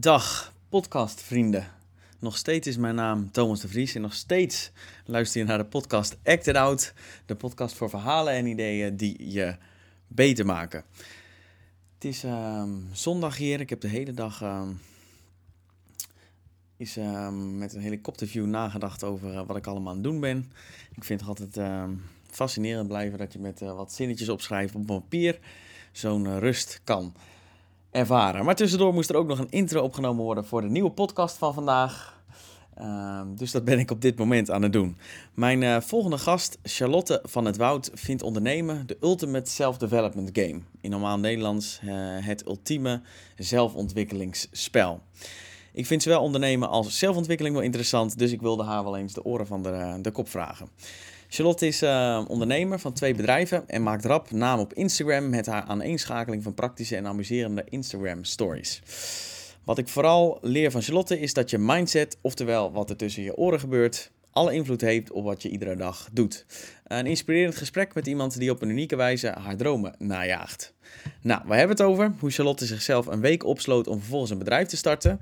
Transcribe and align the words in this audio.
Dag, 0.00 0.52
podcastvrienden. 0.68 1.66
Nog 2.18 2.36
steeds 2.36 2.66
is 2.66 2.76
mijn 2.76 2.94
naam 2.94 3.30
Thomas 3.30 3.60
de 3.60 3.68
Vries 3.68 3.94
en 3.94 4.00
nog 4.00 4.14
steeds 4.14 4.70
luister 5.04 5.40
je 5.40 5.46
naar 5.46 5.58
de 5.58 5.64
podcast 5.64 6.16
Act 6.24 6.46
It 6.46 6.56
Out. 6.56 6.92
De 7.26 7.36
podcast 7.36 7.74
voor 7.74 7.90
verhalen 7.90 8.32
en 8.32 8.46
ideeën 8.46 8.96
die 8.96 9.32
je 9.32 9.56
beter 10.06 10.46
maken. 10.46 10.84
Het 11.94 12.04
is 12.04 12.24
ehm, 12.24 12.70
zondag 12.92 13.36
hier. 13.36 13.60
Ik 13.60 13.70
heb 13.70 13.80
de 13.80 13.88
hele 13.88 14.12
dag 14.12 14.42
ehm, 14.42 14.72
is, 16.76 16.96
ehm, 16.96 17.58
met 17.58 17.74
een 17.74 17.82
helikopterview 17.82 18.46
nagedacht 18.46 19.04
over 19.04 19.34
eh, 19.34 19.46
wat 19.46 19.56
ik 19.56 19.66
allemaal 19.66 19.88
aan 19.88 19.94
het 19.94 20.04
doen 20.04 20.20
ben. 20.20 20.52
Ik 20.94 21.04
vind 21.04 21.20
het 21.20 21.28
altijd 21.28 21.56
fascinerend 22.30 22.88
blijven 22.88 23.18
dat 23.18 23.32
je 23.32 23.38
met 23.38 23.62
eh, 23.62 23.76
wat 23.76 23.92
zinnetjes 23.92 24.28
opschrijft 24.28 24.74
op 24.74 24.86
papier 24.86 25.38
zo'n 25.92 26.26
eh, 26.26 26.38
rust 26.38 26.80
kan 26.84 27.14
ervaren. 27.90 28.44
Maar 28.44 28.56
tussendoor 28.56 28.94
moest 28.94 29.10
er 29.10 29.16
ook 29.16 29.26
nog 29.26 29.38
een 29.38 29.50
intro 29.50 29.82
opgenomen 29.82 30.24
worden 30.24 30.44
voor 30.44 30.60
de 30.60 30.68
nieuwe 30.68 30.90
podcast 30.90 31.36
van 31.36 31.54
vandaag. 31.54 32.18
Ehm, 32.74 33.34
dus 33.34 33.50
dat 33.50 33.64
ben 33.64 33.78
ik 33.78 33.90
op 33.90 34.00
dit 34.00 34.18
moment 34.18 34.50
aan 34.50 34.62
het 34.62 34.72
doen. 34.72 34.96
Mijn 35.34 35.62
eh, 35.62 35.80
volgende 35.80 36.18
gast, 36.18 36.58
Charlotte 36.62 37.22
van 37.22 37.44
het 37.44 37.56
Woud, 37.56 37.90
vindt 37.94 38.22
ondernemen 38.22 38.86
de 38.86 38.96
ultimate 39.00 39.50
self-development 39.50 40.30
game. 40.32 40.60
In 40.80 40.90
normaal 40.90 41.18
Nederlands 41.18 41.80
eh, 41.82 41.88
het 42.26 42.46
ultieme 42.46 43.00
zelfontwikkelingsspel. 43.36 45.00
Ik 45.72 45.86
vind 45.86 46.02
zowel 46.02 46.22
ondernemen 46.22 46.68
als 46.68 46.98
zelfontwikkeling 46.98 47.54
wel 47.54 47.64
interessant, 47.64 48.18
dus 48.18 48.32
ik 48.32 48.40
wilde 48.40 48.64
haar 48.64 48.84
wel 48.84 48.96
eens 48.96 49.12
de 49.12 49.24
oren 49.24 49.46
van 49.46 49.62
de, 49.62 49.98
de 50.02 50.10
kop 50.10 50.28
vragen. 50.28 50.68
Charlotte 51.32 51.66
is 51.66 51.82
eh, 51.82 52.24
ondernemer 52.28 52.78
van 52.78 52.92
twee 52.92 53.14
bedrijven 53.14 53.68
en 53.68 53.82
maakt 53.82 54.04
rap 54.04 54.30
naam 54.30 54.58
op 54.58 54.74
Instagram 54.74 55.28
met 55.28 55.46
haar 55.46 55.62
aaneenschakeling 55.62 56.42
van 56.42 56.54
praktische 56.54 56.96
en 56.96 57.06
amuserende 57.06 57.64
Instagram 57.68 58.24
stories. 58.24 58.82
Wat 59.64 59.78
ik 59.78 59.88
vooral 59.88 60.38
leer 60.40 60.70
van 60.70 60.82
Charlotte 60.82 61.20
is 61.20 61.32
dat 61.34 61.50
je 61.50 61.58
mindset, 61.58 62.18
oftewel 62.20 62.72
wat 62.72 62.90
er 62.90 62.96
tussen 62.96 63.22
je 63.22 63.36
oren 63.36 63.60
gebeurt, 63.60 64.10
alle 64.30 64.52
invloed 64.52 64.80
heeft 64.80 65.10
op 65.10 65.24
wat 65.24 65.42
je 65.42 65.48
iedere 65.48 65.76
dag 65.76 66.08
doet. 66.12 66.46
Een 66.86 67.06
inspirerend 67.06 67.56
gesprek 67.56 67.94
met 67.94 68.06
iemand 68.06 68.38
die 68.38 68.50
op 68.50 68.62
een 68.62 68.68
unieke 68.68 68.96
wijze 68.96 69.28
haar 69.28 69.56
dromen 69.56 69.94
najaagt. 69.98 70.74
Nou, 71.22 71.42
we 71.46 71.54
hebben 71.54 71.76
het 71.76 71.86
over 71.86 72.12
hoe 72.18 72.30
Charlotte 72.30 72.66
zichzelf 72.66 73.06
een 73.06 73.20
week 73.20 73.44
opsloot 73.44 73.86
om 73.86 73.98
vervolgens 73.98 74.30
een 74.30 74.38
bedrijf 74.38 74.68
te 74.68 74.76
starten. 74.76 75.20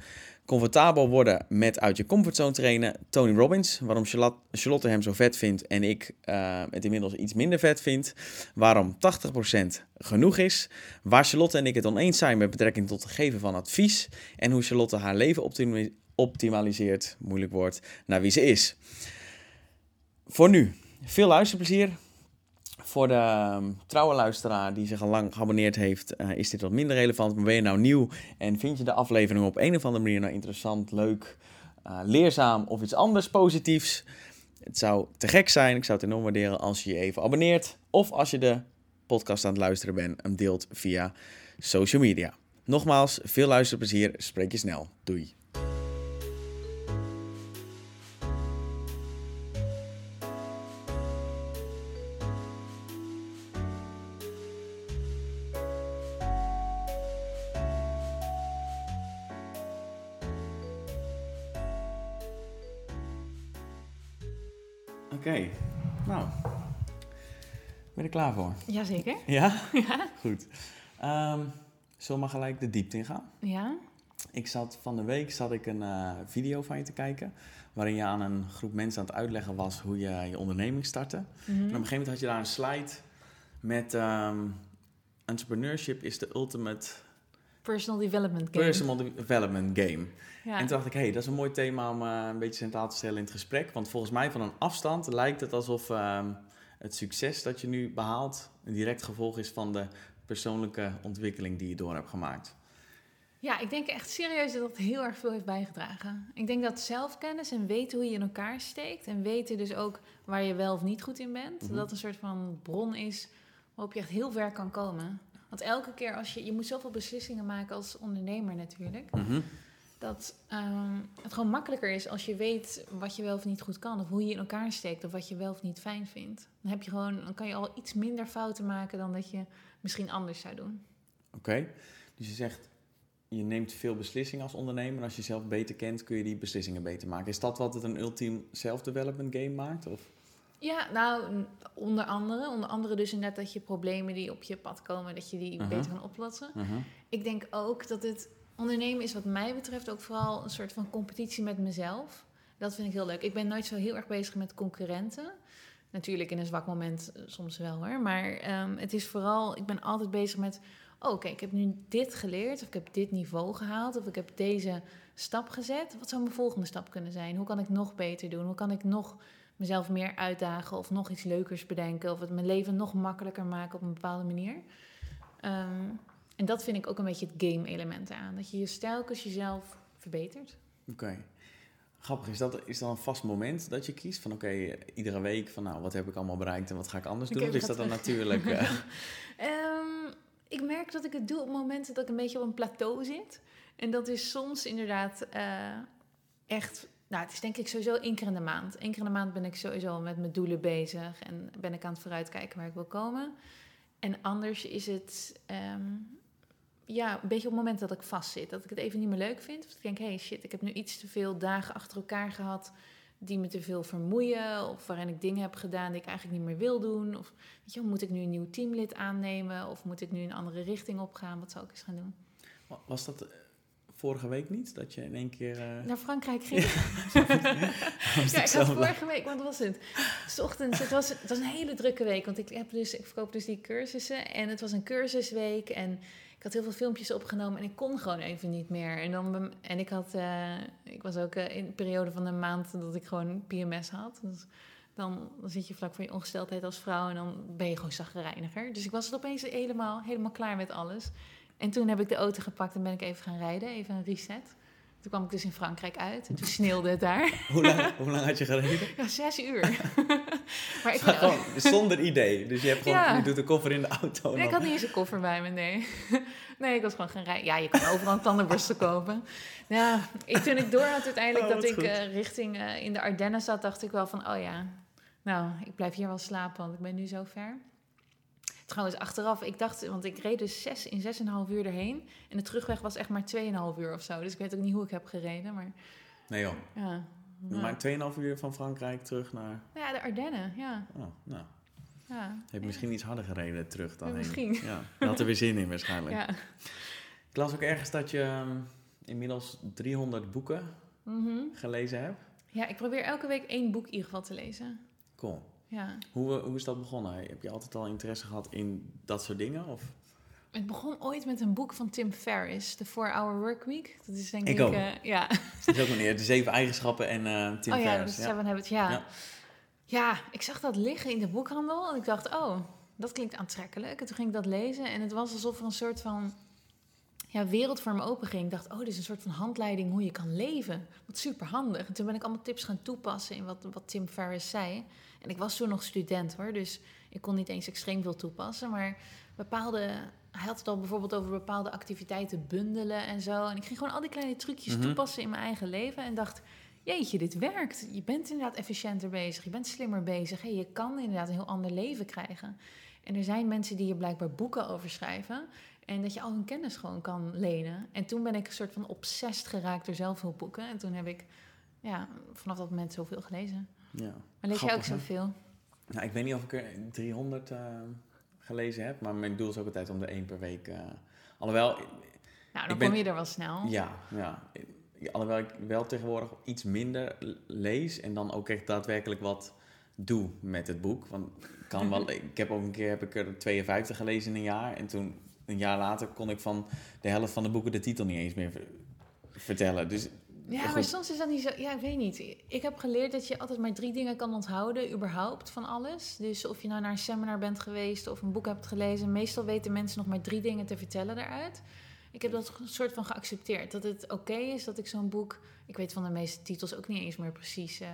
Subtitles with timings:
[0.49, 2.97] Comfortabel worden met uit je comfortzone trainen.
[3.11, 4.05] Tony Robbins, waarom
[4.51, 8.15] Charlotte- hem zo vet vindt en ik eh, het inmiddels iets minder vet vind.
[8.55, 10.69] Waarom 80% genoeg is.
[11.03, 14.09] Waar Charlotte en ik het oneens zijn met betrekking tot het geven van advies.
[14.37, 15.51] En hoe Charlotte haar leven
[16.15, 18.77] optimaliseert, moeilijk woord, naar wie ze is.
[20.27, 20.73] Voor nu,
[21.05, 21.91] veel luisterplezier.
[22.83, 26.71] Voor de ehm, trouwe luisteraar die zich al lang geabonneerd heeft, eh, is dit wat
[26.71, 27.35] minder relevant.
[27.35, 28.09] Maar ben je nou nieuw
[28.39, 31.37] en vind je de aflevering op een of andere manier nou interessant, leuk,
[31.83, 34.05] eh, leerzaam of iets anders positiefs?
[34.63, 37.77] Het zou te gek zijn, ik zou het enorm waarderen als je je even abonneert.
[37.91, 38.61] Of als je de
[39.07, 41.13] podcast aan het luisteren bent, hem deelt via
[41.59, 42.35] social media.
[42.65, 44.89] Nogmaals, veel luisterplezier, spreek je snel.
[45.05, 45.35] Doei.
[68.09, 68.55] Er klaar voor?
[68.67, 69.17] Jazeker.
[69.39, 69.61] Ja?
[69.73, 70.09] Ja.
[70.21, 70.47] Goed.
[71.01, 71.41] Ehm
[71.97, 73.31] zullen we maar gelijk de diepte in gaan?
[73.41, 73.77] Ja.
[74.31, 77.33] Ik zat van de week zat ik een eh, video van je te kijken.
[77.73, 81.17] Waarin je aan een groep mensen aan het uitleggen was hoe je je onderneming startte.
[81.17, 82.91] En op een gegeven moment had je daar een slide
[83.61, 84.39] met ehm,
[85.25, 86.89] entrepreneurship is de ultimate
[87.63, 88.65] Personal development game.
[88.65, 90.07] personal development game.
[90.45, 90.53] Ja.
[90.53, 92.59] En toen dacht ik, hé, hey, dat is een mooi thema om eh, een beetje
[92.59, 93.71] centraal te stellen in het gesprek.
[93.73, 96.27] Want volgens mij van een afstand lijkt het alsof ehm,
[96.79, 99.87] het succes dat je nu behaalt een direct gevolg is van de
[100.27, 102.57] persoonlijke ontwikkeling die je door hebt gemaakt.
[103.41, 106.31] ja, ik denk echt serieus dat dat heel erg veel heeft bijgedragen.
[106.35, 109.07] Ik denk dat zelfkennis en weten hoe je in elkaar steekt...
[109.07, 111.63] en weten dus ook waar je wel of niet goed in bent...
[111.63, 111.75] Mhm.
[111.75, 113.29] dat een soort van bron is
[113.75, 115.21] waarop je echt heel ver kan komen.
[115.49, 116.45] Want elke keer als je...
[116.45, 119.11] Je moet zoveel beslissingen maken als ondernemer natuurlijk...
[119.15, 119.41] Mhm.
[119.99, 123.79] Dat ehm, het gewoon makkelijker is als je weet wat je wel of niet goed
[123.79, 124.01] kan...
[124.01, 126.49] of hoe je in elkaar steekt of wat je wel of niet fijn vindt.
[126.61, 129.45] Dan, heb je gewoon, dan kan je al iets minder fouten maken dan dat je
[129.81, 130.83] misschien anders zou doen.
[131.37, 131.67] Oké,
[132.15, 132.69] dus je zegt,
[133.29, 134.97] je neemt veel beslissingen als ondernemer.
[134.97, 137.27] En als je jezelf beter kent, kun je die beslissingen beter maken.
[137.27, 139.87] Is dat wat het een ultiem self-development game maakt?
[139.87, 140.11] Of?
[140.59, 141.45] Ja, nou,
[141.75, 142.49] onder andere.
[142.49, 145.61] Onder andere dus inderdaad dat je problemen die op je pad komen, dat je die
[145.61, 145.69] Aha.
[145.69, 146.51] beter kan oplossen.
[146.55, 146.79] Mhm.
[147.09, 148.29] Ik denk ook dat het
[148.59, 152.27] ondernemen is wat mij betreft ook vooral een soort van competitie met mezelf.
[152.59, 153.23] Dat vind ik heel leuk.
[153.23, 155.33] Ik ben nooit zo heel erg bezig met concurrenten.
[155.91, 158.01] Natuurlijk in een zwak moment eh, soms wel hoor.
[158.01, 160.61] Maar ehm, het is vooral, ik ben altijd bezig met...
[161.01, 162.61] Oh, oké, ik heb nu dit geleerd.
[162.61, 163.97] Of ik heb dit niveau gehaald.
[163.97, 164.83] Of ik heb deze
[165.15, 165.97] stap gezet.
[165.99, 167.37] Wat zou mijn volgende stap kunnen zijn?
[167.37, 168.45] Hoe kan ik nog beter doen?
[168.45, 169.17] Hoe kan ik nog
[169.57, 170.79] mezelf meer uitdagen?
[170.79, 172.13] Of nog iets leukers bedenken?
[172.13, 174.55] Of het mijn leven nog makkelijker maken op een bepaalde manier?
[175.41, 175.85] Ehm,
[176.39, 178.37] en dat vind ik ook een beetje het game-element aan.
[178.37, 180.57] Dat je je telkens jezelf verbetert.
[180.91, 181.25] Oké.
[181.99, 184.23] Grappig, is dat, is dat een vast moment dat je kiest?
[184.23, 187.07] Van oké, iedere week van nou, wat heb ik allemaal bereikt en wat ga ik
[187.07, 187.49] anders doen?
[187.49, 188.47] Of is dat dan natuurlijk...
[188.51, 188.71] eh,
[189.37, 190.15] Ehm,
[190.49, 193.05] ik merk dat ik het doe op momenten dat ik een beetje op een plateau
[193.05, 193.41] zit.
[193.77, 195.79] En dat is soms inderdaad eh,
[196.47, 196.89] echt...
[197.09, 198.75] Nou, het is denk ik sowieso één keer in de maand.
[198.75, 201.21] Eén keer in de maand ben ik sowieso met mijn doelen bezig.
[201.21, 203.35] En ben ik aan het vooruitkijken waar ik wil komen.
[203.99, 205.41] En anders is het...
[205.47, 205.93] ehm,
[206.95, 208.51] ja, een beetje op het moment dat ik vastzit.
[208.51, 209.67] Dat ik het even niet meer leuk vind.
[209.67, 212.73] Of ik denk, hey shit, ik heb nu iets te veel dagen achter elkaar gehad...
[213.19, 214.69] die me te veel vermoeien.
[214.69, 217.17] Of waarin ik dingen heb gedaan die ik eigenlijk niet meer wil doen.
[217.17, 217.33] Of
[217.65, 219.69] weet je, moet ik nu een nieuw teamlid aannemen?
[219.69, 221.41] Of moet ik nu een andere richting opgaan?
[221.41, 222.15] Wat zou ik eens gaan doen?
[222.87, 223.29] was dat eh,
[223.93, 224.75] vorige week niet?
[224.75, 225.59] Dat je in één keer...
[225.59, 226.63] eh, Naar Frankrijk ging.
[228.33, 229.79] Ja, ik had vorige week, wat was het?
[230.29, 233.07] 's ochtends, het was, het was een hele drukke week, want ik, heb dus, ik
[233.07, 234.33] verkoop dus die cursussen.
[234.33, 236.01] En het was een cursusweek en
[236.39, 239.03] ik had heel veel filmpjes opgenomen en ik kon gewoon even niet meer.
[239.03, 242.39] En, dan, en ik, had, eh, ik was ook eh, in een periode van een
[242.39, 244.19] maand dat ik gewoon PMS had.
[244.23, 244.47] Dus
[244.95, 247.93] dan, dan zit je vlak voor je ongesteldheid als vrouw en dan ben je gewoon
[247.93, 248.73] zaggerijniger.
[248.73, 251.11] Dus ik was het opeens helemaal, helemaal klaar met alles.
[251.57, 254.05] En toen heb ik de auto gepakt en ben ik even gaan rijden, even een
[254.05, 254.57] reset.
[255.01, 257.33] Toen kwam ik dus in Frankrijk uit en toen sneeuwde het daar.
[257.53, 258.89] Hoe, lang, hoe lang had je gereden?
[258.97, 259.61] Ja, zes uur.
[260.85, 262.47] maar ik, gewoon zonder idee.
[262.47, 263.17] Dus je, hebt gewoon, Ja.
[263.17, 264.35] je doet de koffer in de auto.
[264.35, 265.87] nee, ik had niet eens een koffer bij me, nee.
[266.59, 267.45] nee, ik was gewoon gaan rijden.
[267.45, 269.25] Ja, je kan overal een tandenborstel kopen.
[269.67, 273.01] Ja, ik, toen ik door had uiteindelijk Oh, dat ik eh, richting eh, in de
[273.01, 274.67] Ardennen zat, dacht ik wel van, oh ja,
[275.23, 277.59] nou, ik blijf hier wel slapen, want ik ben nu zo ver.
[278.69, 281.03] Trouwens, achteraf, ik dacht, want ik reed dus zes, in
[281.47, 282.09] 6,5 uur erheen.
[282.29, 283.23] En de terugweg was echt maar
[283.75, 284.21] 2,5 uur of zo.
[284.21, 285.73] Dus ik weet ook niet hoe ik heb gereden, maar
[286.29, 286.55] Nee joh.
[286.75, 287.05] ja.
[287.51, 287.61] Ja.
[287.61, 287.77] Maar
[288.13, 289.63] 2,5 uur van Frankrijk terug naar...
[289.75, 290.87] Ja, de Ardennen, ja.
[290.95, 291.43] Oh, nou,
[292.09, 292.37] ja.
[292.51, 294.23] heb je misschien iets harder gereden terug dan Ja, heen.
[294.23, 294.69] misschien.
[294.69, 296.17] Ja, had er weer zin in waarschijnlijk.
[296.17, 296.29] ja.
[297.31, 298.57] Ik las ook ergens dat je ehm,
[299.05, 301.39] inmiddels 300 boeken Mhm.
[301.53, 302.21] gelezen hebt.
[302.51, 304.81] Ja, ik probeer elke week één boek in ieder geval te lezen.
[305.17, 305.43] Cool.
[305.69, 305.99] Ja.
[306.13, 307.15] Hoe, eh, hoe is dat begonnen?
[307.15, 309.67] Heb je altijd al interesse gehad in dat soort dingen?
[309.67, 309.83] Of?
[310.51, 313.99] Het begon ooit met een boek van Tim Ferriss, The 4-Hour Workweek.
[314.07, 314.67] Dat is denk Ik ik...
[314.67, 314.73] ook.
[314.73, 315.27] eh, ja.
[315.67, 318.17] Dat is ook meneer, de zeven eigenschappen en eh Tim oh ja, Ferriss.
[318.17, 318.43] Ja.
[318.45, 318.69] Habits.
[318.69, 318.91] Ja.
[318.91, 319.05] Ja.
[319.85, 320.19] ja.
[320.31, 321.91] ik zag dat liggen in de boekhandel.
[321.91, 322.59] En ik dacht, oh,
[322.97, 324.01] dat klinkt aantrekkelijk.
[324.01, 324.85] En toen ging ik dat lezen.
[324.93, 326.33] En het was alsof er een soort van
[327.29, 328.45] ja, wereld voor me open ging.
[328.45, 330.87] Ik dacht, oh, dit is een soort van handleiding hoe je kan leven.
[331.07, 331.87] Wat super handig.
[331.87, 334.85] En toen ben ik allemaal tips gaan toepassen in wat, wat Tim Ferriss zei.
[335.19, 336.81] En ik was toen nog student hoor, dus
[337.11, 338.71] ik kon niet eens extreem veel toepassen.
[338.71, 338.99] Maar
[339.37, 339.79] bepaalde,
[340.31, 343.47] hij had het al bijvoorbeeld over bepaalde activiteiten bundelen en zo.
[343.47, 344.83] En ik ging gewoon al die kleine trucjes Mhm.
[344.83, 346.05] toepassen in mijn eigen leven.
[346.05, 346.43] En dacht,
[346.83, 347.89] jeetje, dit werkt.
[347.93, 350.43] Je bent inderdaad efficiënter bezig, je bent slimmer bezig.
[350.43, 352.57] Hey, je kan inderdaad een heel ander leven krijgen.
[353.05, 355.47] En er zijn mensen die hier blijkbaar boeken over schrijven.
[355.85, 357.87] En dat je al hun kennis gewoon kan lenen.
[357.93, 360.69] En toen ben ik een soort van obsessed geraakt door zelfhulpboeken.
[360.69, 361.25] En toen heb ik
[361.81, 363.69] ja, vanaf dat moment zoveel gelezen.
[363.91, 364.15] Ja.
[364.41, 365.33] Maar lees jij ook zoveel?
[365.89, 367.59] Nou, ik weet niet of ik er 300 eh,
[368.39, 370.69] gelezen heb, maar mijn doel is ook altijd om er één per week.
[370.69, 370.79] eh,
[371.39, 371.77] alhoewel,
[372.53, 373.67] Nou, dan ben- kom je er wel snel.
[373.67, 374.43] ja, ja.
[375.13, 379.55] Alhoewel ik wel tegenwoordig iets minder lees en dan ook echt daadwerkelijk wat
[379.95, 381.07] doe met het boek.
[381.07, 384.37] Want ik kan wel, ik heb ook een keer heb ik er 52 gelezen in
[384.37, 385.15] een jaar en toen
[385.45, 386.67] een jaar later kon ik van
[387.01, 388.67] de helft van de boeken de titel niet eens meer ver-
[389.31, 389.89] vertellen.
[389.89, 390.09] Dus
[390.49, 391.49] Ja, maar soms is dat niet zo.
[391.57, 392.19] Ja, ik weet niet.
[392.47, 396.17] Ik heb geleerd dat je altijd maar drie dingen kan onthouden, überhaupt van alles.
[396.17, 399.45] Dus of je nou naar een seminar bent geweest of een boek hebt gelezen, meestal
[399.45, 401.63] weten mensen nog maar drie dingen te vertellen daaruit.
[402.11, 403.71] Ik heb dat een soort van geaccepteerd.
[403.73, 405.39] Dat het oké is dat ik zo'n boek.
[405.67, 407.81] Ik weet van de meeste titels ook niet eens meer precies.
[407.81, 407.89] eh,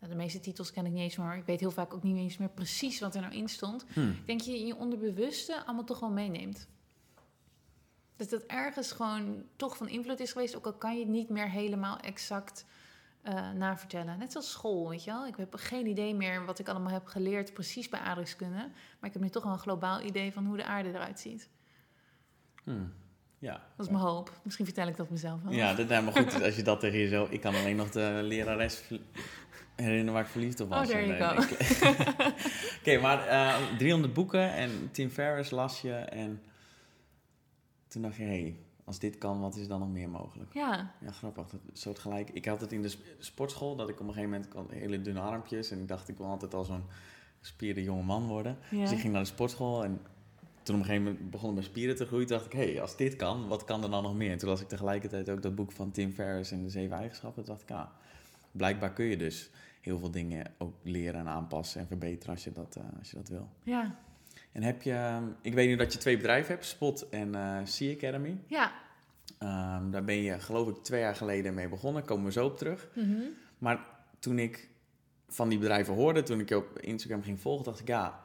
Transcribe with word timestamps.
nou, 0.00 0.12
de 0.12 0.14
meeste 0.22 0.40
titels 0.40 0.70
ken 0.72 0.86
ik 0.86 0.92
niet 0.92 1.02
eens 1.02 1.16
meer. 1.16 1.26
maar 1.26 1.36
Ik 1.38 1.44
weet 1.46 1.60
heel 1.60 1.70
vaak 1.70 1.94
ook 1.94 2.02
niet 2.02 2.16
eens 2.16 2.36
meer 2.36 2.48
precies 2.50 3.00
wat 3.00 3.14
er 3.14 3.20
nou 3.20 3.34
in 3.34 3.48
stond. 3.48 3.84
hm, 3.92 4.00
Ik 4.10 4.26
denk 4.26 4.40
je 4.40 4.58
in 4.58 4.66
je 4.66 4.76
onderbewuste 4.76 5.64
allemaal 5.64 5.84
toch 5.84 6.00
wel 6.00 6.10
meeneemt. 6.10 6.66
Dat 8.16 8.30
dat 8.30 8.42
ergens 8.42 8.92
gewoon 8.92 9.44
toch 9.56 9.76
van 9.76 9.88
invloed 9.88 10.20
is 10.20 10.32
geweest, 10.32 10.56
ook 10.56 10.66
al 10.66 10.72
kan 10.72 10.94
je 10.94 11.00
het 11.00 11.08
niet 11.08 11.28
meer 11.28 11.50
helemaal 11.50 11.98
exact 11.98 12.64
eh, 13.22 13.50
navertellen. 13.50 14.18
Net 14.18 14.32
zoals 14.32 14.50
school, 14.50 14.88
weet 14.88 15.04
je 15.04 15.10
wel. 15.10 15.26
Ik 15.26 15.36
heb 15.36 15.54
geen 15.54 15.86
idee 15.86 16.14
meer 16.14 16.44
wat 16.44 16.58
ik 16.58 16.68
allemaal 16.68 16.92
heb 16.92 17.06
geleerd 17.06 17.52
precies 17.52 17.88
bij 17.88 18.00
aardrijkskunde. 18.00 18.70
Maar 18.98 19.08
ik 19.08 19.12
heb 19.12 19.22
nu 19.22 19.28
toch 19.28 19.42
wel 19.42 19.52
een 19.52 19.58
globaal 19.58 20.00
idee 20.00 20.32
van 20.32 20.46
hoe 20.46 20.56
de 20.56 20.64
aarde 20.64 20.88
eruit 20.88 21.20
ziet. 21.20 21.48
hm, 22.64 22.84
ja. 23.38 23.52
Dat 23.76 23.86
is 23.86 23.92
mijn 23.92 24.04
hoop. 24.04 24.32
Misschien 24.42 24.64
vertel 24.64 24.86
ik 24.86 24.96
dat 24.96 25.10
mezelf 25.10 25.42
wel. 25.42 25.52
Ja, 25.52 25.74
dat, 25.74 25.88
nou, 25.88 26.04
maar 26.04 26.12
goed, 26.12 26.42
als 26.44 26.56
je 26.56 26.62
dat 26.62 26.80
tegen 26.80 26.98
jezelf... 26.98 27.30
Ik 27.30 27.40
kan 27.40 27.54
alleen 27.54 27.76
nog 27.76 27.90
de 27.90 28.20
lerares 28.22 28.82
herinneren 29.76 30.12
waar 30.12 30.22
ik 30.22 30.28
verliefd 30.28 30.60
op 30.60 30.68
was. 30.68 30.78
Oh, 30.78 30.94
there 30.94 31.06
you 31.06 31.18
eh, 31.18 32.26
Oké, 32.80 32.98
maar 33.00 33.26
eh 33.26 33.54
300 33.78 34.12
boeken 34.12 34.52
en 34.52 34.88
Tim 34.92 35.10
Ferriss 35.10 35.50
las 35.50 35.80
je 35.80 35.94
en 35.94 36.42
toen 37.94 38.02
dacht 38.02 38.16
je, 38.16 38.22
hé, 38.22 38.40
hey, 38.40 38.56
als 38.84 38.98
dit 38.98 39.18
kan, 39.18 39.40
wat 39.40 39.56
is 39.56 39.68
dan 39.68 39.80
nog 39.80 39.88
meer 39.88 40.08
mogelijk? 40.08 40.54
Ja, 40.54 40.94
Ja, 41.00 41.10
grappig. 41.12 41.46
Dat 41.50 41.60
soortgelijk. 41.72 42.30
Ik 42.30 42.44
had 42.44 42.60
het 42.60 42.72
in 42.72 42.82
de 42.82 42.88
sp- 42.88 43.02
sportschool, 43.18 43.76
dat 43.76 43.88
ik 43.88 44.00
op 44.00 44.06
een 44.06 44.14
gegeven 44.14 44.30
moment 44.30 44.52
had 44.54 44.70
hele 44.70 45.00
dunne 45.00 45.20
armpjes 45.20 45.70
en 45.70 45.78
ik 45.80 45.88
dacht, 45.88 46.08
ik 46.08 46.16
wil 46.16 46.26
altijd 46.26 46.54
al 46.54 46.64
zo'n 46.64 46.82
gespierde 47.40 47.82
jonge 47.82 48.02
man 48.02 48.26
worden. 48.26 48.58
ja. 48.70 48.80
Dus 48.80 48.90
ik 48.92 48.98
ging 48.98 49.12
naar 49.12 49.22
de 49.22 49.28
sportschool 49.28 49.84
en 49.84 50.00
toen 50.62 50.74
op 50.74 50.80
een 50.80 50.86
gegeven 50.86 51.02
moment 51.12 51.30
begonnen 51.30 51.54
mijn 51.58 51.66
spieren 51.70 51.96
te 51.96 52.06
groeien. 52.06 52.26
Dacht 52.26 52.46
ik, 52.46 52.52
hé, 52.52 52.72
hey, 52.72 52.80
als 52.80 52.96
dit 52.96 53.16
kan, 53.16 53.48
wat 53.48 53.64
kan 53.64 53.82
er 53.82 53.90
dan 53.90 54.02
nog 54.02 54.14
meer? 54.14 54.30
En 54.30 54.38
toen 54.38 54.48
las 54.48 54.60
ik 54.60 54.68
tegelijkertijd 54.68 55.30
ook 55.30 55.42
dat 55.42 55.54
boek 55.54 55.72
van 55.72 55.90
Tim 55.90 56.12
Ferriss 56.12 56.50
en 56.50 56.62
de 56.62 56.70
zeven 56.70 56.96
eigenschappen. 56.96 57.44
Toen 57.44 57.54
dacht 57.54 57.70
ik, 57.70 57.76
ah, 57.76 57.86
blijkbaar 58.52 58.92
kun 58.92 59.04
je 59.04 59.16
dus 59.16 59.50
heel 59.80 59.98
veel 59.98 60.10
dingen 60.10 60.46
ook 60.58 60.74
leren 60.82 61.20
en 61.20 61.28
aanpassen 61.28 61.80
en 61.80 61.86
verbeteren 61.86 62.34
als 62.34 62.44
je 62.44 62.52
dat, 62.52 62.76
eh, 62.76 62.82
als 62.98 63.10
je 63.10 63.16
dat 63.16 63.28
wil. 63.28 63.48
ja. 63.62 63.98
En 64.54 64.62
heb 64.62 64.82
je, 64.82 64.92
ehm, 64.92 65.24
ik 65.42 65.54
weet 65.54 65.68
nu 65.68 65.76
dat 65.76 65.92
je 65.92 65.98
twee 65.98 66.16
bedrijven 66.16 66.54
hebt, 66.54 66.66
Spot 66.66 67.08
en 67.08 67.34
eh 67.34 67.58
Sea 67.64 67.94
Academy. 67.94 68.38
Ja. 68.46 68.72
Ehm, 69.38 69.90
daar 69.90 70.04
ben 70.04 70.22
je 70.22 70.40
geloof 70.40 70.68
ik 70.68 70.76
twee 70.82 71.00
jaar 71.00 71.16
geleden 71.16 71.54
mee 71.54 71.68
begonnen, 71.68 72.04
komen 72.04 72.24
we 72.24 72.32
zo 72.32 72.44
op 72.44 72.58
terug. 72.58 72.88
Mhm. 72.94 73.20
Maar 73.58 73.86
toen 74.18 74.38
ik 74.38 74.68
van 75.28 75.48
die 75.48 75.58
bedrijven 75.58 75.94
hoorde, 75.94 76.22
toen 76.22 76.40
ik 76.40 76.48
je 76.48 76.56
op 76.56 76.78
Instagram 76.78 77.22
ging 77.22 77.40
volgen, 77.40 77.64
dacht 77.64 77.80
ik 77.80 77.88
ja, 77.88 78.24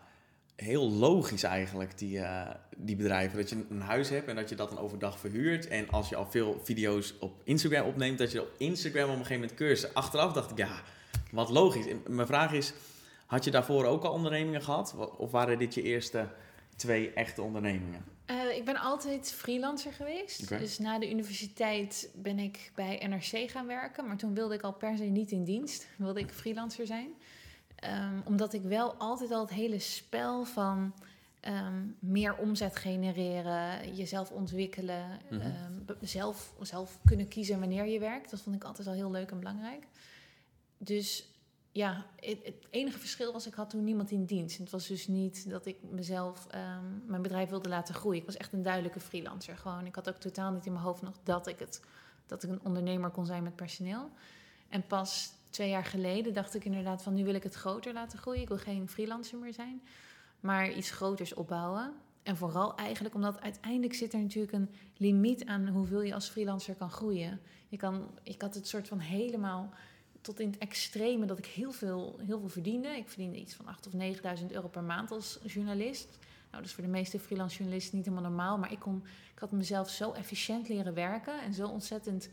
heel 0.56 0.92
logisch 0.92 1.44
eigenlijk 1.44 1.98
die, 1.98 2.20
eh, 2.20 2.56
die 2.78 2.96
bedrijven. 2.96 3.38
Dat 3.38 3.50
je 3.50 3.66
een 3.70 3.82
huis 3.82 4.10
hebt 4.10 4.28
en 4.28 4.36
dat 4.36 4.50
je 4.50 4.56
dat 4.56 4.70
dan 4.70 4.80
overdag 4.80 5.20
verhuurt. 5.20 5.68
En 5.68 5.90
als 5.90 6.10
je 6.10 6.16
al 6.16 6.26
veel 6.26 6.62
video's 6.64 7.14
op 7.20 7.42
Instagram 7.44 7.88
opneemt, 7.88 8.18
dat 8.18 8.32
je 8.32 8.42
op 8.42 8.52
Instagram 8.58 9.04
op 9.04 9.10
een 9.10 9.16
gegeven 9.16 9.42
moment 9.42 9.58
cursussen. 9.58 9.94
Achteraf 9.94 10.34
dacht 10.34 10.52
ik 10.52 10.58
ja, 10.58 10.82
wat 11.32 11.50
logisch. 11.50 11.88
En 11.88 12.02
mijn 12.08 12.28
vraag 12.28 12.54
is, 12.54 12.74
had 13.30 13.44
je 13.44 13.52
daarvoor 13.52 13.86
ook 13.86 14.04
al 14.04 14.12
ondernemingen 14.14 14.62
gehad? 14.62 14.96
Of 15.18 15.32
waren 15.32 15.58
dit 15.58 15.74
je 15.74 15.82
eerste 15.82 16.28
twee 16.76 17.14
echte 17.14 17.42
ondernemingen? 17.42 18.04
Eh, 18.26 18.56
ik 18.58 18.66
ben 18.66 18.76
altijd 18.76 19.32
freelancer 19.32 19.94
geweest. 19.94 20.50
Dus 20.50 20.80
na 20.80 21.00
de 21.00 21.10
universiteit 21.12 22.10
ben 22.16 22.40
ik 22.40 22.72
bij 22.76 23.06
NRC 23.08 23.50
gaan 23.52 23.68
werken. 23.68 24.08
Maar 24.08 24.18
toen 24.18 24.34
wilde 24.34 24.54
ik 24.54 24.62
al 24.62 24.74
per 24.74 24.98
se 24.98 25.04
niet 25.04 25.32
in 25.32 25.44
dienst. 25.44 25.88
Wilde 25.98 26.20
ik 26.20 26.32
freelancer 26.32 26.86
zijn. 26.88 27.10
Ehm, 27.76 28.20
omdat 28.26 28.54
ik 28.54 28.62
wel 28.62 28.94
altijd 28.94 29.32
al 29.32 29.42
het 29.42 29.50
hele 29.54 29.80
spel 29.80 30.46
van 30.46 30.94
ehm, 31.40 31.82
meer 32.00 32.36
omzet 32.38 32.76
genereren, 32.76 33.96
jezelf 33.96 34.32
ontwikkelen, 34.32 35.20
Mhm. 35.30 35.42
ehm, 35.42 35.94
zelf, 36.02 36.54
zelf 36.62 36.98
kunnen 37.06 37.28
kiezen 37.28 37.60
wanneer 37.60 37.86
je 37.86 38.00
werkt. 38.00 38.32
Dat 38.32 38.42
vond 38.42 38.56
ik 38.56 38.64
altijd 38.64 38.88
al 38.88 38.94
heel 38.94 39.12
leuk 39.12 39.32
en 39.32 39.40
belangrijk. 39.40 39.84
Dus 40.78 41.30
ja, 41.72 42.06
het, 42.16 42.40
het 42.44 42.68
enige 42.70 43.00
verschil 43.00 43.34
was, 43.34 43.48
ik 43.48 43.54
had 43.54 43.70
toen 43.70 43.84
niemand 43.84 44.12
in 44.12 44.26
dienst. 44.26 44.58
Het 44.58 44.70
was 44.70 44.88
dus 44.88 45.08
niet 45.08 45.50
dat 45.50 45.66
ik 45.66 45.78
mezelf, 45.92 46.48
ehm, 46.50 46.86
mijn 47.06 47.22
bedrijf 47.22 47.50
wilde 47.50 47.70
laten 47.70 47.94
groeien. 47.94 48.20
Ik 48.20 48.26
was 48.26 48.38
echt 48.38 48.54
een 48.54 48.62
duidelijke 48.62 49.00
freelancer. 49.00 49.58
Gewoon, 49.58 49.86
ik 49.86 49.96
had 49.96 50.10
ook 50.10 50.20
totaal 50.20 50.52
niet 50.52 50.66
in 50.66 50.72
mijn 50.72 50.84
hoofd 50.84 51.02
nog 51.02 51.16
dat 51.24 51.48
ik, 51.48 51.60
het, 51.60 51.82
dat 52.26 52.44
ik 52.44 52.50
een 52.50 52.62
ondernemer 52.64 53.10
kon 53.10 53.26
zijn 53.26 53.44
met 53.44 53.56
personeel. 53.56 54.10
En 54.70 54.88
pas 54.88 55.32
twee 55.50 55.70
jaar 55.70 55.86
geleden 55.86 56.34
dacht 56.34 56.56
ik 56.56 56.66
inderdaad 56.66 57.04
van, 57.04 57.14
nu 57.14 57.24
wil 57.24 57.34
ik 57.34 57.44
het 57.44 57.56
groter 57.56 57.94
laten 57.94 58.20
groeien. 58.20 58.42
Ik 58.42 58.48
wil 58.48 58.58
geen 58.58 58.90
freelancer 58.90 59.38
meer 59.38 59.54
zijn, 59.54 59.82
maar 60.40 60.72
iets 60.72 60.92
groters 60.92 61.34
opbouwen. 61.34 61.94
En 62.24 62.38
vooral 62.38 62.76
eigenlijk 62.76 63.16
omdat 63.16 63.42
uiteindelijk 63.42 63.94
zit 63.94 64.14
er 64.14 64.20
natuurlijk 64.20 64.54
een 64.54 64.70
limiet 64.98 65.46
aan 65.46 65.68
hoeveel 65.68 66.02
je 66.02 66.14
als 66.14 66.30
freelancer 66.30 66.76
kan 66.76 66.90
groeien. 66.90 67.42
Kan, 67.78 68.10
ik 68.24 68.42
had 68.42 68.56
het 68.56 68.68
soort 68.68 68.88
van 68.88 69.00
helemaal 69.00 69.74
tot 70.22 70.40
in 70.40 70.50
het 70.50 70.58
extreme 70.58 71.26
dat 71.26 71.38
ik 71.38 71.46
heel 71.46 71.72
veel, 71.72 72.20
heel 72.26 72.40
veel 72.40 72.50
verdiende. 72.50 72.88
Ik 72.88 73.10
verdiende 73.10 73.38
iets 73.38 73.54
van 73.54 73.66
8.000 73.66 73.94
of 73.94 74.40
9.000 74.40 74.46
euro 74.52 74.68
per 74.68 74.84
maand 74.84 75.12
als 75.12 75.40
journalist. 75.46 76.08
Nou, 76.50 76.62
dat 76.62 76.66
is 76.66 76.74
voor 76.74 76.84
de 76.84 76.90
meeste 76.90 77.20
freelance 77.20 77.58
journalisten 77.58 77.98
niet 77.98 78.06
helemaal 78.06 78.30
normaal. 78.30 78.58
Maar 78.58 78.72
ik, 78.72 78.80
kon, 78.80 79.04
ik 79.34 79.40
had 79.40 79.52
mezelf 79.52 79.90
zo 79.90 80.12
efficiënt 80.12 80.70
leren 80.70 80.94
werken 80.94 81.42
en 81.42 81.54
zo 81.54 81.68
ontzettend, 81.68 82.30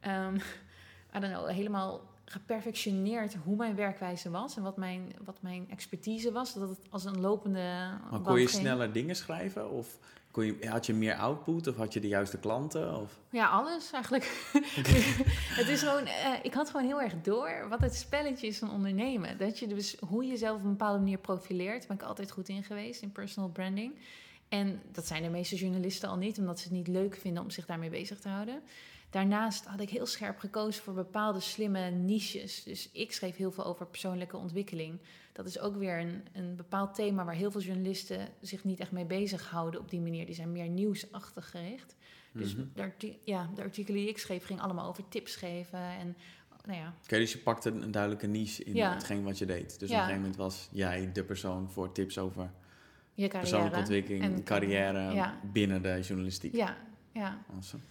ehm 0.00 0.34
I 1.16 1.20
don't 1.20 1.32
know, 1.32 1.48
helemaal 1.48 2.00
geperfectioneerd 2.24 3.34
hoe 3.34 3.56
mijn 3.56 3.74
werkwijze 3.74 4.30
was 4.30 4.56
en 4.56 4.62
wat 4.62 4.76
mijn, 4.76 5.12
wat 5.24 5.42
mijn 5.42 5.70
expertise 5.70 6.32
was. 6.32 6.54
Dat 6.54 6.68
het 6.68 6.78
als 6.90 7.04
een 7.04 7.20
lopende. 7.20 7.58
Maar 8.10 8.20
kon 8.20 8.40
je 8.40 8.46
ging. 8.46 8.60
sneller 8.60 8.92
dingen 8.92 9.16
schrijven? 9.16 9.70
Of 9.70 9.98
kon 10.30 10.44
je, 10.44 10.68
had 10.68 10.86
je 10.86 10.94
meer 10.94 11.14
output? 11.14 11.66
Of 11.66 11.76
had 11.76 11.92
je 11.92 12.00
de 12.00 12.08
juiste 12.08 12.38
klanten? 12.38 13.00
Of? 13.00 13.18
Ja, 13.30 13.48
alles 13.48 13.92
eigenlijk. 13.92 14.50
het 15.60 15.68
is 15.68 15.82
gewoon, 15.82 16.06
eh, 16.06 16.32
ik 16.42 16.54
had 16.54 16.70
gewoon 16.70 16.86
heel 16.86 17.02
erg 17.02 17.14
door 17.22 17.66
wat 17.68 17.80
het 17.80 17.94
spelletje 17.94 18.46
is 18.46 18.58
van 18.58 18.70
ondernemen. 18.70 19.38
Dat 19.38 19.58
je 19.58 19.66
dus 19.66 19.96
hoe 20.08 20.22
je 20.24 20.30
jezelf 20.30 20.58
op 20.58 20.64
een 20.64 20.70
bepaalde 20.70 20.98
manier 20.98 21.18
profileert, 21.18 21.78
daar 21.78 21.86
ben 21.86 21.96
ik 21.96 22.02
altijd 22.02 22.30
goed 22.30 22.48
in 22.48 22.62
geweest 22.62 23.02
in 23.02 23.12
personal 23.12 23.50
branding. 23.50 23.92
En 24.48 24.80
dat 24.92 25.06
zijn 25.06 25.22
de 25.22 25.28
meeste 25.28 25.56
journalisten 25.56 26.08
al 26.08 26.16
niet, 26.16 26.38
omdat 26.38 26.58
ze 26.58 26.64
het 26.64 26.76
niet 26.76 26.88
leuk 26.88 27.16
vinden 27.16 27.42
om 27.42 27.50
zich 27.50 27.66
daarmee 27.66 27.90
bezig 27.90 28.20
te 28.20 28.28
houden. 28.28 28.62
Daarnaast 29.10 29.64
had 29.64 29.80
ik 29.80 29.90
heel 29.90 30.06
scherp 30.06 30.38
gekozen 30.38 30.82
voor 30.82 30.94
bepaalde 30.94 31.40
slimme 31.40 31.90
niches. 31.90 32.62
Dus 32.62 32.90
ik 32.92 33.12
schreef 33.12 33.36
heel 33.36 33.50
veel 33.52 33.64
over 33.64 33.86
persoonlijke 33.86 34.36
ontwikkeling. 34.36 34.98
Dat 35.32 35.46
is 35.46 35.58
ook 35.58 35.76
weer 35.76 35.98
een, 36.00 36.22
een 36.32 36.56
bepaald 36.56 36.94
thema 36.94 37.24
waar 37.24 37.34
heel 37.34 37.50
veel 37.50 37.60
journalisten 37.60 38.28
zich 38.40 38.64
niet 38.64 38.80
echt 38.80 38.92
mee 38.92 39.04
bezighouden 39.04 39.80
op 39.80 39.90
die 39.90 40.00
manier. 40.00 40.26
Die 40.26 40.34
zijn 40.34 40.52
meer 40.52 40.68
nieuwsachtig 40.68 41.50
gericht. 41.50 41.96
Dus 42.32 42.54
Mhm. 42.56 42.64
de, 42.98 43.16
ja, 43.24 43.50
de 43.54 43.62
artikelen 43.62 44.00
die 44.00 44.08
ik 44.08 44.18
schreef 44.18 44.44
gingen 44.44 44.62
allemaal 44.62 44.88
over 44.88 45.08
tips 45.08 45.36
geven. 45.36 45.78
En 45.78 46.16
nou 46.64 46.78
ja, 46.78 46.94
Oké, 47.04 47.16
dus 47.18 47.32
je 47.32 47.38
pakte 47.38 47.70
een 47.70 47.90
duidelijke 47.90 48.26
niche 48.26 48.64
in 48.64 48.74
Ja. 48.74 48.92
hetgeen 48.94 49.22
wat 49.24 49.38
je 49.38 49.46
deed. 49.46 49.78
Dus 49.78 49.88
Ja. 49.90 49.94
op 49.94 50.00
een 50.00 50.06
gegeven 50.08 50.20
moment 50.20 50.36
was 50.36 50.68
jij 50.72 51.12
de 51.12 51.24
persoon 51.24 51.70
voor 51.70 51.92
tips 51.92 52.18
over 52.18 52.42
je 53.14 53.28
carrière. 53.28 53.38
persoonlijke 53.38 53.78
ontwikkeling, 53.78 54.22
en 54.22 54.42
carrière 54.44 55.30
binnen 55.52 55.82
de 55.82 56.00
journalistiek. 56.00 56.54
Ja, 56.54 56.76
ja. 57.12 57.42
Awesome. 57.54 57.82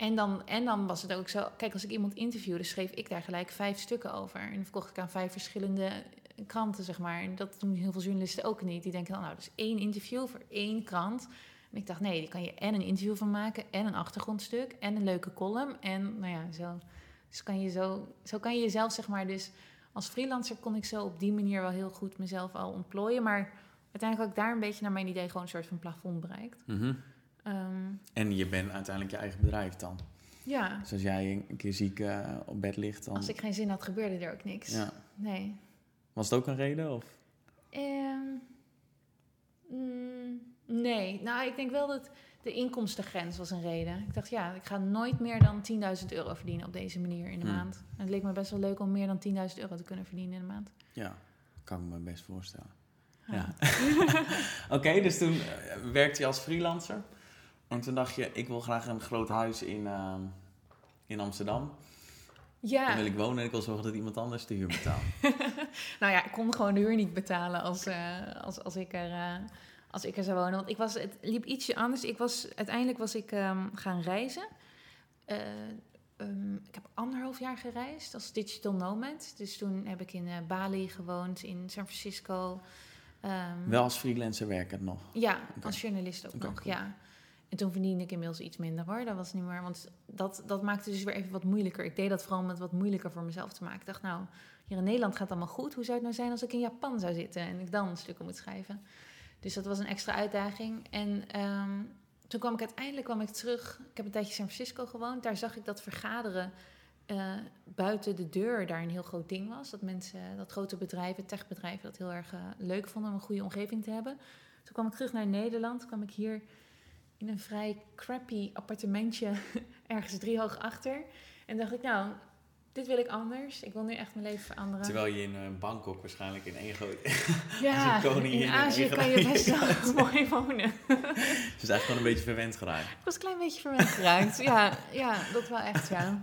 En 0.00 0.14
dan, 0.14 0.46
en 0.46 0.64
dan 0.64 0.86
was 0.86 1.02
het 1.02 1.12
ook 1.12 1.28
zo... 1.28 1.48
Kijk, 1.56 1.72
als 1.72 1.84
ik 1.84 1.90
iemand 1.90 2.14
interviewde, 2.14 2.62
schreef 2.62 2.90
ik 2.90 3.08
daar 3.08 3.22
gelijk 3.22 3.50
vijf 3.50 3.78
stukken 3.78 4.14
over. 4.14 4.40
En 4.40 4.62
verkocht 4.62 4.90
ik 4.90 4.98
aan 4.98 5.10
vijf 5.10 5.32
verschillende 5.32 5.90
kranten, 6.46 6.84
zeg 6.84 6.98
maar. 6.98 7.22
En 7.22 7.34
dat 7.34 7.56
doen 7.58 7.74
heel 7.74 7.92
veel 7.92 8.00
journalisten 8.00 8.44
ook 8.44 8.62
niet. 8.62 8.82
Die 8.82 8.92
denken 8.92 9.12
dan, 9.12 9.22
nou, 9.22 9.34
dus 9.34 9.50
één 9.54 9.78
interview 9.78 10.26
voor 10.26 10.40
één 10.48 10.84
krant. 10.84 11.28
En 11.70 11.78
ik 11.78 11.86
dacht, 11.86 12.00
nee, 12.00 12.20
die 12.20 12.28
kan 12.28 12.42
je 12.42 12.54
en 12.54 12.74
een 12.74 12.82
interview 12.82 13.16
van 13.16 13.30
maken... 13.30 13.64
en 13.70 13.86
een 13.86 13.94
achtergrondstuk 13.94 14.76
en 14.80 14.96
een 14.96 15.04
leuke 15.04 15.32
column. 15.32 15.76
En 15.80 16.18
nou 16.18 16.32
ja, 16.32 16.52
zo, 16.52 16.78
dus 17.28 17.42
kan 17.42 17.60
je 17.60 17.68
zo, 17.68 18.14
zo 18.24 18.38
kan 18.38 18.54
je 18.54 18.60
jezelf, 18.60 18.92
zeg 18.92 19.08
maar... 19.08 19.26
Dus 19.26 19.50
als 19.92 20.06
freelancer 20.06 20.56
kon 20.56 20.74
ik 20.74 20.84
zo 20.84 21.04
op 21.04 21.20
die 21.20 21.32
manier 21.32 21.60
wel 21.60 21.70
heel 21.70 21.90
goed 21.90 22.18
mezelf 22.18 22.54
al 22.54 22.72
ontplooien. 22.72 23.22
Maar 23.22 23.52
uiteindelijk 23.90 24.18
had 24.18 24.28
ik 24.28 24.44
daar 24.44 24.52
een 24.52 24.60
beetje 24.60 24.82
naar 24.82 24.92
mijn 24.92 25.08
idee... 25.08 25.26
gewoon 25.26 25.42
een 25.42 25.48
soort 25.48 25.66
van 25.66 25.78
plafond 25.78 26.20
bereikt. 26.20 26.66
Mhm. 26.66 26.92
Ehm, 27.50 27.92
En 28.12 28.36
je 28.36 28.46
bent 28.46 28.70
uiteindelijk 28.70 29.14
je 29.14 29.20
eigen 29.20 29.40
bedrijf 29.40 29.74
dan. 29.76 29.98
ja, 30.44 30.78
Dus 30.78 30.92
als 30.92 31.02
jij 31.02 31.44
een 31.48 31.56
keer 31.56 31.72
ziek 31.72 32.00
eh, 32.00 32.36
op 32.46 32.60
bed 32.60 32.76
ligt, 32.76 33.04
dan... 33.04 33.16
als 33.16 33.28
ik 33.28 33.40
geen 33.40 33.54
zin 33.54 33.68
had, 33.70 33.82
gebeurde 33.82 34.24
er 34.24 34.32
ook 34.32 34.44
niks. 34.44 34.72
Ja. 34.72 34.92
Nee. 35.14 35.56
Was 36.12 36.30
het 36.30 36.38
ook 36.38 36.46
een 36.46 36.56
reden? 36.56 36.94
Of? 36.94 37.04
Ehm, 37.70 38.18
mm, 39.68 40.40
nee, 40.66 41.20
nou 41.22 41.46
ik 41.46 41.56
denk 41.56 41.70
wel 41.70 41.86
dat 41.86 42.10
de 42.42 42.52
inkomstengrens 42.52 43.36
was 43.38 43.50
een 43.50 43.60
reden. 43.60 43.98
Ik 44.08 44.14
dacht, 44.14 44.30
ja, 44.30 44.52
ik 44.54 44.64
ga 44.64 44.76
nooit 44.78 45.20
meer 45.20 45.38
dan 45.42 45.62
10.000 45.62 46.12
euro 46.12 46.34
verdienen 46.34 46.66
op 46.66 46.72
deze 46.72 47.00
manier 47.00 47.30
in 47.30 47.40
de 47.40 47.46
Hmm. 47.46 47.54
maand. 47.56 47.76
En 47.96 48.00
het 48.00 48.08
leek 48.10 48.22
me 48.22 48.32
best 48.32 48.50
wel 48.50 48.60
leuk 48.60 48.80
om 48.80 48.90
meer 48.92 49.06
dan 49.06 49.18
10.000 49.18 49.58
euro 49.60 49.76
te 49.76 49.82
kunnen 49.82 50.04
verdienen 50.04 50.34
in 50.34 50.40
de 50.40 50.46
maand. 50.46 50.70
Ja, 50.92 51.16
kan 51.64 51.80
ik 51.80 51.86
me 51.88 51.98
best 51.98 52.24
voorstellen. 52.24 52.70
Ja. 53.26 53.54
Ja. 53.60 54.24
Oké, 54.76 55.00
dus 55.00 55.18
toen 55.18 55.32
eh, 55.32 55.76
werkte 55.92 56.20
je 56.20 56.26
als 56.26 56.38
freelancer. 56.38 57.02
En 57.70 57.80
toen 57.80 57.94
dacht 57.94 58.14
je, 58.14 58.30
ik 58.32 58.48
wil 58.48 58.60
graag 58.60 58.86
een 58.86 59.00
groot 59.00 59.28
huis 59.28 59.62
in, 59.62 59.86
ehm, 59.86 60.20
in 61.06 61.20
Amsterdam. 61.20 61.72
Ja, 62.60 62.86
Dan 62.86 62.96
wil 62.96 63.04
ik 63.04 63.16
wonen 63.16 63.38
en 63.38 63.44
ik 63.44 63.50
wil 63.50 63.62
zorgen 63.62 63.84
dat 63.84 63.94
iemand 63.94 64.16
anders 64.16 64.46
de 64.46 64.54
huur 64.54 64.66
betaalt. 64.66 65.02
nou 66.00 66.12
ja, 66.12 66.24
ik 66.24 66.32
kon 66.32 66.54
gewoon 66.54 66.74
de 66.74 66.80
huur 66.80 66.94
niet 66.94 67.14
betalen 67.14 67.62
als, 67.62 67.86
eh, 67.86 68.32
als, 68.40 68.62
als, 68.62 68.76
ik 68.76 68.92
er, 68.92 69.10
eh, 69.10 69.34
als 69.90 70.04
ik 70.04 70.16
er 70.16 70.24
zou 70.24 70.38
wonen. 70.38 70.52
Want 70.52 70.68
ik 70.68 70.76
was, 70.76 70.94
het 70.94 71.16
liep 71.20 71.44
ietsje 71.44 71.76
anders. 71.76 72.04
Ik 72.04 72.18
was, 72.18 72.48
uiteindelijk 72.54 72.98
was 72.98 73.14
ik 73.14 73.32
ehm, 73.32 73.66
gaan 73.74 74.00
reizen. 74.00 74.48
Eh, 75.24 75.38
ehm, 76.16 76.54
ik 76.54 76.74
heb 76.74 76.88
anderhalf 76.94 77.38
jaar 77.38 77.58
gereisd 77.58 78.14
als 78.14 78.32
digital 78.32 78.72
nomad. 78.72 79.34
Dus 79.36 79.58
toen 79.58 79.86
heb 79.86 80.00
ik 80.00 80.12
in 80.12 80.28
Bali 80.46 80.88
gewoond, 80.88 81.42
in 81.42 81.70
San 81.70 81.84
Francisco. 81.84 82.60
Wel 83.66 83.82
als 83.82 83.96
freelancer 83.96 84.46
werken 84.46 84.84
nog. 84.84 85.00
Ja, 85.12 85.40
als 85.62 85.80
journalist 85.80 86.26
ook 86.26 86.34
nog, 86.34 86.54
cool. 86.54 86.74
ja. 86.74 86.94
En 87.50 87.56
toen 87.56 87.72
verdiende 87.72 88.02
ik 88.02 88.12
inmiddels 88.12 88.40
iets 88.40 88.56
minder 88.56 88.84
hoor. 88.84 89.04
Dat 89.04 89.16
was 89.16 89.32
niet 89.32 89.44
meer, 89.44 89.62
want 89.62 89.88
dat, 90.06 90.42
dat 90.46 90.62
maakte 90.62 90.90
dus 90.90 91.02
weer 91.02 91.14
even 91.14 91.32
wat 91.32 91.44
moeilijker. 91.44 91.84
Ik 91.84 91.96
deed 91.96 92.08
dat 92.08 92.22
vooral 92.22 92.40
om 92.40 92.48
het 92.48 92.58
wat 92.58 92.72
moeilijker 92.72 93.10
voor 93.10 93.22
mezelf 93.22 93.52
te 93.52 93.64
maken. 93.64 93.80
Ik 93.80 93.86
dacht, 93.86 94.02
nou, 94.02 94.24
hier 94.66 94.78
in 94.78 94.84
Nederland 94.84 95.12
gaat 95.12 95.28
het 95.28 95.30
allemaal 95.30 95.54
goed. 95.54 95.74
Hoe 95.74 95.84
zou 95.84 95.96
het 95.96 96.02
nou 96.02 96.14
zijn 96.14 96.30
als 96.30 96.42
ik 96.42 96.52
in 96.52 96.60
Japan 96.60 97.00
zou 97.00 97.14
zitten 97.14 97.42
en 97.42 97.60
ik 97.60 97.70
dan 97.70 97.96
stukken 97.96 98.24
moet 98.24 98.36
schrijven? 98.36 98.82
Dus 99.40 99.54
dat 99.54 99.64
was 99.64 99.78
een 99.78 99.86
extra 99.86 100.14
uitdaging. 100.14 100.86
En 100.90 101.28
ehm, 101.28 101.82
toen 102.26 102.40
kwam 102.40 102.54
ik 102.54 102.60
uiteindelijk 102.60 103.06
kwam 103.06 103.20
ik 103.20 103.28
terug. 103.28 103.80
Ik 103.90 103.96
heb 103.96 104.06
een 104.06 104.12
tijdje 104.12 104.30
in 104.30 104.36
San 104.36 104.50
Francisco 104.50 104.86
gewoond. 104.86 105.22
Daar 105.22 105.36
zag 105.36 105.56
ik 105.56 105.64
dat 105.64 105.82
vergaderen 105.82 106.52
eh, 107.06 107.34
buiten 107.64 108.16
de 108.16 108.28
deur 108.28 108.66
daar 108.66 108.82
een 108.82 108.90
heel 108.90 109.02
groot 109.02 109.28
ding 109.28 109.48
was. 109.48 109.70
Dat 109.70 109.82
mensen, 109.82 110.36
dat 110.36 110.50
grote 110.50 110.76
bedrijven, 110.76 111.26
techbedrijven, 111.26 111.82
dat 111.82 111.96
heel 111.96 112.12
erg 112.12 112.32
eh, 112.32 112.40
leuk 112.58 112.88
vonden 112.88 113.10
om 113.10 113.16
een 113.16 113.22
goede 113.22 113.42
omgeving 113.42 113.84
te 113.84 113.90
hebben. 113.90 114.16
Toen 114.62 114.72
kwam 114.72 114.86
ik 114.86 114.92
terug 114.92 115.12
naar 115.12 115.26
Nederland. 115.26 115.86
kwam 115.86 116.02
ik 116.02 116.10
hier 116.10 116.42
in 117.20 117.28
een 117.28 117.38
vrij 117.38 117.76
crappy 117.96 118.50
appartementje 118.52 119.32
ergens 119.86 120.18
driehoog 120.18 120.58
achter. 120.58 121.02
En 121.46 121.56
dacht 121.56 121.72
ik, 121.72 121.82
nou, 121.82 122.12
dit 122.72 122.86
wil 122.86 122.98
ik 122.98 123.06
anders. 123.06 123.62
Ik 123.62 123.72
wil 123.72 123.82
nu 123.82 123.94
echt 123.94 124.14
mijn 124.14 124.26
leven 124.26 124.44
veranderen. 124.44 124.84
Terwijl 124.84 125.06
je 125.06 125.22
in 125.22 125.34
eh, 125.34 125.40
Bangkok 125.58 126.00
waarschijnlijk 126.00 126.44
in 126.44 126.56
één 126.56 126.74
groot... 126.74 126.96
ja, 127.62 128.02
in 128.22 128.48
Azië 128.48 128.88
kan 128.88 129.08
je 129.10 129.28
best 129.28 129.46
wel 129.46 129.94
mooi 129.94 130.28
wonen. 130.28 130.72
Dus 130.86 131.68
eigenlijk 131.68 131.80
gewoon 131.80 131.96
een 131.96 132.02
beetje 132.02 132.24
verwend 132.24 132.56
geraakt. 132.56 132.90
Ik 132.90 133.04
was 133.04 133.14
een 133.14 133.20
klein 133.20 133.38
beetje 133.38 133.60
verwend 133.60 133.88
geraakt. 133.88 134.42
Ja, 134.42 134.78
ja, 134.92 135.16
dat 135.32 135.48
wel 135.48 135.58
echt, 135.58 135.88
ja. 135.88 136.18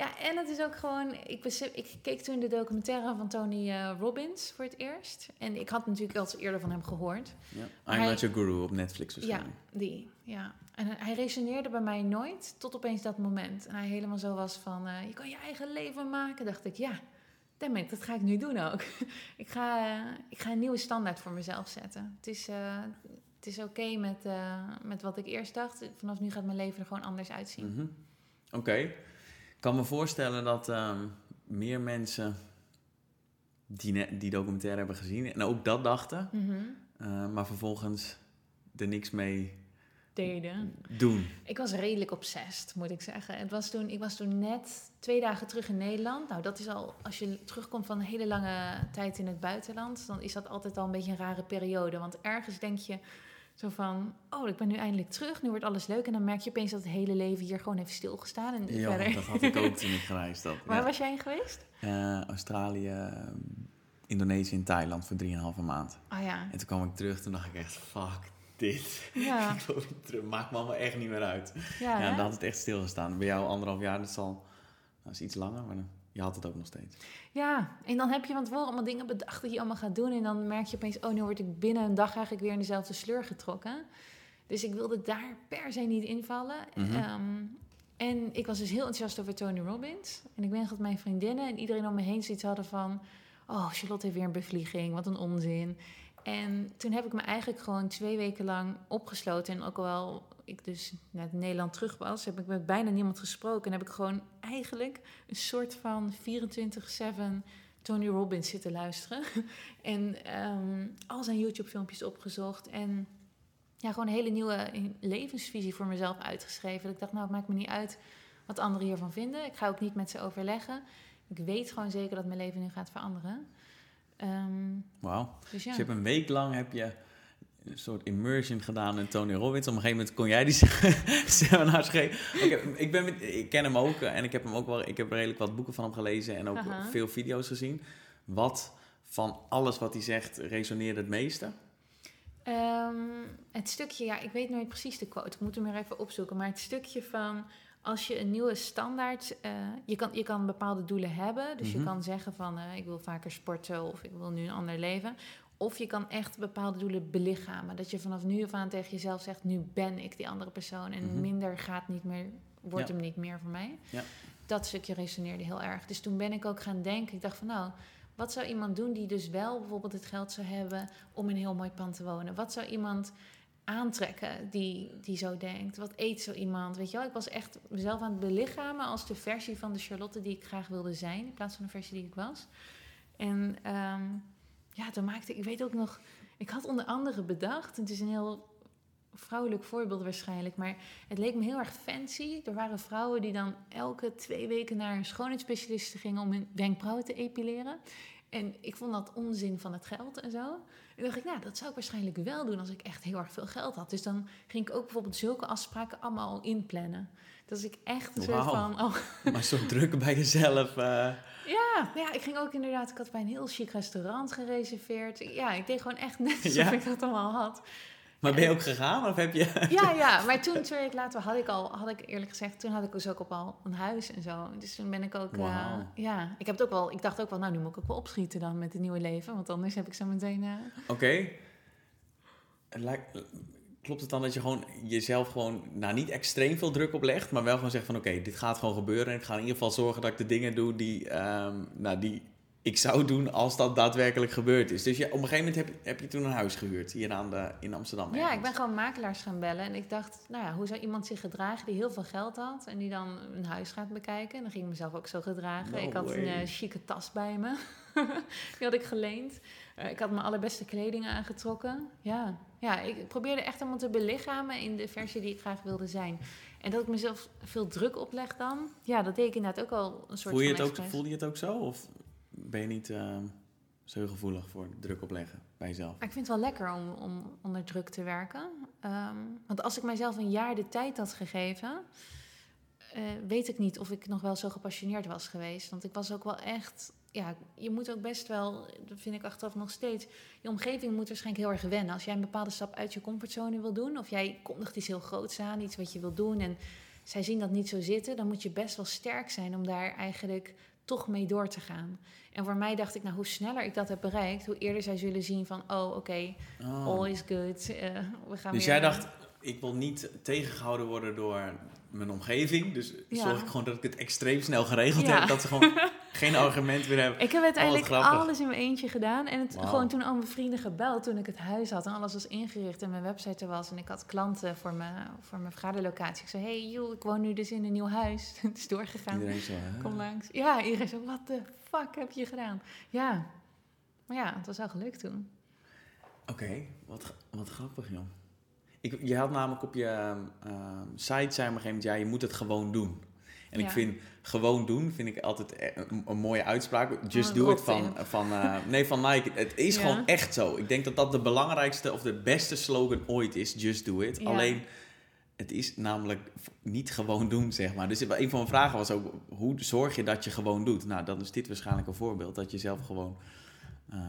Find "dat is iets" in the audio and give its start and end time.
75.02-75.34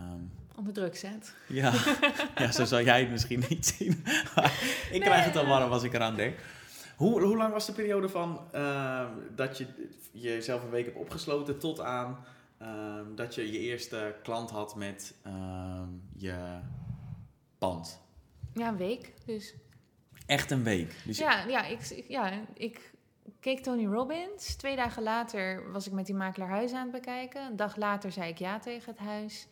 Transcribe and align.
Onder 0.56 0.73
druk 0.73 0.95
zet. 0.95 1.34
ja, 1.47 1.73
ja, 2.38 2.51
zo 2.51 2.65
zou 2.65 2.84
jij 2.84 2.99
het 2.99 3.10
misschien 3.12 3.43
niet 3.49 3.65
zien. 3.77 4.04
Ik 4.91 5.01
krijg 5.01 5.25
het 5.25 5.36
al 5.38 5.45
warm 5.45 5.71
als 5.71 5.84
ik 5.84 5.93
eraan 5.93 6.15
denk. 6.15 6.36
Hoe, 7.01 7.21
hoe 7.21 7.37
lang 7.37 7.53
was 7.53 7.65
de 7.65 7.71
periode 7.73 8.09
van 8.09 8.41
eh, 8.51 9.05
dat 9.35 9.57
je 9.57 9.67
jezelf 10.11 10.63
een 10.63 10.69
week 10.69 10.85
hebt 10.85 10.97
opgesloten 10.97 11.59
tot 11.59 11.79
aan 11.79 12.17
eh, 12.57 12.99
dat 13.15 13.35
je 13.35 13.51
je 13.51 13.59
eerste 13.59 14.15
klant 14.23 14.49
had 14.49 14.75
met 14.75 15.13
eh, 15.21 15.81
je 16.15 16.59
pand? 17.57 18.01
Ja, 18.53 18.67
een 18.67 18.77
week. 18.77 19.13
Dus 19.25 19.53
Echt 20.25 20.51
een 20.51 20.63
week. 20.63 20.95
Dus 21.05 21.17
ja, 21.17 21.45
ja, 21.47 21.65
ik- 21.65 22.05
ja, 22.07 22.31
ik 22.53 22.91
keek 23.39 23.63
Tony 23.63 23.85
Robbins. 23.85 24.55
Twee 24.55 24.75
dagen 24.75 25.03
later 25.03 25.71
was 25.71 25.87
ik 25.87 25.93
met 25.93 26.05
die 26.05 26.15
makelaar 26.15 26.49
huis 26.49 26.73
aan 26.73 26.81
het 26.81 26.91
bekijken. 26.91 27.45
Een 27.45 27.55
dag 27.55 27.75
later 27.75 28.11
zei 28.11 28.29
ik 28.29 28.37
ja 28.37 28.59
tegen 28.59 28.91
het 28.91 28.99
huis. 29.05 29.47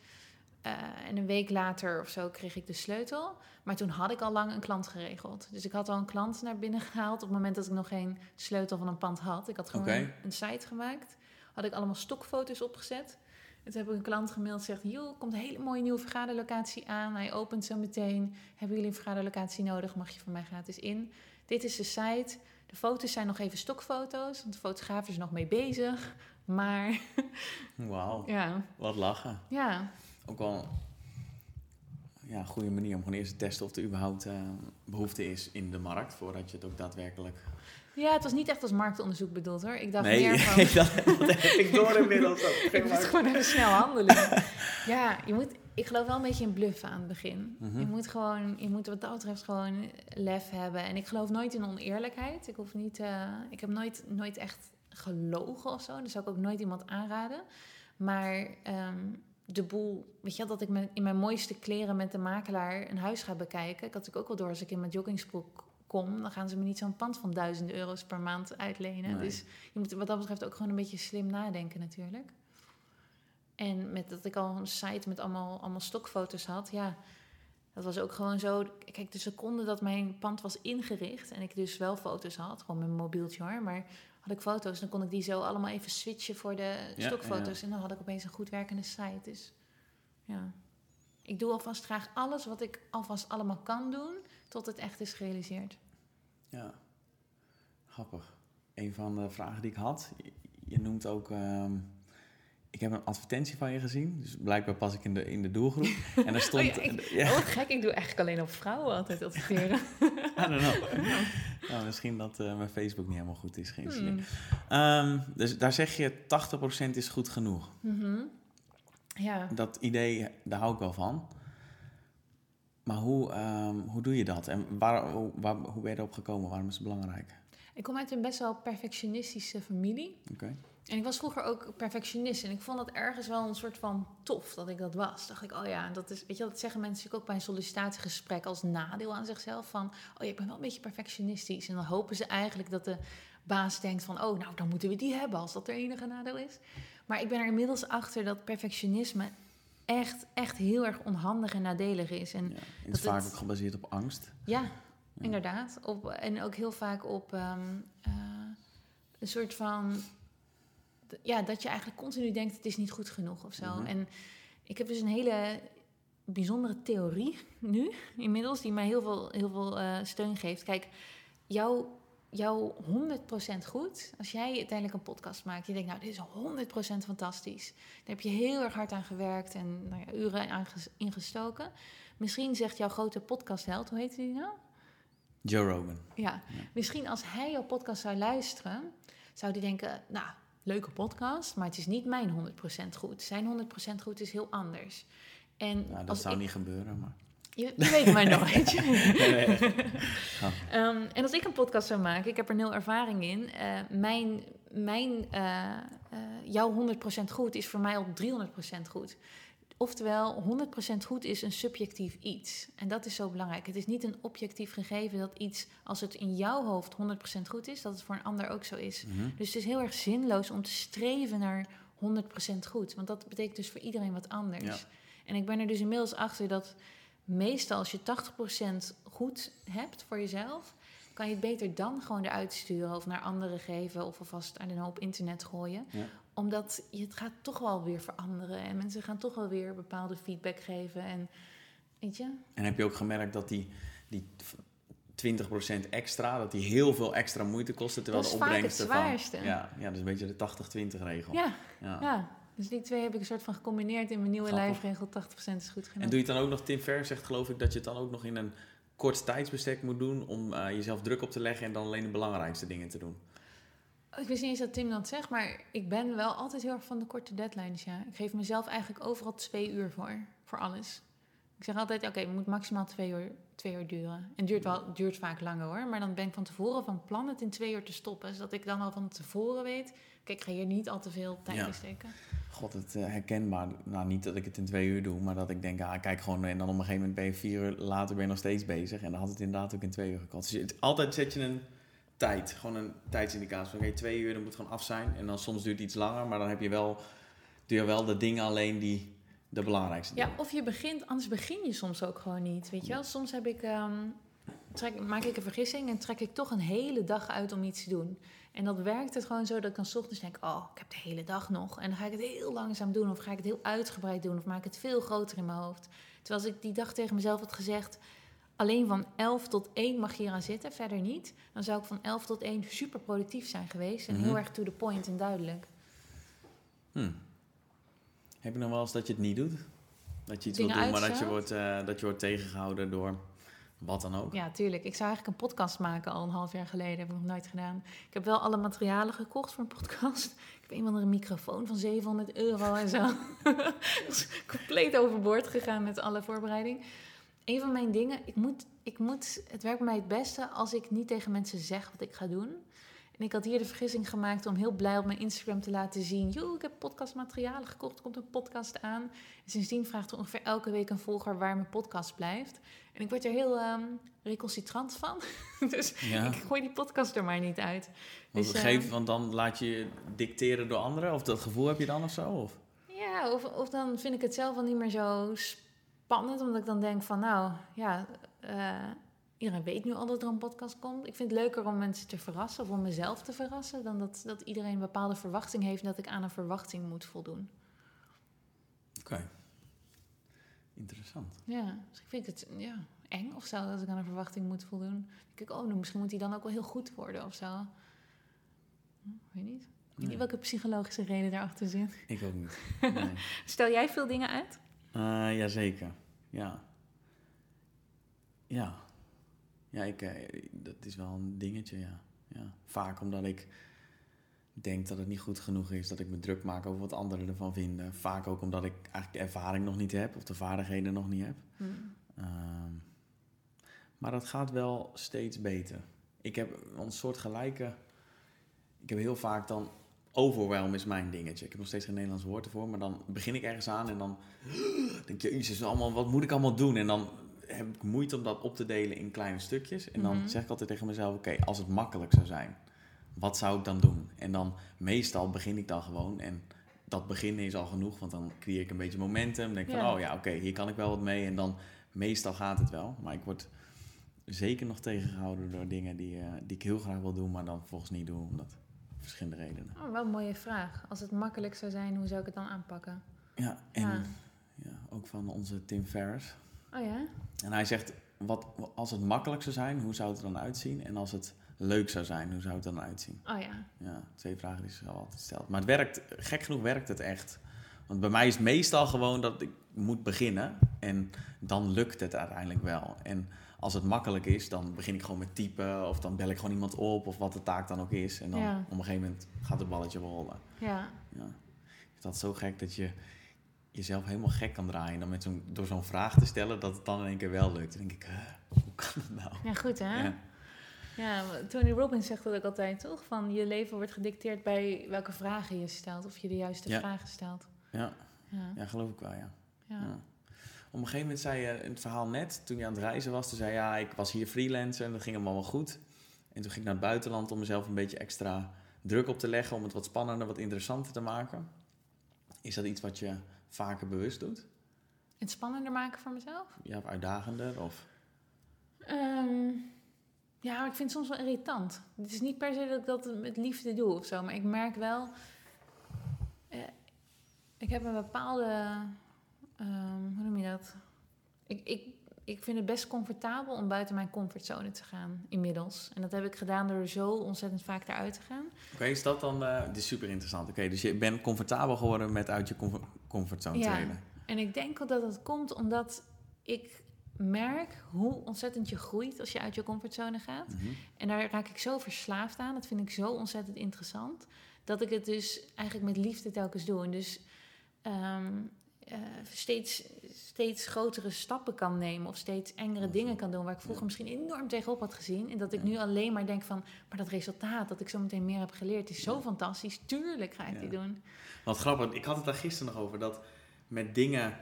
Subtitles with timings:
[0.62, 0.72] Eh,
[1.08, 3.36] en een week later of zo kreeg ik de sleutel.
[3.62, 5.48] Maar toen had ik al lang een klant geregeld.
[5.50, 7.88] Dus ik had al een klant naar binnen gehaald op het moment dat ik nog
[7.88, 9.48] geen sleutel van een pand had.
[9.48, 11.16] Ik had gewoon een site gemaakt.
[11.54, 13.18] Had ik allemaal stokfoto's opgezet.
[13.64, 14.82] En toen heb ik een klant gemaild zegt...
[14.82, 17.14] joh, komt een hele mooie nieuwe vergaderlocatie aan.
[17.14, 18.34] Hij opent zo meteen.
[18.54, 19.94] Hebben jullie een vergaderlocatie nodig?
[19.94, 21.12] Mag je van mij gratis in?
[21.46, 22.38] Dit is de site.
[22.66, 24.40] De foto's zijn nog even stokfoto's.
[24.42, 26.14] Want de fotograaf is nog mee bezig.
[26.44, 27.00] Maar
[27.74, 29.40] wauw, ja, wat lachen.
[29.48, 29.90] ja.
[30.30, 30.68] Ook wel
[32.20, 34.32] ja, een goede manier om gewoon eerst te testen of er überhaupt eh,
[34.84, 36.14] behoefte is in de markt.
[36.14, 37.36] Voordat je het ook daadwerkelijk
[37.94, 39.74] Ja, het was niet echt als marktonderzoek bedoeld hoor.
[39.74, 40.38] Ik dacht Nee, meer
[40.74, 40.84] van...
[41.26, 42.42] dat heb ik door inmiddels.
[42.44, 42.72] ook.
[42.72, 44.16] Ik moet gewoon even snel handelen.
[44.86, 47.56] ja, je moet, ik geloof wel een beetje in bluffen aan het begin.
[47.60, 47.78] Mhm.
[47.78, 50.82] Je moet gewoon, je moet wat dat betreft gewoon lef hebben.
[50.84, 52.48] En ik geloof nooit in oneerlijkheid.
[52.48, 56.00] Ik hoef niet, eh, ik heb nooit, nooit echt gelogen of zo.
[56.00, 57.40] Dat zou ik ook nooit iemand aanraden.
[57.96, 58.96] Maar ehm,
[59.52, 62.98] de boel, weet je dat ik me, in mijn mooiste kleren met de makelaar een
[62.98, 63.86] huis ga bekijken.
[63.86, 66.56] Ik had natuurlijk ook wel door als ik in mijn joggingsbroek kom, dan gaan ze
[66.56, 69.10] me niet zo'n pand van duizenden euro's per maand uitlenen.
[69.10, 69.24] Nee.
[69.24, 69.38] Dus
[69.72, 72.32] je moet wat dat betreft ook gewoon een beetje slim nadenken natuurlijk.
[73.54, 76.96] En met dat ik al een site met allemaal, allemaal stokfoto's had, ja,
[77.72, 78.66] dat was ook gewoon zo.
[78.92, 82.78] Kijk, de seconde dat mijn pand was ingericht en ik dus wel foto's had, gewoon
[82.78, 83.86] mijn mobieltje hoor, maar
[84.20, 87.62] had ik foto's, dan kon ik die zo allemaal even switchen voor de Ja, stokfoto's
[87.62, 89.20] en dan had ik opeens een goed werkende site.
[89.22, 89.52] Dus
[90.24, 90.52] ja,
[91.22, 94.14] ik doe alvast graag alles wat ik alvast allemaal kan doen,
[94.48, 95.78] tot het echt is gerealiseerd.
[96.48, 96.74] Ja,
[97.86, 98.38] grappig.
[98.74, 100.32] Een van de vragen die ik had, je,
[100.66, 101.78] je noemt ook, ehm,
[102.70, 105.50] ik heb een advertentie van je gezien, dus blijkbaar pas ik in de, in de
[105.50, 105.86] doelgroep.
[106.26, 108.50] En er stond, Oh ja, ik- ja, Oh, wat gek, ik doe eigenlijk alleen op
[108.50, 109.78] vrouwen altijd adverteren.
[110.44, 110.74] I don't know.
[111.68, 114.28] Nou, misschien dat eh, mijn Facebook niet helemaal goed is geïnstalleerd.
[114.68, 114.78] Hmm.
[114.78, 116.12] Ehm, dus daar zeg je
[116.90, 117.70] 80% is goed genoeg.
[117.80, 118.16] Mhm.
[119.14, 119.48] Ja.
[119.54, 121.28] Dat idee, daar hou ik wel van.
[122.84, 124.48] Maar hoe, ehm, hoe doe je dat?
[124.48, 126.48] En waar, hoe, waar, hoe ben je erop gekomen?
[126.50, 127.38] Waarom is het belangrijk?
[127.74, 130.16] Ik kom uit een best wel perfectionistische familie.
[130.32, 130.56] Oké.
[130.86, 132.44] En ik was vroeger ook perfectionist.
[132.44, 135.26] En ik vond het ergens wel een soort van tof dat ik dat was.
[135.26, 137.40] Dacht ik, oh ja, dat is, weet je, dat zeggen mensen natuurlijk ook bij een
[137.40, 139.70] sollicitatiegesprek als nadeel aan zichzelf.
[139.70, 141.68] Van, oh ja, ik ben wel een beetje perfectionistisch.
[141.68, 142.96] En dan hopen ze eigenlijk dat de
[143.42, 146.36] baas denkt van, oh, nou, dan moeten we die hebben als dat er enige nadeel
[146.36, 146.58] is.
[147.06, 149.30] Maar ik ben er inmiddels achter dat perfectionisme
[149.84, 152.34] echt, echt heel erg onhandig en nadelig is.
[152.34, 152.54] En Ja.
[152.54, 154.30] Het Dat is vaak ook gebaseerd op angst.
[154.44, 154.70] ja,
[155.20, 155.78] inderdaad.
[155.82, 157.60] Op, en ook heel vaak op ehm,
[158.00, 158.12] eh,
[159.18, 160.02] een soort van.
[161.22, 163.74] Ja, dat je eigenlijk continu denkt: het is niet goed genoeg of zo.
[163.74, 163.86] Mhm.
[163.86, 164.08] En
[164.62, 165.60] ik heb dus een hele
[166.24, 170.62] bijzondere theorie nu, inmiddels, die mij heel veel, heel veel eh, steun geeft.
[170.62, 170.88] Kijk,
[171.46, 171.98] jouw,
[172.30, 176.20] jouw 100% goed, als jij uiteindelijk een podcast maakt, je denkt: nou, dit is
[176.94, 177.72] 100% fantastisch.
[177.74, 181.72] Daar heb je heel erg hard aan gewerkt en nou ja, uren aan ges- ingestoken.
[182.16, 184.52] Misschien zegt jouw grote podcastheld, hoe heet die nou?
[185.42, 185.98] Joe Rogan.
[186.14, 186.42] Ja,
[186.74, 188.92] misschien als hij jouw podcast zou luisteren,
[189.34, 190.26] zou hij denken, nou,
[190.70, 193.22] leuke podcast, maar het is niet mijn 100% goed.
[193.22, 195.06] Zijn 100% goed is heel anders.
[195.56, 197.12] En Nou, dat zou ik, niet gebeuren, maar...
[197.50, 198.74] je, je weet maar nooit.
[199.18, 199.58] Nee, nee.
[200.70, 203.80] Ehm, en als ik een podcast zou maken, ik heb er nul ervaring in, eh,
[203.88, 205.76] mijn, mijn, eh,
[206.44, 209.16] jouw 100% goed is voor mij al 300% goed.
[209.82, 210.42] Oftewel,
[210.94, 212.68] 100% goed is een subjectief iets.
[212.74, 213.66] En dat is zo belangrijk.
[213.66, 216.94] Het is niet een objectief gegeven dat iets, als het in jouw hoofd
[217.38, 219.04] 100% goed is, dat het voor een ander ook zo is.
[219.04, 219.28] Mhm.
[219.36, 222.94] Dus het is heel erg zinloos om te streven naar 100% goed.
[222.94, 224.64] Want dat betekent dus voor iedereen wat anders.
[224.64, 224.88] Ja.
[225.24, 226.74] En ik ben er dus inmiddels achter dat
[227.24, 230.74] meestal als je 80% goed hebt voor jezelf,
[231.20, 234.70] kan je het beter dan gewoon eruit sturen of naar anderen geven of alvast aan
[234.70, 235.86] een hoop internet gooien.
[235.90, 236.04] Ja.
[236.34, 240.16] Omdat je, het gaat toch wel weer veranderen en mensen gaan toch wel weer bepaalde
[240.16, 241.02] feedback geven.
[241.02, 241.28] En
[241.98, 242.30] weet je?
[242.54, 243.68] En heb je ook gemerkt dat die,
[244.08, 244.26] die
[245.84, 248.62] 20% extra, dat die heel veel extra moeite kosten, terwijl Dat is de vaak het
[248.64, 249.36] opbrengsten zwaarste.
[249.36, 249.46] van...
[249.46, 251.32] Ja, ja, dat is een beetje de 80-20 regel.
[251.34, 251.98] Ja, Ja.
[252.00, 252.28] ja.
[252.54, 254.82] Dus die twee heb ik een soort van gecombineerd in mijn nieuwe Grappig.
[254.82, 255.08] lijfregel.
[255.52, 256.04] 80% is goed genoeg.
[256.04, 257.84] En doe je het dan ook nog, Tim Ver zegt geloof ik, dat je het
[257.88, 258.52] dan ook nog in een
[259.00, 262.08] kort tijdsbestek moet doen om eh, jezelf druk op te leggen en dan alleen de
[262.08, 263.16] belangrijkste dingen te doen.
[264.16, 266.84] Ik wist niet eens dat Tim dat zegt, maar ik ben wel altijd heel erg
[266.84, 268.04] van de korte deadlines, ja.
[268.08, 271.02] Ik geef mezelf eigenlijk overal twee uur voor, voor alles.
[271.58, 274.32] Ik zeg altijd, oké, het moet maximaal twee uur, twee uur duren.
[274.36, 277.28] En duurt, wel, duurt vaak langer hoor, maar dan ben ik van tevoren van plan
[277.28, 278.34] het in twee uur te stoppen.
[278.34, 281.38] Zodat ik dan al van tevoren weet, kijk, ik ga hier niet al te veel
[281.42, 281.66] tijd Ja.
[281.66, 282.08] in steken.
[282.50, 283.68] God, het eh, herkenbaar.
[283.82, 286.20] Nou, niet dat ik het in twee uur doe, maar dat ik denk, ah, kijk
[286.20, 286.44] gewoon.
[286.44, 288.64] En dan op een gegeven moment ben je vier uur later ben je nog steeds
[288.64, 289.02] bezig.
[289.02, 290.50] En dan had het inderdaad ook in twee uur gekost.
[290.52, 291.60] Dus altijd zet je een
[292.16, 293.78] tijd, gewoon een tijdsindicatie.
[293.78, 295.14] Van, oké, twee uur, dan moet het gewoon af zijn.
[295.16, 296.96] En dan soms duurt het iets langer, maar dan heb je wel,
[297.66, 299.14] doe je wel de dingen alleen die
[299.48, 300.38] de belangrijkste Ja, dingen.
[300.40, 303.02] of je begint, anders begin je soms ook gewoon niet, weet je wel.
[303.02, 303.92] Soms heb ik, ehm,
[304.72, 307.84] trek, maak ik een vergissing en trek ik toch een hele dag uit om iets
[307.84, 308.18] te doen.
[308.52, 310.90] En dat werkt het gewoon zo dat ik dan 's ochtends denk, oh, ik heb
[310.90, 311.80] de hele dag nog.
[311.80, 314.38] En dan ga ik het heel langzaam doen of ga ik het heel uitgebreid doen
[314.38, 315.88] of maak ik het veel groter in mijn hoofd.
[316.22, 317.98] Terwijl als ik die dag tegen mezelf had gezegd,
[318.56, 321.34] alleen van 11 tot 1 mag je hier aan zitten, verder niet.
[321.52, 324.24] Dan zou ik van 11 tot 1 super productief zijn geweest en Mhm.
[324.24, 325.66] heel erg to the point en duidelijk.
[326.92, 327.10] Hm.
[328.40, 329.52] Heb je nog wel eens dat je het niet doet?
[330.24, 331.30] Dat je iets Dingen wil doen, maar dat je, uitstelt?
[331.30, 333.16] wordt, eh, dat je wordt tegengehouden door
[333.80, 334.32] wat dan ook?
[334.32, 334.84] Ja, tuurlijk.
[334.84, 336.98] Ik zou eigenlijk een podcast maken al een half jaar geleden.
[336.98, 337.82] Heb ik nog nooit gedaan.
[337.84, 340.24] Ik heb wel alle materialen gekocht voor een podcast.
[340.26, 343.10] Ik heb een of andere microfoon van 700 euro en zo.
[344.56, 346.84] Compleet overboord gegaan met alle voorbereiding.
[347.44, 350.90] Een van mijn dingen, ik moet, ik moet, het werkt mij het beste als ik
[350.90, 352.56] niet tegen mensen zeg wat ik ga doen.
[353.20, 356.02] En ik had hier de vergissing gemaakt om heel blij op mijn Instagram te laten
[356.02, 356.28] zien.
[356.28, 359.02] Joh, ik heb podcastmaterialen gekocht, er komt een podcast aan.
[359.44, 362.60] En sindsdien vraagt er ongeveer elke week een volger waar mijn podcast blijft.
[362.92, 363.82] En ik word er heel ehm
[364.22, 365.20] recalcitrant van.
[365.70, 366.26] dus Ja.
[366.26, 367.90] ik gooi die podcast er maar niet uit.
[368.30, 371.14] Want, Dus, eh, want dan laat je je dicteren door anderen?
[371.14, 372.30] Of dat gevoel heb je dan of zo?
[372.30, 372.58] Of?
[372.86, 376.40] Ja, of, of dan vind ik het zelf al niet meer zo spannend.
[376.40, 378.06] Omdat ik dan denk van, nou, ja,
[378.40, 378.90] eh,
[379.40, 381.06] iedereen weet nu al dat er een podcast komt.
[381.06, 383.82] Ik vind het leuker om mensen te verrassen of om mezelf te verrassen...
[383.82, 387.04] dan dat, dat iedereen een bepaalde verwachting heeft en dat ik aan een verwachting moet
[387.04, 387.50] voldoen.
[389.00, 389.30] Oké.
[390.74, 391.34] Interessant.
[391.44, 394.64] Ja, dus ik vind het ja, eng of zo, dat ik aan een verwachting moet
[394.64, 394.90] voldoen.
[394.90, 397.66] Dan denk ik, oh, misschien moet die dan ook wel heel goed worden of zo.
[399.02, 399.62] Hm, weet niet.
[399.62, 402.04] Ik weet niet welke psychologische reden daarachter zit.
[402.06, 402.58] Ik ook niet.
[402.94, 403.14] Nee.
[403.44, 404.58] Stel jij veel dingen uit?
[404.92, 405.92] Eh, jazeker.
[406.30, 406.64] Ja.
[408.46, 408.88] Ja.
[409.70, 412.00] Ja, ik, eh, dat is wel een dingetje, ja.
[412.28, 412.54] ja.
[412.64, 413.46] Vaak omdat ik
[414.52, 417.28] denk dat het niet goed genoeg is, dat ik me druk maak over wat anderen
[417.28, 417.94] ervan vinden.
[417.94, 421.24] Vaak ook omdat ik eigenlijk de ervaring nog niet heb of de vaardigheden nog niet
[421.24, 421.36] heb.
[421.56, 421.64] Hm.
[422.14, 422.72] Ehm,
[423.98, 425.80] maar dat gaat wel steeds beter.
[426.20, 427.74] Ik heb een soort gelijke.
[428.82, 429.70] Ik heb heel vaak dan.
[430.12, 431.44] Overwhelm is mijn dingetje.
[431.44, 432.68] Ik heb nog steeds geen Nederlands woord ervoor.
[432.68, 434.18] Maar dan begin ik ergens aan en dan.
[435.06, 436.76] Denk je, Jezus, allemaal, wat moet ik allemaal doen?
[436.76, 437.08] En dan
[437.56, 439.90] heb ik moeite om dat op te delen in kleine stukjes.
[439.90, 440.26] En dan Mhm.
[440.28, 442.56] zeg ik altijd tegen mezelf: Oké, als het makkelijk zou zijn,
[443.14, 444.10] wat zou ik dan doen?
[444.16, 446.20] En dan meestal begin ik dan gewoon.
[446.20, 446.42] En
[446.84, 449.44] dat beginnen is al genoeg, want dan creëer ik een beetje momentum.
[449.46, 449.80] Dan denk ik Ja.
[449.80, 451.26] van: Oh ja, oké, hier kan ik wel wat mee.
[451.26, 451.56] En dan
[451.92, 452.96] meestal gaat het wel.
[453.02, 453.48] Maar ik word
[454.24, 457.62] zeker nog tegengehouden door dingen die, eh, die ik heel graag wil doen, maar dan
[457.66, 458.56] volgens niet doe, omdat
[458.98, 459.74] verschillende redenen.
[459.84, 460.84] Oh, wel een mooie vraag.
[460.88, 463.02] Als het makkelijk zou zijn, hoe zou ik het dan aanpakken?
[463.34, 464.02] Ja, en Ja.
[464.54, 466.34] ja, ook van onze Tim Ferriss.
[466.74, 467.04] Oh ja?
[467.44, 470.84] En hij zegt, wat, als het makkelijk zou zijn, hoe zou het er dan uitzien?
[470.84, 473.20] En als het leuk zou zijn, hoe zou het dan uitzien?
[473.26, 473.66] Oh ja.
[473.78, 475.48] Ja, twee vragen die zich altijd stelt.
[475.48, 477.38] Maar het werkt, gek genoeg werkt het echt.
[477.86, 482.14] Want bij mij is het meestal gewoon dat ik moet beginnen en dan lukt het
[482.14, 482.96] uiteindelijk wel.
[483.02, 483.28] En
[483.58, 486.52] als het makkelijk is, dan begin ik gewoon met typen of dan bel ik gewoon
[486.54, 488.20] iemand op of wat de taak dan ook is.
[488.20, 488.58] En dan Ja.
[488.58, 490.36] op een gegeven moment gaat het balletje rollen.
[490.58, 490.88] Ja.
[491.08, 491.24] Ja.
[491.64, 492.90] Ik vind dat zo gek dat je
[493.80, 494.94] jezelf helemaal gek kan draaien.
[494.94, 497.30] En dan met zo'n, door zo'n vraag te stellen dat het dan in één keer
[497.30, 497.78] wel lukt.
[497.78, 498.18] Dan denk ik, huh,
[498.64, 499.34] hoe kan dat nou?
[499.44, 500.02] Ja, goed hè?
[500.02, 500.14] Ja.
[500.96, 503.04] Ja, Tony Robbins zegt dat ook altijd, toch?
[503.04, 506.06] Van je leven wordt gedicteerd bij welke vragen je stelt.
[506.06, 506.78] Of je de juiste Ja.
[506.78, 507.46] vragen stelt.
[507.70, 507.92] Ja,
[508.28, 508.52] Ja.
[508.56, 509.30] ja, geloof ik wel, ja.
[509.66, 509.80] ja.
[509.80, 509.98] Ja.
[510.70, 513.12] Op een gegeven moment zei je in het verhaal net, toen je aan het reizen
[513.12, 515.78] was, toen zei je, ja, ik was hier freelancer en dat ging allemaal wel goed.
[516.32, 518.50] En toen ging ik naar het buitenland om mezelf een beetje extra
[518.82, 521.48] druk op te leggen, om het wat spannender, wat interessanter te maken.
[522.40, 523.14] Is dat iets wat je
[523.50, 524.46] vaker bewust doet?
[525.18, 526.46] Het spannender maken voor mezelf?
[526.62, 527.60] Ja, of uitdagender?
[527.62, 527.86] Of...
[528.78, 529.48] Ehm,
[530.40, 531.82] ja, ik vind het soms wel irritant.
[531.96, 534.42] Het is niet per se dat ik dat met liefde doe of zo, maar ik
[534.42, 535.08] merk wel.
[536.48, 536.58] eh,
[537.56, 538.76] ik heb een bepaalde.
[539.56, 540.74] ehm, hoe noem je dat?
[541.46, 541.82] Ik, ik,
[542.24, 545.90] ik vind het best comfortabel om buiten mijn comfortzone te gaan, inmiddels.
[545.94, 548.44] En dat heb ik gedaan door zo ontzettend vaak eruit te gaan.
[548.74, 549.44] Oké, is dat dan...
[549.44, 550.48] eh dit is super interessant.
[550.50, 553.74] Oké, dus je bent comfortabel geworden met uit je comfort, comfortzone Ja.
[553.74, 554.00] treden.
[554.26, 556.02] En ik denk dat het komt omdat
[556.42, 556.82] ik
[557.16, 560.48] merk hoe ontzettend je groeit als je uit je comfortzone gaat.
[560.48, 560.66] Mhm.
[560.96, 562.54] En daar raak ik zo verslaafd aan.
[562.54, 564.26] Dat vind ik zo ontzettend interessant.
[564.64, 566.84] Dat ik het dus eigenlijk met liefde telkens doe.
[566.84, 567.20] En dus
[567.82, 568.32] ehm,
[568.90, 568.98] eh,
[569.32, 569.82] steeds,
[570.14, 572.08] steeds grotere stappen kan nemen.
[572.08, 573.44] Of steeds engere dingen kan doen.
[573.44, 575.30] Waar ik vroeger misschien enorm tegenop had gezien.
[575.30, 576.64] En dat ik nu alleen maar denk van...
[576.88, 579.80] Maar dat resultaat dat ik zo meteen meer heb geleerd is zo fantastisch.
[579.86, 581.02] Tuurlijk ga ik die doen.
[581.44, 582.98] Wat grappig, ik had het daar gisteren nog over.
[582.98, 583.20] Dat
[583.68, 584.36] met dingen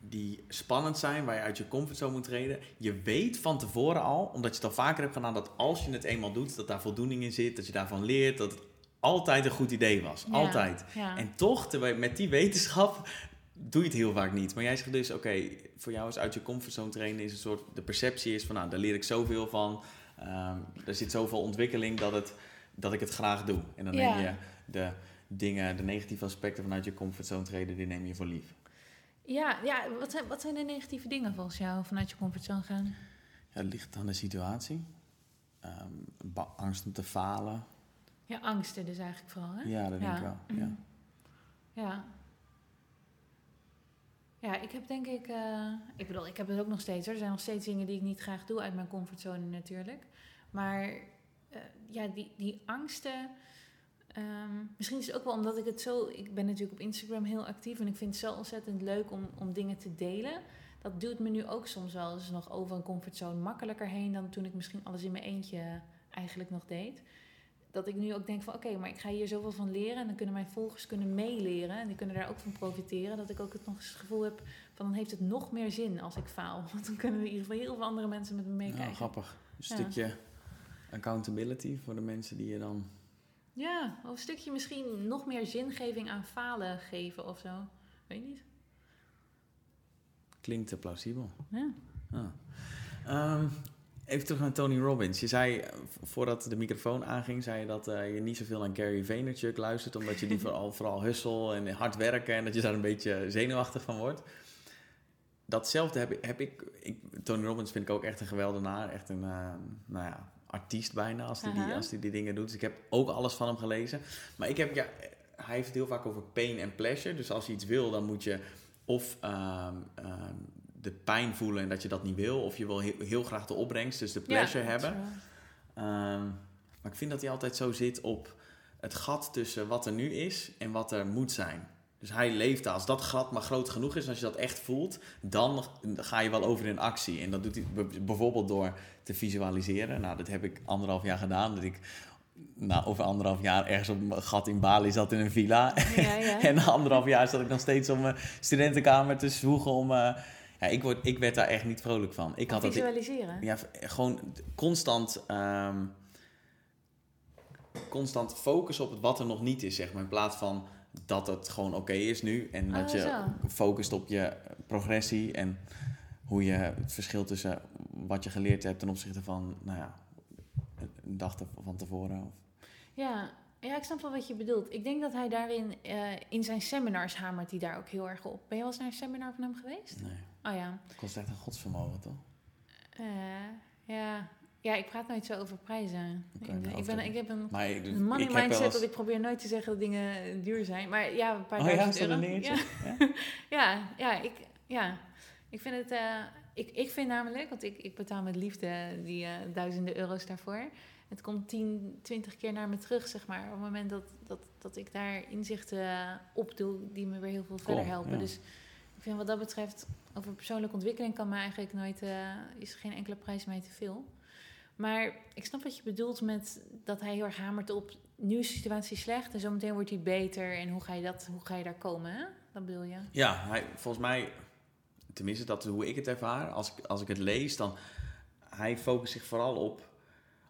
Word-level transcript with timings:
die 0.00 0.44
spannend 0.48 0.98
zijn, 0.98 1.24
waar 1.24 1.34
je 1.34 1.40
uit 1.40 1.58
je 1.58 1.68
comfortzone 1.68 2.12
moet 2.12 2.24
treden. 2.24 2.58
Je 2.76 3.00
weet 3.02 3.38
van 3.38 3.58
tevoren 3.58 4.02
al, 4.02 4.30
omdat 4.34 4.50
je 4.50 4.56
het 4.56 4.64
al 4.64 4.84
vaker 4.84 5.02
hebt 5.02 5.14
gedaan, 5.14 5.34
dat 5.34 5.50
als 5.56 5.84
je 5.84 5.90
het 5.90 6.04
eenmaal 6.04 6.32
doet, 6.32 6.56
dat 6.56 6.68
daar 6.68 6.80
voldoening 6.80 7.22
in 7.22 7.32
zit. 7.32 7.56
Dat 7.56 7.66
je 7.66 7.72
daarvan 7.72 8.04
leert, 8.04 8.38
dat 8.38 8.50
het 8.50 8.60
altijd 9.00 9.44
een 9.44 9.50
goed 9.50 9.70
idee 9.70 10.02
was. 10.02 10.24
Ja, 10.30 10.32
Altijd. 10.32 10.84
Ja. 10.94 11.16
En 11.16 11.32
toch, 11.36 11.68
terwijl, 11.68 11.96
met 11.96 12.16
die 12.16 12.28
wetenschap, 12.28 13.08
doe 13.58 13.82
je 13.82 13.88
het 13.88 13.96
heel 13.96 14.12
vaak 14.12 14.32
niet. 14.32 14.54
Maar 14.54 14.64
jij 14.64 14.76
zegt 14.76 14.92
dus, 14.92 15.10
oké, 15.10 15.48
voor 15.76 15.92
jou 15.92 16.08
is 16.08 16.18
uit 16.18 16.34
je 16.34 16.42
comfortzone 16.42 16.90
trainen 16.90 17.24
is 17.24 17.32
een 17.32 17.38
soort, 17.38 17.62
de 17.74 17.82
perceptie 17.82 18.34
is 18.34 18.44
van, 18.44 18.54
nou, 18.54 18.70
daar 18.70 18.78
leer 18.78 18.94
ik 18.94 19.04
zoveel 19.04 19.48
van. 19.48 19.82
Ehm, 20.18 20.58
er 20.86 20.94
zit 20.94 21.10
zoveel 21.10 21.40
ontwikkeling 21.42 21.98
dat, 21.98 22.12
het, 22.12 22.34
dat 22.74 22.92
ik 22.92 23.00
het 23.00 23.10
graag 23.10 23.44
doe. 23.44 23.58
En 23.74 23.84
dan 23.84 23.94
Ja. 23.94 24.14
neem 24.14 24.24
je 24.24 24.34
de 24.64 24.90
dingen, 25.28 25.76
de 25.76 25.82
negatieve 25.82 26.24
aspecten 26.24 26.62
vanuit 26.62 26.84
je 26.84 26.94
comfortzone 26.94 27.42
treden, 27.42 27.76
die 27.76 27.86
neem 27.86 28.06
je 28.06 28.14
voor 28.14 28.26
lief. 28.26 28.54
Ja, 29.22 29.58
ja 29.64 29.84
wat, 30.00 30.10
zijn, 30.10 30.26
wat 30.26 30.40
zijn 30.40 30.54
de 30.54 30.62
negatieve 30.62 31.08
dingen 31.08 31.34
volgens 31.34 31.58
jou 31.58 31.84
vanuit 31.84 32.10
je 32.10 32.16
comfortzone 32.16 32.62
gaan? 32.62 32.84
Ja, 33.52 33.60
het 33.62 33.72
ligt 33.72 33.96
aan 33.96 34.06
de 34.06 34.12
situatie. 34.12 34.84
Ehm, 35.60 36.34
angst 36.56 36.86
om 36.86 36.92
te 36.92 37.02
falen. 37.02 37.64
Ja, 38.26 38.38
angsten 38.38 38.84
dus 38.84 38.98
eigenlijk 38.98 39.30
vooral, 39.30 39.52
hè? 39.54 39.62
Ja, 39.62 39.88
dat 39.88 40.00
denk 40.00 40.16
ik 40.16 40.22
wel. 40.22 40.36
Ja. 40.56 40.70
Ja. 41.72 42.04
Ja, 44.46 44.60
ik 44.60 44.72
heb 44.72 44.86
denk 44.86 45.06
ik... 45.06 45.28
eh, 45.28 45.72
ik 45.96 46.06
bedoel, 46.06 46.26
ik 46.26 46.36
heb 46.36 46.48
het 46.48 46.58
ook 46.58 46.66
nog 46.66 46.80
steeds. 46.80 47.06
Er 47.06 47.16
zijn 47.16 47.30
nog 47.30 47.40
steeds 47.40 47.64
dingen 47.64 47.86
die 47.86 47.96
ik 47.96 48.02
niet 48.02 48.20
graag 48.20 48.44
doe 48.44 48.60
uit 48.60 48.74
mijn 48.74 48.88
comfortzone 48.88 49.46
natuurlijk. 49.46 50.06
Maar 50.50 50.82
eh, 51.48 51.60
ja, 51.88 52.06
die, 52.06 52.32
die 52.36 52.62
angsten... 52.64 53.30
ehm, 54.06 54.64
misschien 54.76 54.98
is 54.98 55.06
het 55.06 55.16
ook 55.16 55.24
wel 55.24 55.32
omdat 55.32 55.56
ik 55.56 55.64
het 55.64 55.80
zo... 55.80 56.06
Ik 56.06 56.34
ben 56.34 56.46
natuurlijk 56.46 56.72
op 56.72 56.80
Instagram 56.80 57.24
heel 57.24 57.46
actief 57.46 57.80
en 57.80 57.86
ik 57.86 57.96
vind 57.96 58.10
het 58.10 58.24
zo 58.24 58.32
ontzettend 58.32 58.82
leuk 58.82 59.10
om, 59.10 59.28
om 59.38 59.52
dingen 59.52 59.78
te 59.78 59.94
delen. 59.94 60.42
Dat 60.78 61.00
duwt 61.00 61.18
me 61.18 61.28
nu 61.28 61.46
ook 61.46 61.66
soms 61.66 61.92
wel 61.92 62.12
eens 62.12 62.30
nog 62.30 62.50
over 62.50 62.76
een 62.76 62.82
comfortzone 62.82 63.40
makkelijker 63.40 63.88
heen 63.88 64.12
dan 64.12 64.28
toen 64.28 64.44
ik 64.44 64.54
misschien 64.54 64.84
alles 64.84 65.02
in 65.02 65.12
mijn 65.12 65.24
eentje 65.24 65.80
eigenlijk 66.10 66.50
nog 66.50 66.64
deed 66.64 67.02
dat 67.76 67.86
ik 67.86 67.94
nu 67.94 68.14
ook 68.14 68.26
denk 68.26 68.42
van 68.42 68.54
oké, 68.54 68.76
maar 68.78 68.88
ik 68.88 68.98
ga 68.98 69.08
hier 69.08 69.28
zoveel 69.28 69.52
van 69.52 69.70
leren 69.70 69.96
en 69.96 70.06
dan 70.06 70.16
kunnen 70.16 70.34
mijn 70.34 70.46
volgers 70.48 70.86
kunnen 70.86 71.14
meeleren 71.14 71.80
en 71.80 71.86
die 71.86 71.96
kunnen 71.96 72.16
daar 72.16 72.28
ook 72.28 72.38
van 72.38 72.52
profiteren. 72.52 73.16
Dat 73.16 73.30
ik 73.30 73.40
ook 73.40 73.52
het 73.52 73.66
nog 73.66 73.74
eens 73.74 73.88
het 73.88 73.96
gevoel 73.96 74.22
heb 74.22 74.42
van 74.74 74.86
dan 74.86 74.94
heeft 74.94 75.10
het 75.10 75.20
nog 75.20 75.52
meer 75.52 75.70
zin 75.72 76.00
als 76.00 76.16
ik 76.16 76.26
faal. 76.26 76.62
Want 76.72 76.86
dan 76.86 76.96
kunnen 76.96 77.20
er 77.20 77.26
in 77.26 77.32
ieder 77.32 77.46
geval 77.46 77.60
heel 77.60 77.74
veel 77.74 77.84
andere 77.84 78.06
mensen 78.06 78.36
met 78.36 78.44
me 78.44 78.50
Ja, 78.50 78.56
meekijken. 78.56 78.94
grappig. 78.94 79.36
Een 79.50 79.56
Ja. 79.58 79.74
stukje 79.74 80.16
accountability 80.90 81.78
voor 81.78 81.94
de 81.94 82.00
mensen 82.00 82.36
die 82.36 82.46
je 82.46 82.58
dan... 82.58 82.86
Ja, 83.52 83.98
of 84.04 84.10
een 84.10 84.18
stukje 84.18 84.52
misschien 84.52 85.06
nog 85.08 85.26
meer 85.26 85.46
zingeving 85.46 86.10
aan 86.10 86.24
falen 86.24 86.78
geven 86.78 87.26
of 87.26 87.38
zo. 87.38 87.50
Weet 88.06 88.24
niet. 88.26 88.40
Klinkt 90.40 90.68
te 90.68 90.76
plausibel. 90.76 91.30
Ja. 91.50 91.70
Ah. 92.10 92.24
Ehm, 93.06 93.46
even 94.06 94.26
terug 94.26 94.40
naar 94.40 94.52
Tony 94.52 94.78
Robbins. 94.78 95.20
Je 95.20 95.26
zei, 95.26 95.58
eh, 95.58 95.72
voordat 96.02 96.46
de 96.48 96.56
microfoon 96.56 97.04
aanging, 97.04 97.42
zei 97.42 97.60
je 97.60 97.66
dat 97.66 97.88
eh, 97.88 98.14
je 98.14 98.20
niet 98.20 98.36
zoveel 98.36 98.58
naar 98.58 98.70
Gary 98.72 99.04
Vaynerchuk 99.04 99.56
luistert, 99.56 99.96
omdat 99.96 100.20
je 100.20 100.26
die 100.26 100.40
vooral, 100.40 100.72
vooral 100.76 101.02
hustle 101.02 101.54
en 101.54 101.68
hard 101.68 101.96
werken 101.96 102.34
en 102.34 102.44
dat 102.44 102.54
je 102.54 102.60
daar 102.60 102.74
een 102.74 102.80
beetje 102.80 103.24
zenuwachtig 103.28 103.82
van 103.82 103.98
wordt. 103.98 104.22
Datzelfde 105.44 105.98
heb 105.98 106.12
ik, 106.12 106.24
heb 106.24 106.40
ik, 106.40 106.62
ik 106.80 106.98
Tony 107.22 107.44
Robbins 107.44 107.70
vind 107.70 107.88
ik 107.88 107.94
ook 107.94 108.04
echt 108.04 108.20
een 108.20 108.26
geweldenaar, 108.26 108.92
echt 108.92 109.08
een, 109.08 109.24
eh, 109.24 109.54
nou 109.86 110.04
ja, 110.04 110.32
artiest 110.46 110.94
bijna 110.94 111.24
als 111.24 111.42
hij 111.42 111.52
die, 111.52 111.74
als 111.74 111.88
die, 111.88 111.98
die 111.98 112.10
dingen 112.10 112.34
doet. 112.34 112.44
Dus 112.44 112.54
ik 112.54 112.60
heb 112.60 112.72
ook 112.90 113.08
alles 113.08 113.34
van 113.34 113.46
hem 113.46 113.56
gelezen. 113.56 114.00
Maar 114.36 114.48
ik 114.48 114.56
heb, 114.56 114.74
ja, 114.74 114.86
hij 115.36 115.54
heeft 115.54 115.66
het 115.66 115.74
heel 115.74 115.86
vaak 115.86 116.06
over 116.06 116.22
pain 116.22 116.58
en 116.58 116.74
pleasure. 116.74 117.14
Dus 117.14 117.30
als 117.30 117.46
je 117.46 117.52
iets 117.52 117.64
wil, 117.64 117.90
dan 117.90 118.04
moet 118.04 118.24
je 118.24 118.38
of 118.84 119.16
ehm, 119.20 119.74
ehm, 119.94 120.34
de 120.86 120.92
pijn 120.92 121.34
voelen 121.34 121.62
en 121.62 121.68
dat 121.68 121.82
je 121.82 121.88
dat 121.88 122.02
niet 122.02 122.14
wil, 122.16 122.42
of 122.42 122.56
je 122.56 122.66
wil 122.66 122.78
heel, 122.78 122.94
heel 122.98 123.22
graag 123.22 123.46
de 123.46 123.54
opbrengst, 123.54 123.98
dus 123.98 124.12
de 124.12 124.20
pleasure 124.20 124.64
Ja, 124.64 124.70
hebben. 124.70 124.90
Ehm, 125.74 126.24
maar 126.80 126.92
ik 126.92 126.94
vind 126.94 127.10
dat 127.10 127.20
hij 127.20 127.30
altijd 127.30 127.56
zo 127.56 127.72
zit 127.72 128.00
op 128.00 128.34
het 128.80 128.94
gat 128.94 129.28
tussen 129.32 129.68
wat 129.68 129.86
er 129.86 129.92
nu 129.92 130.14
is 130.14 130.50
en 130.58 130.70
wat 130.70 130.92
er 130.92 131.06
moet 131.06 131.32
zijn. 131.32 131.68
Dus 131.98 132.12
hij 132.12 132.30
leeft 132.30 132.64
daar. 132.64 132.74
Als 132.74 132.86
dat 132.86 133.02
gat 133.02 133.32
maar 133.32 133.42
groot 133.42 133.68
genoeg 133.68 133.96
is, 133.96 134.08
als 134.08 134.18
je 134.18 134.24
dat 134.24 134.36
echt 134.36 134.58
voelt, 134.58 134.98
dan 135.20 135.64
ga 135.96 136.20
je 136.20 136.30
wel 136.30 136.44
over 136.44 136.66
in 136.66 136.78
actie. 136.78 137.20
En 137.20 137.30
dat 137.30 137.42
doet 137.42 137.54
hij 137.54 137.64
bijvoorbeeld 138.00 138.48
door 138.48 138.78
te 139.02 139.14
visualiseren. 139.14 140.00
Nou, 140.00 140.16
dat 140.16 140.26
heb 140.28 140.44
ik 140.44 140.60
anderhalf 140.64 141.02
jaar 141.02 141.18
gedaan. 141.18 141.54
Dat 141.54 141.64
ik 141.64 141.80
nou, 142.54 142.84
over 142.84 143.04
anderhalf 143.04 143.42
jaar 143.42 143.66
ergens 143.66 143.88
op 143.88 144.00
een 144.00 144.22
gat 144.22 144.48
in 144.48 144.60
Bali 144.60 144.92
zat 144.92 145.12
in 145.12 145.18
een 145.20 145.30
villa. 145.30 145.74
Ja, 145.96 146.14
ja. 146.14 146.40
en 146.48 146.58
anderhalf 146.58 147.06
jaar 147.06 147.28
zat 147.28 147.40
ik 147.40 147.48
nog 147.48 147.60
steeds 147.60 147.90
op 147.90 147.98
mijn 147.98 148.16
studentenkamer 148.40 149.16
te 149.16 149.28
zwoegen 149.28 149.70
om... 149.70 149.92
eh, 149.92 150.16
ja, 150.60 150.66
ik, 150.66 150.82
word, 150.82 151.06
ik 151.06 151.18
werd 151.18 151.34
daar 151.34 151.46
echt 151.48 151.64
niet 151.64 151.80
vrolijk 151.80 152.12
van. 152.12 152.32
Ik 152.36 152.50
had 152.50 152.62
dat, 152.62 152.72
visualiseren. 152.72 153.42
ja, 153.42 153.56
gewoon 153.72 154.20
constant, 154.54 155.24
ehm, 155.26 155.84
constant 157.88 158.34
focussen 158.34 158.84
op 158.84 158.90
het 158.90 159.00
wat 159.00 159.18
er 159.20 159.26
nog 159.26 159.42
niet 159.42 159.62
is, 159.62 159.76
zeg 159.76 159.92
maar. 159.92 160.02
In 160.02 160.08
plaats 160.08 160.36
van 160.36 160.66
dat 161.06 161.26
het 161.26 161.48
gewoon 161.48 161.74
oké 161.74 161.92
is 161.92 162.22
nu. 162.22 162.48
En 162.52 162.70
dat 162.72 162.82
Oh, 162.88 162.90
je 162.94 163.00
zo. 163.00 163.24
focust 163.48 163.92
op 163.92 164.08
je 164.08 164.36
progressie 164.66 165.32
en 165.32 165.58
hoe 166.24 166.44
je 166.44 166.52
het 166.52 166.92
verschil 166.92 167.24
tussen 167.24 167.62
wat 167.90 168.24
je 168.24 168.30
geleerd 168.30 168.62
hebt 168.62 168.78
ten 168.78 168.88
opzichte 168.88 169.22
van, 169.22 169.56
nou 169.62 169.78
ja, 169.78 169.94
een 171.04 171.16
dag 171.16 171.36
van 171.64 171.76
tevoren. 171.76 172.22
Of, 172.22 172.32
Ja, 172.94 173.30
ja, 173.60 173.76
ik 173.76 173.82
snap 173.84 174.00
wel 174.00 174.10
wat 174.10 174.26
je 174.28 174.34
bedoelt. 174.34 174.72
Ik 174.72 174.84
denk 174.84 175.00
dat 175.00 175.12
hij 175.12 175.28
daarin, 175.28 175.74
eh, 175.82 176.12
in 176.28 176.44
zijn 176.44 176.60
seminars 176.60 177.16
hamert 177.16 177.50
hij 177.50 177.58
daar 177.58 177.78
ook 177.78 177.88
heel 177.88 178.08
erg 178.08 178.24
op. 178.24 178.40
Ben 178.48 178.56
je 178.58 178.62
wel 178.64 178.66
eens 178.72 178.78
naar 178.78 178.86
een 178.86 178.92
seminar 178.92 179.32
van 179.34 179.44
hem 179.44 179.54
geweest? 179.54 180.02
nee, 180.02 180.12
Oh 180.46 180.54
ja. 180.54 180.78
het 180.86 180.96
kost 180.96 181.16
echt 181.16 181.28
een 181.28 181.34
godsvermogen, 181.36 182.00
toch? 182.00 182.14
Eh, 182.96 183.04
ja. 183.96 184.28
ja, 184.60 184.74
ik 184.74 184.86
praat 184.88 185.08
nooit 185.08 185.24
zo 185.26 185.34
over 185.34 185.56
prijzen. 185.56 186.24
Ik, 186.40 186.46
ik, 186.76 186.84
ben, 186.86 186.98
ik 186.98 187.14
heb 187.14 187.28
een 187.28 187.48
Maar 187.50 187.70
ik, 187.70 187.96
money 187.98 188.28
mindset 188.32 188.72
dat 188.72 188.82
ik 188.82 188.90
probeer 188.90 189.20
nooit 189.20 189.38
te 189.38 189.48
zeggen 189.48 189.72
dat 189.72 189.80
dingen 189.80 190.42
duur 190.42 190.64
zijn. 190.64 190.88
Maar 190.88 191.14
ja, 191.14 191.34
een 191.34 191.46
paar 191.46 191.60
Oh 191.60 191.66
ja, 191.66 191.74
duizend 191.74 191.94
is 191.94 192.08
dat 192.08 192.18
euro. 192.20 192.34
een? 192.34 192.42
Ja. 192.42 192.56
Ja? 192.98 193.08
Ja, 193.50 193.82
ja, 193.98 194.20
ik, 194.22 194.32
ja. 194.66 194.98
ik 195.48 195.60
vind 195.60 195.74
het. 195.76 195.90
eh, 195.90 196.20
ik, 196.54 196.70
ik 196.70 196.90
vind 196.90 197.08
namelijk, 197.08 197.48
want 197.48 197.62
ik, 197.62 197.78
ik 197.78 197.94
betaal 197.94 198.22
met 198.22 198.36
liefde 198.36 199.00
die 199.04 199.24
eh, 199.24 199.32
duizenden 199.52 199.96
euro's 199.96 200.26
daarvoor. 200.26 200.68
Het 201.08 201.20
komt 201.20 201.48
10, 201.48 201.98
20 202.02 202.36
keer 202.36 202.52
naar 202.52 202.68
me 202.68 202.78
terug, 202.78 203.08
zeg 203.08 203.26
maar. 203.26 203.44
Op 203.44 203.50
het 203.50 203.60
moment 203.60 203.90
dat, 203.90 204.02
dat, 204.26 204.38
dat 204.58 204.76
ik 204.76 204.92
daar 204.92 205.30
inzichten 205.30 206.20
op 206.34 206.56
doe 206.56 206.78
die 206.92 207.06
me 207.06 207.18
weer 207.18 207.30
heel 207.30 207.44
veel 207.44 207.58
verder 207.58 207.86
helpen. 207.86 208.10
ja. 208.12 208.18
Dus 208.18 208.38
ik 208.96 209.02
vind 209.02 209.16
wat 209.16 209.26
dat 209.26 209.38
betreft, 209.38 209.86
over 210.14 210.32
persoonlijke 210.32 210.74
ontwikkeling 210.74 211.14
kan 211.14 211.28
me 211.28 211.36
eigenlijk 211.36 211.72
nooit, 211.72 212.02
eh, 212.02 212.28
is 212.58 212.74
geen 212.74 212.92
enkele 212.92 213.16
prijs 213.16 213.44
mij 213.44 213.60
te 213.60 213.70
veel. 213.70 214.04
Maar 214.76 215.16
ik 215.34 215.44
snap 215.44 215.62
wat 215.62 215.76
je 215.76 215.82
bedoelt 215.82 216.20
met 216.20 216.60
dat 216.84 217.00
hij 217.00 217.14
heel 217.14 217.24
erg 217.24 217.36
hamert 217.36 217.70
op 217.70 217.90
nu 218.16 218.38
is 218.38 218.48
de 218.48 218.54
situatie 218.54 218.96
slecht 218.96 219.34
en 219.34 219.40
zometeen 219.40 219.72
wordt 219.72 219.90
hij 219.90 220.00
beter. 220.00 220.58
En 220.58 220.68
hoe 220.68 220.84
ga 220.84 220.94
je, 220.94 221.02
dat, 221.02 221.26
hoe 221.30 221.46
ga 221.46 221.56
je 221.56 221.64
daar 221.64 221.74
komen? 221.74 222.12
Hè? 222.12 222.24
Dat 222.52 222.66
bedoel 222.66 222.82
je? 222.82 222.98
Ja, 223.10 223.46
hij, 223.48 223.64
volgens 223.74 224.02
mij, 224.02 224.32
tenminste 225.12 225.44
dat 225.44 225.64
hoe 225.64 225.88
ik 225.88 225.96
het 225.96 226.08
ervaar. 226.08 226.50
Als 226.50 226.72
ik, 226.76 226.84
als 226.84 227.00
ik 227.00 227.08
het 227.08 227.18
lees, 227.18 227.56
dan 227.56 227.76
hij 228.50 228.78
focust 228.78 229.12
zich 229.12 229.24
vooral 229.24 229.56
op. 229.56 229.88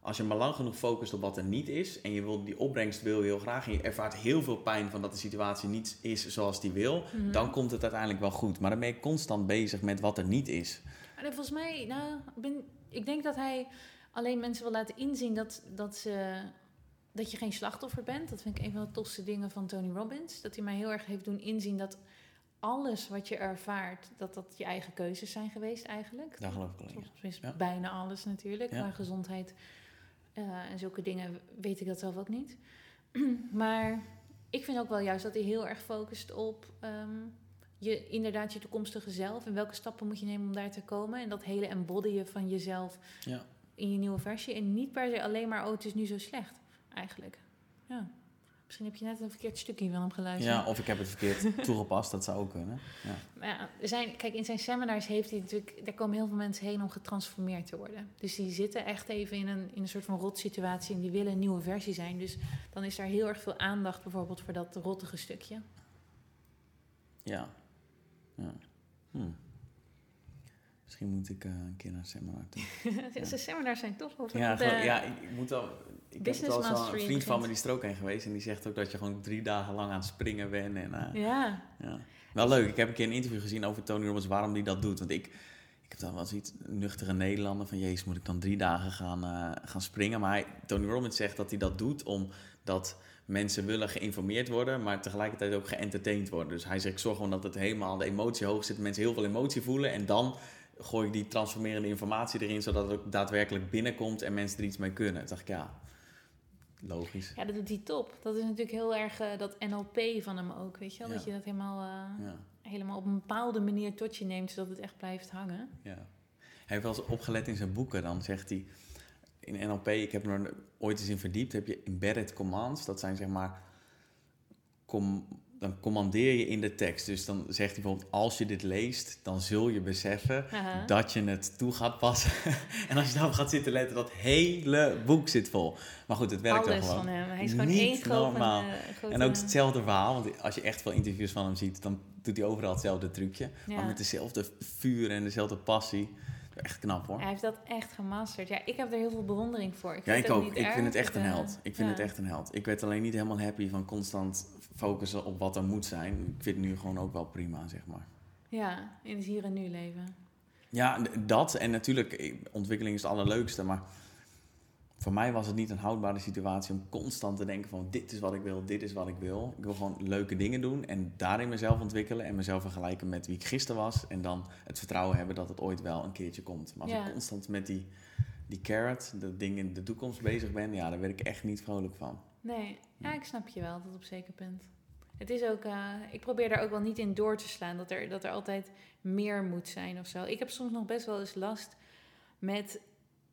Als 0.06 0.16
je 0.16 0.22
maar 0.22 0.36
lang 0.36 0.54
genoeg 0.54 0.76
focust 0.76 1.12
op 1.14 1.20
wat 1.20 1.36
er 1.36 1.44
niet 1.44 1.68
is 1.68 2.00
en 2.00 2.12
je 2.12 2.22
wil 2.22 2.44
die 2.44 2.58
opbrengst 2.58 3.02
wil 3.02 3.18
je 3.18 3.24
heel 3.24 3.38
graag 3.38 3.66
en 3.66 3.72
je 3.72 3.80
ervaart 3.82 4.14
heel 4.16 4.42
veel 4.42 4.56
pijn 4.56 4.90
van 4.90 5.02
dat 5.02 5.12
de 5.12 5.18
situatie 5.18 5.68
niet 5.68 5.98
is 6.02 6.26
zoals 6.28 6.60
die 6.60 6.72
wil, 6.72 7.02
Mhm. 7.16 7.30
dan 7.32 7.50
komt 7.50 7.70
het 7.70 7.82
uiteindelijk 7.82 8.20
wel 8.20 8.30
goed. 8.30 8.60
Maar 8.60 8.70
dan 8.70 8.78
ben 8.80 8.88
je 8.88 9.00
constant 9.00 9.46
bezig 9.46 9.82
met 9.82 10.00
wat 10.00 10.18
er 10.18 10.24
niet 10.26 10.48
is. 10.48 10.80
Maar 11.14 11.24
volgens 11.24 11.50
mij, 11.50 11.84
nou, 11.88 12.18
ik 12.36 12.42
ben, 12.42 12.64
ik 12.88 13.06
denk 13.06 13.22
dat 13.24 13.36
hij 13.36 13.66
alleen 14.10 14.40
mensen 14.40 14.62
wil 14.64 14.72
laten 14.72 14.96
inzien 14.96 15.34
dat, 15.34 15.62
dat, 15.74 15.96
ze, 15.96 16.42
dat 17.12 17.30
je 17.30 17.36
geen 17.36 17.52
slachtoffer 17.52 18.02
bent. 18.02 18.28
Dat 18.30 18.42
vind 18.42 18.58
ik 18.58 18.64
een 18.64 18.72
van 18.72 18.80
de 18.80 18.90
tofste 18.90 19.24
dingen 19.24 19.50
van 19.50 19.66
Tony 19.66 19.90
Robbins. 19.90 20.40
Dat 20.40 20.54
hij 20.54 20.64
mij 20.64 20.76
heel 20.76 20.92
erg 20.92 21.06
heeft 21.06 21.24
doen 21.24 21.40
inzien 21.40 21.78
dat 21.78 21.98
alles 22.60 23.08
wat 23.08 23.28
je 23.28 23.36
ervaart, 23.36 24.08
dat 24.16 24.34
dat 24.34 24.54
je 24.56 24.64
eigen 24.64 24.94
keuzes 24.94 25.32
zijn 25.32 25.50
geweest 25.50 25.84
eigenlijk. 25.84 26.40
Daar 26.40 26.52
geloof 26.52 26.70
ik 27.22 27.38
Ja. 27.42 27.52
bijna 27.58 27.90
alles 27.90 28.24
natuurlijk. 28.24 28.70
Ja. 28.72 28.78
Qua 28.80 28.90
gezondheid 28.90 29.54
eh, 30.36 30.70
en 30.70 30.78
zulke 30.78 31.02
dingen 31.02 31.40
weet 31.60 31.80
ik 31.80 31.86
dat 31.86 31.98
zelf 31.98 32.16
ook 32.16 32.28
niet. 32.28 32.56
maar 33.52 34.02
ik 34.50 34.64
vind 34.64 34.78
ook 34.78 34.88
wel 34.88 34.98
juist 34.98 35.22
dat 35.24 35.34
hij 35.34 35.42
heel 35.42 35.68
erg 35.68 35.80
focust 35.80 36.32
op 36.32 36.66
ehm, 36.80 37.16
je, 37.78 38.08
inderdaad 38.08 38.52
je 38.52 38.58
toekomstige 38.58 39.10
zelf. 39.10 39.46
En 39.46 39.54
welke 39.54 39.74
stappen 39.74 40.06
moet 40.06 40.18
je 40.20 40.26
nemen 40.26 40.46
om 40.46 40.52
daar 40.52 40.70
te 40.70 40.82
komen. 40.82 41.20
En 41.22 41.28
dat 41.28 41.44
hele 41.44 41.66
embodyen 41.66 42.26
van 42.26 42.48
jezelf 42.48 42.98
Ja. 43.20 43.44
in 43.74 43.92
je 43.92 43.98
nieuwe 43.98 44.18
versie. 44.18 44.54
En 44.54 44.74
niet 44.74 44.92
per 44.92 45.10
se 45.10 45.22
alleen 45.22 45.48
maar, 45.48 45.64
oh 45.66 45.70
het 45.70 45.84
is 45.84 45.94
nu 45.94 46.06
zo 46.06 46.18
slecht 46.18 46.54
eigenlijk. 46.94 47.38
Ja. 47.88 48.10
Misschien 48.66 48.86
heb 48.86 48.94
je 48.94 49.04
net 49.04 49.20
een 49.20 49.30
verkeerd 49.30 49.58
stukje 49.58 49.90
van 49.90 50.00
hem 50.00 50.10
geluisterd. 50.10 50.54
ja, 50.54 50.66
of 50.66 50.78
ik 50.78 50.86
heb 50.86 50.98
het 50.98 51.08
verkeerd 51.08 51.46
toegepast, 51.64 52.10
dat 52.10 52.24
zou 52.24 52.38
ook 52.38 52.50
kunnen. 52.50 52.78
Ja. 53.04 53.14
Maar 53.38 53.48
ja, 53.48 53.68
er 53.80 53.88
zijn, 53.88 54.16
kijk, 54.16 54.34
in 54.34 54.44
zijn 54.44 54.58
seminars 54.58 55.06
heeft 55.06 55.30
hij 55.30 55.38
natuurlijk, 55.38 55.80
daar 55.84 55.94
komen 55.94 56.16
heel 56.16 56.26
veel 56.26 56.36
mensen 56.36 56.66
heen 56.66 56.82
om 56.82 56.90
getransformeerd 56.90 57.66
te 57.66 57.76
worden. 57.76 58.10
Dus 58.16 58.34
die 58.34 58.50
zitten 58.50 58.84
echt 58.84 59.08
even 59.08 59.36
in 59.36 59.48
een, 59.48 59.70
in 59.74 59.82
een 59.82 59.88
soort 59.88 60.04
van 60.04 60.18
rotsituatie 60.18 60.94
en 60.94 61.00
die 61.00 61.10
willen 61.10 61.32
een 61.32 61.38
nieuwe 61.38 61.60
versie 61.60 61.94
zijn. 61.94 62.18
Dus 62.18 62.36
dan 62.70 62.84
is 62.84 62.96
daar 62.96 63.06
heel 63.06 63.28
erg 63.28 63.40
veel 63.40 63.58
aandacht 63.58 64.02
bijvoorbeeld 64.02 64.40
voor 64.40 64.52
dat 64.52 64.76
rottige 64.76 65.16
stukje. 65.16 65.62
Ja. 67.22 67.48
ja. 68.34 68.52
Hm. 69.10 69.30
Misschien 70.84 71.08
moet 71.08 71.28
ik 71.28 71.44
eh, 71.44 71.50
een 71.50 71.74
keer 71.76 71.90
naar 71.90 72.00
een 72.00 72.06
seminar 72.06 72.48
toe. 72.48 72.62
Zijn 73.26 73.40
seminars 73.40 73.80
zijn 73.80 73.96
toch 73.96 74.32
Ja, 74.32 74.60
eh, 74.60 74.84
ja, 74.84 75.02
ik 75.02 75.22
ik 75.22 75.30
moet 75.30 75.48
wel. 75.48 75.68
Ik 76.08 76.14
heb 76.14 76.22
Business 76.24 76.56
het 76.56 76.68
wel 76.68 76.94
een 76.94 77.00
vriend 77.00 77.24
van 77.24 77.40
me 77.40 77.46
die 77.46 77.56
is 77.56 77.64
er 77.64 77.70
ook 77.70 77.82
heen 77.82 77.94
geweest 77.94 78.26
en 78.26 78.32
die 78.32 78.40
zegt 78.40 78.66
ook 78.66 78.74
dat 78.74 78.90
je 78.90 78.98
gewoon 78.98 79.20
drie 79.20 79.42
dagen 79.42 79.74
lang 79.74 79.90
aan 79.90 79.96
het 79.96 80.04
springen 80.04 80.50
bent. 80.50 80.76
En, 80.76 80.94
eh, 80.94 81.22
ja. 81.22 81.62
ja. 81.80 81.98
Wel 82.32 82.48
leuk. 82.48 82.68
Ik 82.68 82.76
heb 82.76 82.88
een 82.88 82.94
keer 82.94 83.06
een 83.06 83.12
interview 83.12 83.40
gezien 83.40 83.64
over 83.64 83.82
Tony 83.82 84.04
Robbins 84.04 84.26
waarom 84.26 84.52
die 84.52 84.62
dat 84.62 84.82
doet. 84.82 84.98
Want 84.98 85.10
ik, 85.10 85.26
ik 85.82 85.88
heb 85.88 85.98
dan 85.98 86.14
wel 86.14 86.26
zoiets 86.26 86.52
nuchtere 86.66 87.12
Nederlander 87.12 87.66
van 87.66 87.78
jezus 87.78 88.04
moet 88.04 88.16
ik 88.16 88.24
dan 88.24 88.38
drie 88.38 88.56
dagen 88.56 88.90
gaan, 88.90 89.24
eh, 89.24 89.68
gaan 89.68 89.80
springen. 89.80 90.20
Maar 90.20 90.30
hij, 90.30 90.46
Tony 90.66 90.86
Robbins 90.86 91.16
zegt 91.16 91.36
dat 91.36 91.50
hij 91.50 91.58
dat 91.58 91.78
doet 91.78 92.02
omdat 92.02 92.96
mensen 93.24 93.66
willen 93.66 93.88
geïnformeerd 93.88 94.48
worden, 94.48 94.82
maar 94.82 95.02
tegelijkertijd 95.02 95.54
ook 95.54 95.68
geëntertained 95.68 96.28
worden. 96.28 96.52
Dus 96.52 96.64
hij 96.64 96.78
zegt 96.78 96.94
ik 96.94 97.00
zorg 97.00 97.16
gewoon 97.16 97.30
dat 97.30 97.42
het 97.42 97.54
helemaal 97.54 97.96
de 97.96 98.04
emotie 98.04 98.46
hoog 98.46 98.64
zit, 98.64 98.78
mensen 98.78 99.02
heel 99.02 99.14
veel 99.14 99.24
emotie 99.24 99.62
voelen 99.62 99.92
en 99.92 100.06
dan 100.06 100.36
gooi 100.78 101.06
ik 101.06 101.12
die 101.12 101.28
transformerende 101.28 101.88
informatie 101.88 102.42
erin, 102.42 102.62
zodat 102.62 102.90
het 102.90 102.98
ook 102.98 103.12
daadwerkelijk 103.12 103.70
binnenkomt 103.70 104.22
en 104.22 104.34
mensen 104.34 104.58
er 104.58 104.64
iets 104.64 104.76
mee 104.76 104.92
kunnen. 104.92 105.20
Toen 105.20 105.28
dacht 105.28 105.40
ik, 105.40 105.48
ja, 105.48 105.80
logisch. 106.86 107.32
ja, 107.36 107.44
dat 107.44 107.54
doet 107.54 107.68
hij 107.68 107.80
top. 107.84 108.16
Dat 108.22 108.34
is 108.36 108.42
natuurlijk 108.42 108.70
heel 108.70 108.94
erg 108.94 109.20
eh, 109.20 109.38
dat 109.38 109.56
NLP 109.58 110.00
van 110.22 110.36
hem 110.36 110.50
ook, 110.50 110.76
weet 110.76 110.92
je 110.92 110.98
wel? 110.98 111.08
Ja. 111.08 111.14
Dat 111.14 111.24
je 111.24 111.32
dat 111.32 111.44
helemaal, 111.44 111.80
eh, 111.80 112.24
Ja, 112.26 112.36
helemaal 112.62 112.96
op 112.98 113.04
een 113.06 113.14
bepaalde 113.14 113.60
manier 113.60 113.94
tot 113.94 114.16
je 114.16 114.24
neemt, 114.24 114.50
zodat 114.50 114.68
het 114.68 114.78
echt 114.78 114.96
blijft 114.96 115.30
hangen. 115.30 115.68
ja. 115.82 116.06
Hij 116.66 116.76
heeft 116.76 116.82
wel 116.82 116.96
eens 117.04 117.12
opgelet 117.12 117.48
in 117.48 117.56
zijn 117.56 117.72
boeken, 117.72 118.02
dan 118.02 118.22
zegt 118.22 118.48
hij, 118.48 118.66
in 119.40 119.68
NLP, 119.68 119.88
ik 119.88 120.12
heb 120.12 120.26
er 120.26 120.54
ooit 120.78 121.00
eens 121.00 121.08
in 121.08 121.18
verdiept, 121.18 121.52
heb 121.52 121.66
je 121.66 121.82
embedded 121.84 122.32
commands, 122.32 122.84
dat 122.84 123.00
zijn 123.00 123.16
zeg 123.16 123.28
maar, 123.28 123.62
com, 124.84 125.26
dan 125.58 125.80
commandeer 125.80 126.34
je 126.34 126.46
in 126.46 126.60
de 126.60 126.74
tekst. 126.74 127.06
Dus 127.06 127.24
dan 127.24 127.44
zegt 127.48 127.72
hij 127.72 127.82
bijvoorbeeld, 127.82 128.10
als 128.10 128.38
je 128.38 128.46
dit 128.46 128.62
leest, 128.62 129.18
dan 129.22 129.40
zul 129.40 129.68
je 129.68 129.80
beseffen 129.80 130.44
Aha. 130.50 130.84
dat 130.86 131.12
je 131.12 131.22
het 131.22 131.58
toe 131.58 131.72
gaat 131.72 131.98
passen. 131.98 132.30
en 132.88 132.96
als 132.96 133.08
je 133.08 133.14
daarop 133.14 133.32
gaat 133.32 133.50
zitten 133.50 133.72
letten, 133.72 133.94
dat 133.94 134.10
hele 134.10 134.96
boek 135.06 135.28
zit 135.28 135.48
vol. 135.48 135.76
Maar 136.06 136.16
goed, 136.16 136.30
het 136.30 136.40
werkt 136.40 136.66
wel 136.66 136.74
Alles 136.74 136.86
gewoon. 136.86 137.04
van 137.04 137.12
hem. 137.12 137.28
Hij 137.28 137.44
is 137.44 137.50
gewoon 137.50 137.66
Niet 137.66 137.78
één 137.78 138.08
normaal. 138.08 138.64
grote... 138.98 139.14
En 139.14 139.22
ook 139.22 139.36
hetzelfde 139.36 139.82
verhaal, 139.82 140.14
want 140.14 140.42
als 140.42 140.54
je 140.54 140.60
echt 140.60 140.82
veel 140.82 140.92
interviews 140.92 141.32
van 141.32 141.44
hem 141.44 141.54
ziet, 141.54 141.82
dan 141.82 142.00
doet 142.22 142.36
hij 142.36 142.46
overal 142.46 142.70
hetzelfde 142.70 143.10
trucje. 143.10 143.50
Ja. 143.66 143.74
Maar 143.74 143.86
met 143.86 143.96
dezelfde 143.96 144.44
vuur 144.60 145.10
en 145.10 145.22
dezelfde 145.22 145.56
passie. 145.56 146.14
Echt 146.56 146.78
knap 146.78 147.06
hoor. 147.06 147.18
Hij 147.20 147.28
heeft 147.28 147.42
dat 147.42 147.58
echt 147.64 147.92
gemasterd. 147.92 148.48
Ja, 148.48 148.60
ik 148.64 148.76
heb 148.76 148.92
er 148.92 148.98
heel 148.98 149.10
veel 149.10 149.24
bewondering 149.24 149.74
voor. 149.74 149.94
Ja, 149.94 150.02
vind 150.02 150.24
ik 150.24 150.30
ook. 150.30 150.54
Ik 150.54 150.66
vind 150.66 150.86
het 150.86 150.94
echt 150.94 151.14
een 151.14 151.22
eh, 151.22 151.32
held. 151.32 151.58
Ik 151.62 151.74
vind 151.74 151.88
ja. 151.88 151.94
het 151.94 151.98
echt 152.02 152.18
een 152.18 152.26
held. 152.26 152.54
Ik 152.54 152.64
werd 152.64 152.82
alleen 152.82 153.02
niet 153.02 153.12
helemaal 153.12 153.40
happy 153.40 153.68
van 153.68 153.84
constant 153.84 154.46
focussen 154.76 155.24
op 155.24 155.38
wat 155.38 155.56
er 155.56 155.64
moet 155.64 155.84
zijn. 155.84 156.12
Ik 156.12 156.42
vind 156.42 156.56
het 156.56 156.64
nu 156.66 156.76
gewoon 156.76 156.98
ook 156.98 157.12
wel 157.12 157.24
prima, 157.24 157.66
zeg 157.66 157.86
maar. 157.86 158.06
Ja, 158.48 158.90
in 159.02 159.16
het 159.16 159.24
hier 159.24 159.44
en 159.44 159.52
nu 159.52 159.68
leven. 159.68 160.06
Ja, 160.68 160.98
dat. 161.26 161.54
En 161.54 161.70
natuurlijk, 161.70 162.12
eh, 162.12 162.34
ontwikkeling 162.52 162.96
is 162.96 163.02
het 163.02 163.10
allerleukste. 163.10 163.64
Maar 163.64 163.82
voor 164.98 165.12
mij 165.12 165.32
was 165.32 165.46
het 165.46 165.56
niet 165.56 165.70
een 165.70 165.78
houdbare 165.78 166.18
situatie 166.18 166.74
om 166.74 166.86
constant 166.88 167.36
te 167.36 167.44
denken 167.44 167.70
van... 167.70 167.86
dit 167.90 168.12
is 168.12 168.18
wat 168.18 168.34
ik 168.34 168.42
wil, 168.42 168.64
dit 168.64 168.82
is 168.82 168.92
wat 168.92 169.08
ik 169.08 169.14
wil. 169.18 169.54
Ik 169.58 169.64
wil 169.64 169.74
gewoon 169.74 169.96
leuke 170.00 170.36
dingen 170.36 170.60
doen 170.60 170.84
en 170.84 171.12
daarin 171.16 171.48
mezelf 171.48 171.80
ontwikkelen... 171.80 172.26
en 172.26 172.34
mezelf 172.34 172.62
vergelijken 172.62 173.08
met 173.08 173.26
wie 173.26 173.36
ik 173.36 173.44
gisteren 173.44 173.82
was. 173.82 174.06
En 174.06 174.22
dan 174.22 174.44
het 174.64 174.78
vertrouwen 174.78 175.16
hebben 175.16 175.34
dat 175.34 175.48
het 175.48 175.60
ooit 175.60 175.82
wel 175.82 176.04
een 176.04 176.12
keertje 176.12 176.42
komt. 176.42 176.74
Maar 176.76 176.86
als 176.86 176.96
Ja. 176.96 177.06
ik 177.06 177.12
constant 177.12 177.48
met 177.48 177.66
die, 177.66 177.86
die 178.46 178.60
carrot, 178.60 179.12
dat 179.20 179.38
ding 179.38 179.58
in 179.58 179.72
de 179.72 179.82
toekomst 179.82 180.22
bezig 180.22 180.52
ben... 180.52 180.72
ja, 180.74 180.90
daar 180.90 181.00
werd 181.00 181.20
ik 181.20 181.26
echt 181.26 181.44
niet 181.44 181.62
vrolijk 181.62 181.94
van. 181.96 182.18
Nee, 182.46 182.78
ja, 182.96 183.14
ik 183.14 183.24
snap 183.24 183.48
je 183.48 183.60
wel 183.60 183.80
tot 183.80 183.94
op 183.94 184.04
zeker 184.04 184.32
punt. 184.32 184.62
Het 185.18 185.30
is 185.30 185.42
ook, 185.42 185.64
eh, 185.64 185.92
ik 186.10 186.20
probeer 186.20 186.48
daar 186.48 186.62
ook 186.62 186.70
wel 186.70 186.80
niet 186.80 186.98
in 186.98 187.14
door 187.14 187.36
te 187.36 187.48
slaan, 187.48 187.76
dat 187.76 187.90
er, 187.90 188.08
dat 188.08 188.24
er 188.24 188.30
altijd 188.30 188.70
meer 189.00 189.42
moet 189.42 189.68
zijn 189.68 189.98
of 189.98 190.06
zo. 190.06 190.24
Ik 190.24 190.38
heb 190.38 190.50
soms 190.50 190.72
nog 190.72 190.84
best 190.84 191.06
wel 191.06 191.20
eens 191.20 191.34
last 191.34 191.76
met 192.38 192.80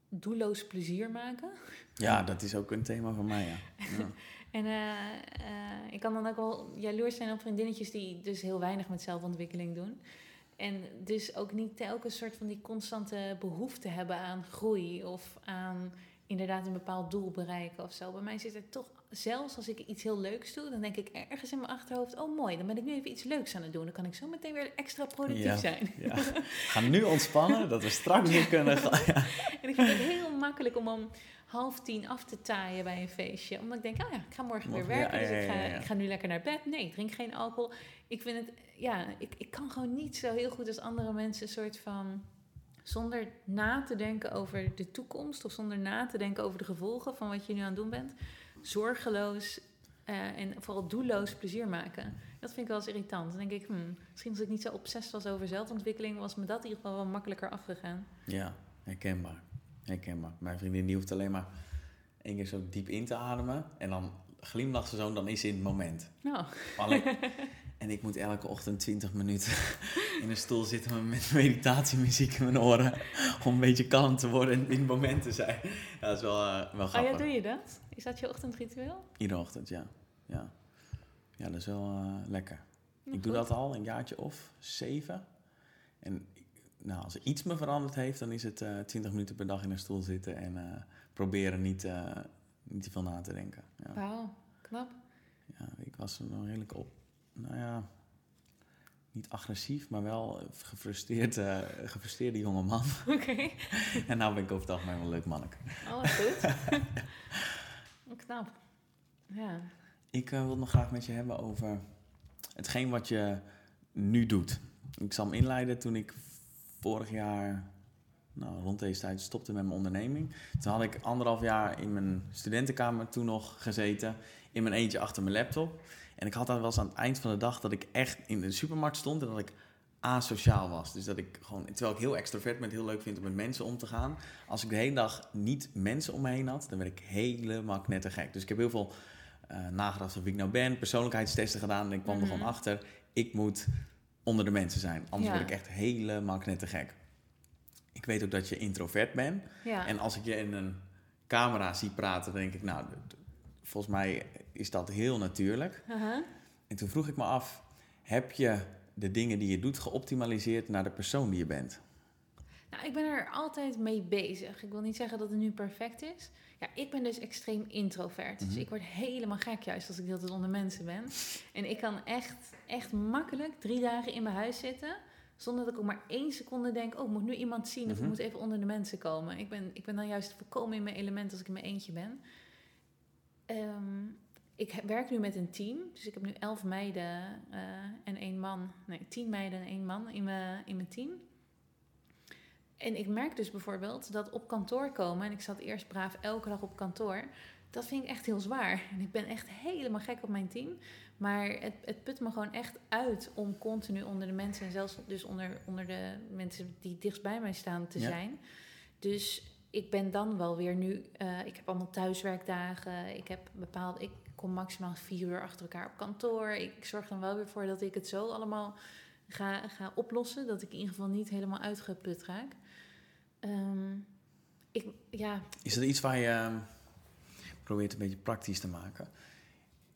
doelloos 0.09 0.67
plezier 0.67 1.09
maken. 1.09 1.49
Ja, 1.93 2.23
dat 2.23 2.41
is 2.41 2.55
ook 2.55 2.71
een 2.71 2.83
thema 2.83 3.13
van 3.13 3.25
mij, 3.25 3.45
ja. 3.45 3.57
ja. 3.97 4.09
En 4.51 4.65
eh, 4.65 5.13
eh, 5.13 5.91
ik 5.91 5.99
kan 5.99 6.13
dan 6.13 6.27
ook 6.27 6.35
wel 6.35 6.73
jaloers 6.75 7.15
zijn 7.15 7.31
op 7.31 7.41
vriendinnetjes 7.41 7.91
die 7.91 8.21
dus 8.21 8.41
heel 8.41 8.59
weinig 8.59 8.89
met 8.89 9.01
zelfontwikkeling 9.01 9.75
doen. 9.75 10.01
En 10.55 10.83
dus 11.03 11.35
ook 11.35 11.51
niet 11.51 11.77
telkens 11.77 12.17
soort 12.17 12.37
van 12.37 12.47
die 12.47 12.61
constante 12.61 13.37
behoefte 13.39 13.87
hebben 13.87 14.17
aan 14.17 14.43
groei 14.43 15.03
of 15.03 15.37
aan 15.43 15.93
inderdaad 16.27 16.67
een 16.67 16.73
bepaald 16.73 17.11
doel 17.11 17.31
bereiken 17.31 17.83
of 17.83 17.93
zo. 17.93 18.11
Bij 18.11 18.21
mij 18.21 18.37
zit 18.37 18.55
er 18.55 18.69
toch, 18.69 19.02
zelfs 19.15 19.55
als 19.57 19.67
ik 19.67 19.79
iets 19.79 20.03
heel 20.03 20.19
leuks 20.19 20.53
doe, 20.53 20.69
dan 20.69 20.81
denk 20.81 20.95
ik 20.95 21.09
ergens 21.29 21.51
in 21.51 21.59
mijn 21.59 21.71
achterhoofd, 21.71 22.19
oh 22.19 22.35
mooi, 22.37 22.57
dan 22.57 22.67
ben 22.67 22.77
ik 22.77 22.83
nu 22.83 22.93
even 22.93 23.11
iets 23.11 23.23
leuks 23.23 23.55
aan 23.55 23.61
het 23.63 23.73
doen. 23.73 23.83
Dan 23.83 23.93
kan 23.93 24.05
ik 24.05 24.15
zo 24.15 24.27
meteen 24.27 24.53
weer 24.53 24.71
extra 24.75 25.05
productief 25.05 25.43
Ja. 25.43 25.55
zijn. 25.57 25.93
ja. 25.97 26.15
Ga 26.73 26.79
nu 26.79 27.03
ontspannen, 27.03 27.69
dat 27.69 27.83
we 27.83 27.89
straks 27.89 28.29
weer 28.29 28.47
kunnen 28.47 28.77
gaan. 28.77 29.01
Ja. 29.05 29.25
En 29.61 29.69
ik 29.69 29.75
vind 29.75 29.87
het 29.87 29.97
heel 29.97 30.31
makkelijk 30.31 30.77
om 30.77 30.87
om 30.87 31.09
half 31.45 31.79
tien 31.79 32.07
af 32.07 32.23
te 32.25 32.41
taaien 32.41 32.83
bij 32.83 33.01
een 33.01 33.09
feestje. 33.09 33.59
Omdat 33.59 33.77
ik 33.77 33.83
denk, 33.83 34.03
oh 34.03 34.11
ja, 34.11 34.17
ik 34.17 34.33
ga 34.35 34.43
morgen 34.43 34.71
weer 34.71 34.87
werken. 34.87 35.19
dus 35.19 35.29
ik 35.29 35.49
ga, 35.49 35.53
ik 35.53 35.85
ga 35.85 35.93
nu 35.93 36.07
lekker 36.07 36.27
naar 36.27 36.41
bed. 36.41 36.65
Nee, 36.65 36.85
ik 36.85 36.93
drink 36.93 37.11
geen 37.11 37.35
alcohol. 37.35 37.71
Ik 38.07 38.21
vind 38.21 38.37
het, 38.45 38.55
ja, 38.75 39.05
ik, 39.17 39.33
ik 39.37 39.51
kan 39.51 39.71
gewoon 39.71 39.95
niet 39.95 40.15
zo 40.17 40.33
heel 40.33 40.49
goed 40.49 40.67
als 40.67 40.79
andere 40.79 41.13
mensen 41.13 41.43
een 41.43 41.53
soort 41.53 41.79
van... 41.79 42.23
Zonder 42.83 43.27
na 43.43 43.83
te 43.83 43.95
denken 43.95 44.31
over 44.31 44.71
de 44.75 44.91
toekomst 44.91 45.45
of 45.45 45.51
zonder 45.51 45.77
na 45.77 46.05
te 46.05 46.17
denken 46.17 46.43
over 46.43 46.57
de 46.57 46.63
gevolgen 46.63 47.15
van 47.15 47.29
wat 47.29 47.45
je 47.45 47.53
nu 47.53 47.59
aan 47.59 47.65
het 47.65 47.75
doen 47.75 47.89
bent. 47.89 48.13
Zorgeloos 48.67 49.59
eh, 50.03 50.37
en 50.39 50.53
vooral 50.57 50.87
doelloos 50.87 51.35
plezier 51.35 51.67
maken. 51.67 52.13
Dat 52.39 52.49
vind 52.53 52.61
ik 52.61 52.67
wel 52.67 52.77
eens 52.77 52.87
irritant. 52.87 53.29
Dan 53.29 53.39
denk 53.47 53.61
ik, 53.61 53.67
hmm, 53.67 53.97
misschien 54.11 54.31
als 54.31 54.41
ik 54.41 54.49
niet 54.49 54.61
zo 54.61 54.71
obsessief 54.73 55.11
was 55.11 55.27
over 55.27 55.47
zelfontwikkeling, 55.47 56.17
was 56.17 56.35
me 56.35 56.45
dat 56.45 56.57
in 56.57 56.63
ieder 56.69 56.77
geval 56.83 56.95
wel 56.95 57.05
makkelijker 57.05 57.49
afgegaan. 57.49 58.07
Ja, 58.25 58.55
herkenbaar. 58.83 59.41
Herkenbaar. 59.83 60.31
Mijn 60.39 60.57
vriendin 60.59 60.85
die 60.85 60.95
hoeft 60.95 61.11
alleen 61.11 61.31
maar 61.31 61.47
één 62.21 62.35
keer 62.35 62.45
zo 62.45 62.61
diep 62.69 62.89
in 62.89 63.05
te 63.05 63.15
ademen. 63.15 63.65
En 63.77 63.89
dan 63.89 64.11
glimlacht 64.39 64.89
ze 64.89 64.95
zo 64.95 65.13
dan 65.13 65.27
is 65.27 65.39
ze 65.41 65.47
in 65.47 65.53
het 65.53 65.63
moment. 65.63 66.11
Nou, 66.21 66.45
Alleen- 66.77 67.03
en 67.83 67.89
ik 67.89 68.01
moet 68.01 68.15
elke 68.15 68.47
ochtend 68.47 68.79
20 68.79 69.13
minuten 69.13 69.51
in 70.21 70.29
een 70.29 70.37
stoel 70.37 70.63
zitten 70.63 71.09
met 71.09 71.31
meditatiemuziek 71.33 72.33
in 72.33 72.43
mijn 72.43 72.59
oren. 72.59 72.93
Om 73.45 73.53
een 73.53 73.59
beetje 73.59 73.87
kalm 73.87 74.15
te 74.15 74.29
worden 74.29 74.53
en 74.59 74.71
in 74.71 74.77
het 74.77 74.87
moment 74.87 75.21
te 75.23 75.31
zijn. 75.31 75.59
Ja, 76.01 76.07
dat 76.07 76.15
is 76.15 76.21
wel, 76.21 76.45
eh, 76.45 76.73
wel 76.73 76.85
Oh 76.85 76.91
grappig. 76.91 77.11
ja, 77.11 77.17
doe 77.17 77.27
je 77.27 77.41
dat? 77.41 77.81
Is 77.89 78.03
dat 78.03 78.19
je 78.19 78.29
ochtendritueel? 78.29 79.03
Iedere 79.17 79.39
ochtend, 79.39 79.69
ja. 79.69 79.87
Ja, 80.25 80.51
ja 81.37 81.45
dat 81.45 81.55
is 81.55 81.65
wel 81.65 81.83
eh, 81.83 82.15
lekker. 82.29 82.63
Ja, 83.03 83.13
Ik 83.13 83.23
doe 83.23 83.33
dat 83.33 83.49
al 83.49 83.75
een 83.75 83.83
jaartje 83.83 84.17
of 84.17 84.51
zeven. 84.59 85.25
En 85.99 86.27
nou, 86.77 87.03
als 87.03 87.15
er 87.15 87.21
iets 87.23 87.43
me 87.43 87.57
veranderd 87.57 87.95
heeft, 87.95 88.19
dan 88.19 88.31
is 88.31 88.43
het 88.43 88.61
eh 88.61 88.79
20 88.79 89.11
minuten 89.11 89.35
per 89.35 89.47
dag 89.47 89.63
in 89.63 89.71
een 89.71 89.79
stoel 89.79 90.01
zitten 90.01 90.35
en 90.37 90.85
proberen 91.13 91.61
niet, 91.61 91.87
niet 92.63 92.83
te 92.83 92.91
veel 92.91 93.03
na 93.03 93.21
te 93.21 93.33
denken. 93.33 93.63
Ja. 93.75 93.93
Wauw, 93.93 94.33
knap. 94.61 94.91
ja, 95.59 95.65
ik 95.77 95.95
was 95.95 96.19
nog 96.19 96.45
redelijk 96.45 96.75
op, 96.75 96.91
nou 97.33 97.55
ja, 97.55 97.89
niet 99.11 99.29
agressief, 99.29 99.89
maar 99.89 100.03
wel 100.03 100.47
gefrustreerd, 100.51 101.37
eh 101.37 101.59
gefrustreerde 101.85 102.39
jonge 102.39 102.63
man. 102.63 102.83
Oké, 103.15 103.49
en 104.07 104.17
nou 104.17 104.33
ben 104.33 104.43
ik 104.43 104.51
over 104.51 104.67
het 104.67 104.75
algemeen 104.75 104.95
wel 104.95 105.05
een 105.05 105.11
leuk 105.11 105.25
manneke. 105.25 105.57
alles 105.89 106.11
goed. 106.11 106.53
knap. 108.25 108.51
Ja. 109.27 109.61
Ik 110.09 110.31
eh, 110.31 110.39
wil 110.39 110.49
het 110.49 110.59
nog 110.59 110.69
graag 110.69 110.91
met 110.91 111.05
je 111.05 111.11
hebben 111.11 111.39
over 111.39 111.79
hetgeen 112.55 112.89
wat 112.89 113.07
je 113.07 113.37
nu 113.91 114.25
doet. 114.25 114.59
Ik 114.97 115.13
zal 115.13 115.25
hem 115.25 115.33
inleiden 115.33 115.79
toen 115.79 115.95
ik 115.95 116.13
vorig 116.79 117.09
jaar, 117.09 117.71
nou, 118.33 118.61
rond 118.61 118.79
deze 118.79 118.99
tijd, 118.99 119.21
stopte 119.21 119.53
met 119.53 119.63
mijn 119.63 119.75
onderneming. 119.75 120.33
Toen 120.59 120.71
had 120.71 120.81
ik 120.81 120.99
anderhalf 121.01 121.41
jaar 121.41 121.81
in 121.81 121.93
mijn 121.93 122.23
studentenkamer 122.31 123.09
toen 123.09 123.25
nog 123.25 123.63
gezeten, 123.63 124.15
in 124.51 124.63
mijn 124.63 124.75
eentje 124.75 124.99
achter 124.99 125.23
mijn 125.23 125.35
laptop. 125.35 125.81
En 126.23 126.29
ik 126.29 126.35
had 126.35 126.47
dan 126.47 126.55
wel 126.57 126.65
eens 126.65 126.79
aan 126.79 126.87
het 126.87 126.95
eind 126.97 127.19
van 127.19 127.31
de 127.31 127.37
dag 127.37 127.59
dat 127.59 127.71
ik 127.71 127.87
echt 127.91 128.17
in 128.27 128.41
de 128.41 128.51
supermarkt 128.51 128.97
stond 128.97 129.21
en 129.21 129.27
dat 129.27 129.39
ik 129.39 129.51
asociaal 129.99 130.69
was. 130.69 130.93
Dus 130.93 131.05
dat 131.05 131.17
ik 131.17 131.39
gewoon, 131.41 131.65
terwijl 131.65 131.91
ik 131.91 132.01
heel 132.01 132.17
extrovert 132.17 132.59
ben, 132.59 132.69
heel 132.69 132.85
leuk 132.85 133.01
vind 133.01 133.17
om 133.17 133.23
met 133.23 133.33
mensen 133.35 133.65
om 133.65 133.77
te 133.77 133.87
gaan. 133.87 134.17
Als 134.47 134.63
ik 134.63 134.69
de 134.69 134.75
hele 134.75 134.95
dag 134.95 135.29
niet 135.31 135.69
mensen 135.73 136.13
om 136.13 136.21
me 136.21 136.29
heen 136.29 136.47
had, 136.47 136.65
dan 136.69 136.77
werd 136.77 136.91
ik 136.99 137.05
helemaal 137.05 137.81
knettergek. 137.81 138.33
Dus 138.33 138.41
ik 138.41 138.49
heb 138.49 138.57
heel 138.57 138.69
veel 138.69 138.91
uh, 139.51 139.67
nagedacht 139.69 140.09
over 140.09 140.23
wie 140.23 140.31
ik 140.31 140.37
nou 140.39 140.49
ben, 140.51 140.77
persoonlijkheidstesten 140.77 141.59
gedaan. 141.59 141.85
En 141.85 141.91
ik 141.91 142.03
kwam 142.03 142.15
er 142.15 142.23
gewoon 142.23 142.37
Mhm. 142.39 142.47
achter, 142.47 142.85
ik 143.13 143.33
moet 143.33 143.67
onder 144.23 144.45
de 144.45 144.51
mensen 144.51 144.79
zijn. 144.79 145.05
Anders 145.09 145.31
Ja. 145.31 145.37
word 145.37 145.49
ik 145.49 145.55
echt 145.55 145.67
helemaal 145.67 146.37
knettergek. 146.37 146.93
Ik 147.91 148.05
weet 148.05 148.23
ook 148.23 148.31
dat 148.31 148.49
je 148.49 148.57
introvert 148.57 149.13
bent. 149.13 149.43
Ja. 149.63 149.87
En 149.87 149.99
als 149.99 150.17
ik 150.17 150.25
je 150.25 150.35
in 150.37 150.53
een 150.53 150.75
camera 151.27 151.73
zie 151.73 151.89
praten, 151.89 152.31
dan 152.33 152.41
denk 152.41 152.53
ik, 152.53 152.63
nou, 152.63 152.85
volgens 153.63 153.93
mij 153.93 154.25
is 154.53 154.69
dat 154.69 154.89
heel 154.89 155.17
natuurlijk. 155.17 155.83
En 156.67 156.75
toen 156.75 156.87
vroeg 156.87 157.07
ik 157.07 157.15
me 157.15 157.23
af, 157.23 157.63
heb 158.01 158.31
je 158.31 158.59
de 158.93 159.11
dingen 159.11 159.39
die 159.39 159.49
je 159.49 159.59
doet 159.59 159.79
geoptimaliseerd 159.79 160.69
naar 160.69 160.83
de 160.83 160.91
persoon 160.91 161.29
die 161.29 161.39
je 161.39 161.45
bent? 161.45 161.81
Nou, 162.69 162.85
ik 162.85 162.93
ben 162.93 163.05
er 163.05 163.29
altijd 163.31 163.77
mee 163.77 164.01
bezig. 164.01 164.63
Ik 164.63 164.71
wil 164.71 164.81
niet 164.81 164.95
zeggen 164.95 165.17
dat 165.19 165.29
het 165.29 165.37
nu 165.39 165.51
perfect 165.51 166.01
is. 166.01 166.29
Ja, 166.59 166.67
ik 166.75 166.91
ben 166.91 167.03
dus 167.03 167.19
extreem 167.19 167.65
introvert. 167.67 168.39
Dus 168.39 168.47
Mhm. 168.49 168.59
ik 168.59 168.69
word 168.69 168.81
helemaal 168.81 169.37
gek 169.37 169.61
juist 169.63 169.87
als 169.87 169.97
ik 169.97 170.03
de 170.03 170.09
hele 170.09 170.19
tijd 170.23 170.33
onder 170.33 170.49
mensen 170.49 170.85
ben. 170.85 171.03
En 171.53 171.69
ik 171.69 171.77
kan 171.77 172.05
echt, 172.05 172.35
echt 172.67 172.91
makkelijk 172.91 173.59
drie 173.59 173.79
dagen 173.79 174.13
in 174.13 174.23
mijn 174.23 174.35
huis 174.35 174.59
zitten... 174.59 174.95
zonder 175.35 175.65
dat 175.65 175.73
ik 175.73 175.79
ook 175.79 175.85
maar 175.85 176.03
één 176.07 176.31
seconde 176.31 176.71
denk... 176.71 176.99
oh, 176.99 177.05
ik 177.05 177.09
moet 177.11 177.23
nu 177.23 177.33
iemand 177.35 177.67
zien 177.67 177.85
of 177.91 177.93
Mhm. 177.95 178.03
ik 178.03 178.09
moet 178.09 178.17
even 178.19 178.39
onder 178.39 178.59
de 178.59 178.65
mensen 178.65 178.97
komen. 178.97 179.37
Ik 179.37 179.49
ben, 179.49 179.69
ik 179.73 179.83
ben 179.85 179.95
dan 179.95 180.07
juist 180.07 180.33
volkomen 180.37 180.77
in 180.77 180.83
mijn 180.83 180.95
element 180.95 181.31
als 181.31 181.39
ik 181.39 181.47
in 181.47 181.53
mijn 181.53 181.65
eentje 181.65 181.91
ben. 181.91 182.21
Ehm, 183.45 184.05
ik 184.55 184.81
werk 184.85 185.09
nu 185.09 185.19
met 185.19 185.35
een 185.35 185.49
team. 185.49 185.79
Dus 185.93 186.07
ik 186.07 186.13
heb 186.13 186.25
nu 186.25 186.33
elf 186.39 186.63
meiden 186.63 187.41
eh, 187.49 187.59
en 188.03 188.17
één 188.17 188.39
man. 188.39 188.71
Nee, 188.85 189.05
tien 189.07 189.29
meiden 189.29 189.59
en 189.59 189.65
één 189.67 189.85
man 189.85 190.09
in 190.09 190.23
mijn, 190.23 190.65
in 190.65 190.75
mijn 190.75 190.87
team. 190.87 191.09
En 192.77 192.95
ik 192.95 193.07
merk 193.07 193.35
dus 193.35 193.51
bijvoorbeeld 193.51 194.11
dat 194.11 194.29
op 194.29 194.47
kantoor 194.47 194.91
komen... 194.91 195.25
en 195.25 195.31
ik 195.31 195.41
zat 195.41 195.57
eerst 195.57 195.87
braaf 195.87 196.17
elke 196.21 196.49
dag 196.49 196.61
op 196.61 196.75
kantoor... 196.75 197.23
dat 197.69 197.85
vind 197.85 198.03
ik 198.03 198.09
echt 198.09 198.25
heel 198.25 198.39
zwaar. 198.39 198.83
En 198.91 198.99
ik 199.01 199.11
ben 199.11 199.25
echt 199.25 199.49
helemaal 199.49 199.99
gek 199.99 200.23
op 200.23 200.29
mijn 200.29 200.47
team. 200.47 200.77
Maar 201.17 201.49
het, 201.49 201.73
het 201.85 202.03
put 202.03 202.19
me 202.19 202.31
gewoon 202.31 202.53
echt 202.53 202.79
uit 202.89 203.31
om 203.33 203.57
continu 203.57 204.01
onder 204.01 204.27
de 204.27 204.33
mensen... 204.33 204.65
en 204.65 204.71
zelfs 204.71 204.97
dus 205.07 205.23
onder, 205.23 205.61
onder 205.65 205.87
de 205.87 206.17
mensen 206.29 206.75
die 206.79 206.97
dichtst 206.97 207.21
bij 207.21 207.41
mij 207.41 207.53
staan 207.53 207.87
te 207.87 207.99
Ja. 207.99 208.07
zijn. 208.07 208.39
Dus 208.99 209.43
ik 209.69 209.89
ben 209.91 210.11
dan 210.11 210.37
wel 210.37 210.55
weer 210.55 210.75
nu... 210.75 211.05
eh, 211.13 211.45
ik 211.45 211.55
heb 211.55 211.69
allemaal 211.69 211.89
thuiswerkdagen. 211.89 213.15
Ik 213.17 213.27
heb 213.27 213.49
bepaald... 213.53 214.01
Ik 214.01 214.11
kom 214.43 214.53
maximaal 214.53 214.95
vier 214.95 215.27
uur 215.27 215.41
achter 215.41 215.61
elkaar 215.61 215.85
op 215.85 215.97
kantoor. 215.97 216.49
Ik 216.49 216.85
zorg 216.85 217.07
dan 217.07 217.19
wel 217.19 217.35
weer 217.35 217.47
voor 217.47 217.65
dat 217.65 217.81
ik 217.81 217.93
het 217.93 218.07
zo 218.07 218.29
allemaal 218.29 218.75
ga, 219.27 219.67
ga 219.67 219.91
oplossen. 219.95 220.47
Dat 220.47 220.61
ik 220.61 220.69
in 220.69 220.77
ieder 220.77 220.89
geval 220.89 221.07
niet 221.07 221.29
helemaal 221.29 221.59
uitgeput 221.59 222.23
raak. 222.23 222.51
Ehm, 223.39 223.93
ik, 224.71 224.85
ja, 225.09 225.41
Is 225.61 225.73
dat 225.73 225.83
iets 225.83 225.99
waar 225.99 226.17
je 226.17 226.27
ehm, 226.27 226.55
probeert 227.63 227.93
een 227.93 227.99
beetje 227.99 228.17
praktisch 228.17 228.59
te 228.59 228.67
maken? 228.67 229.07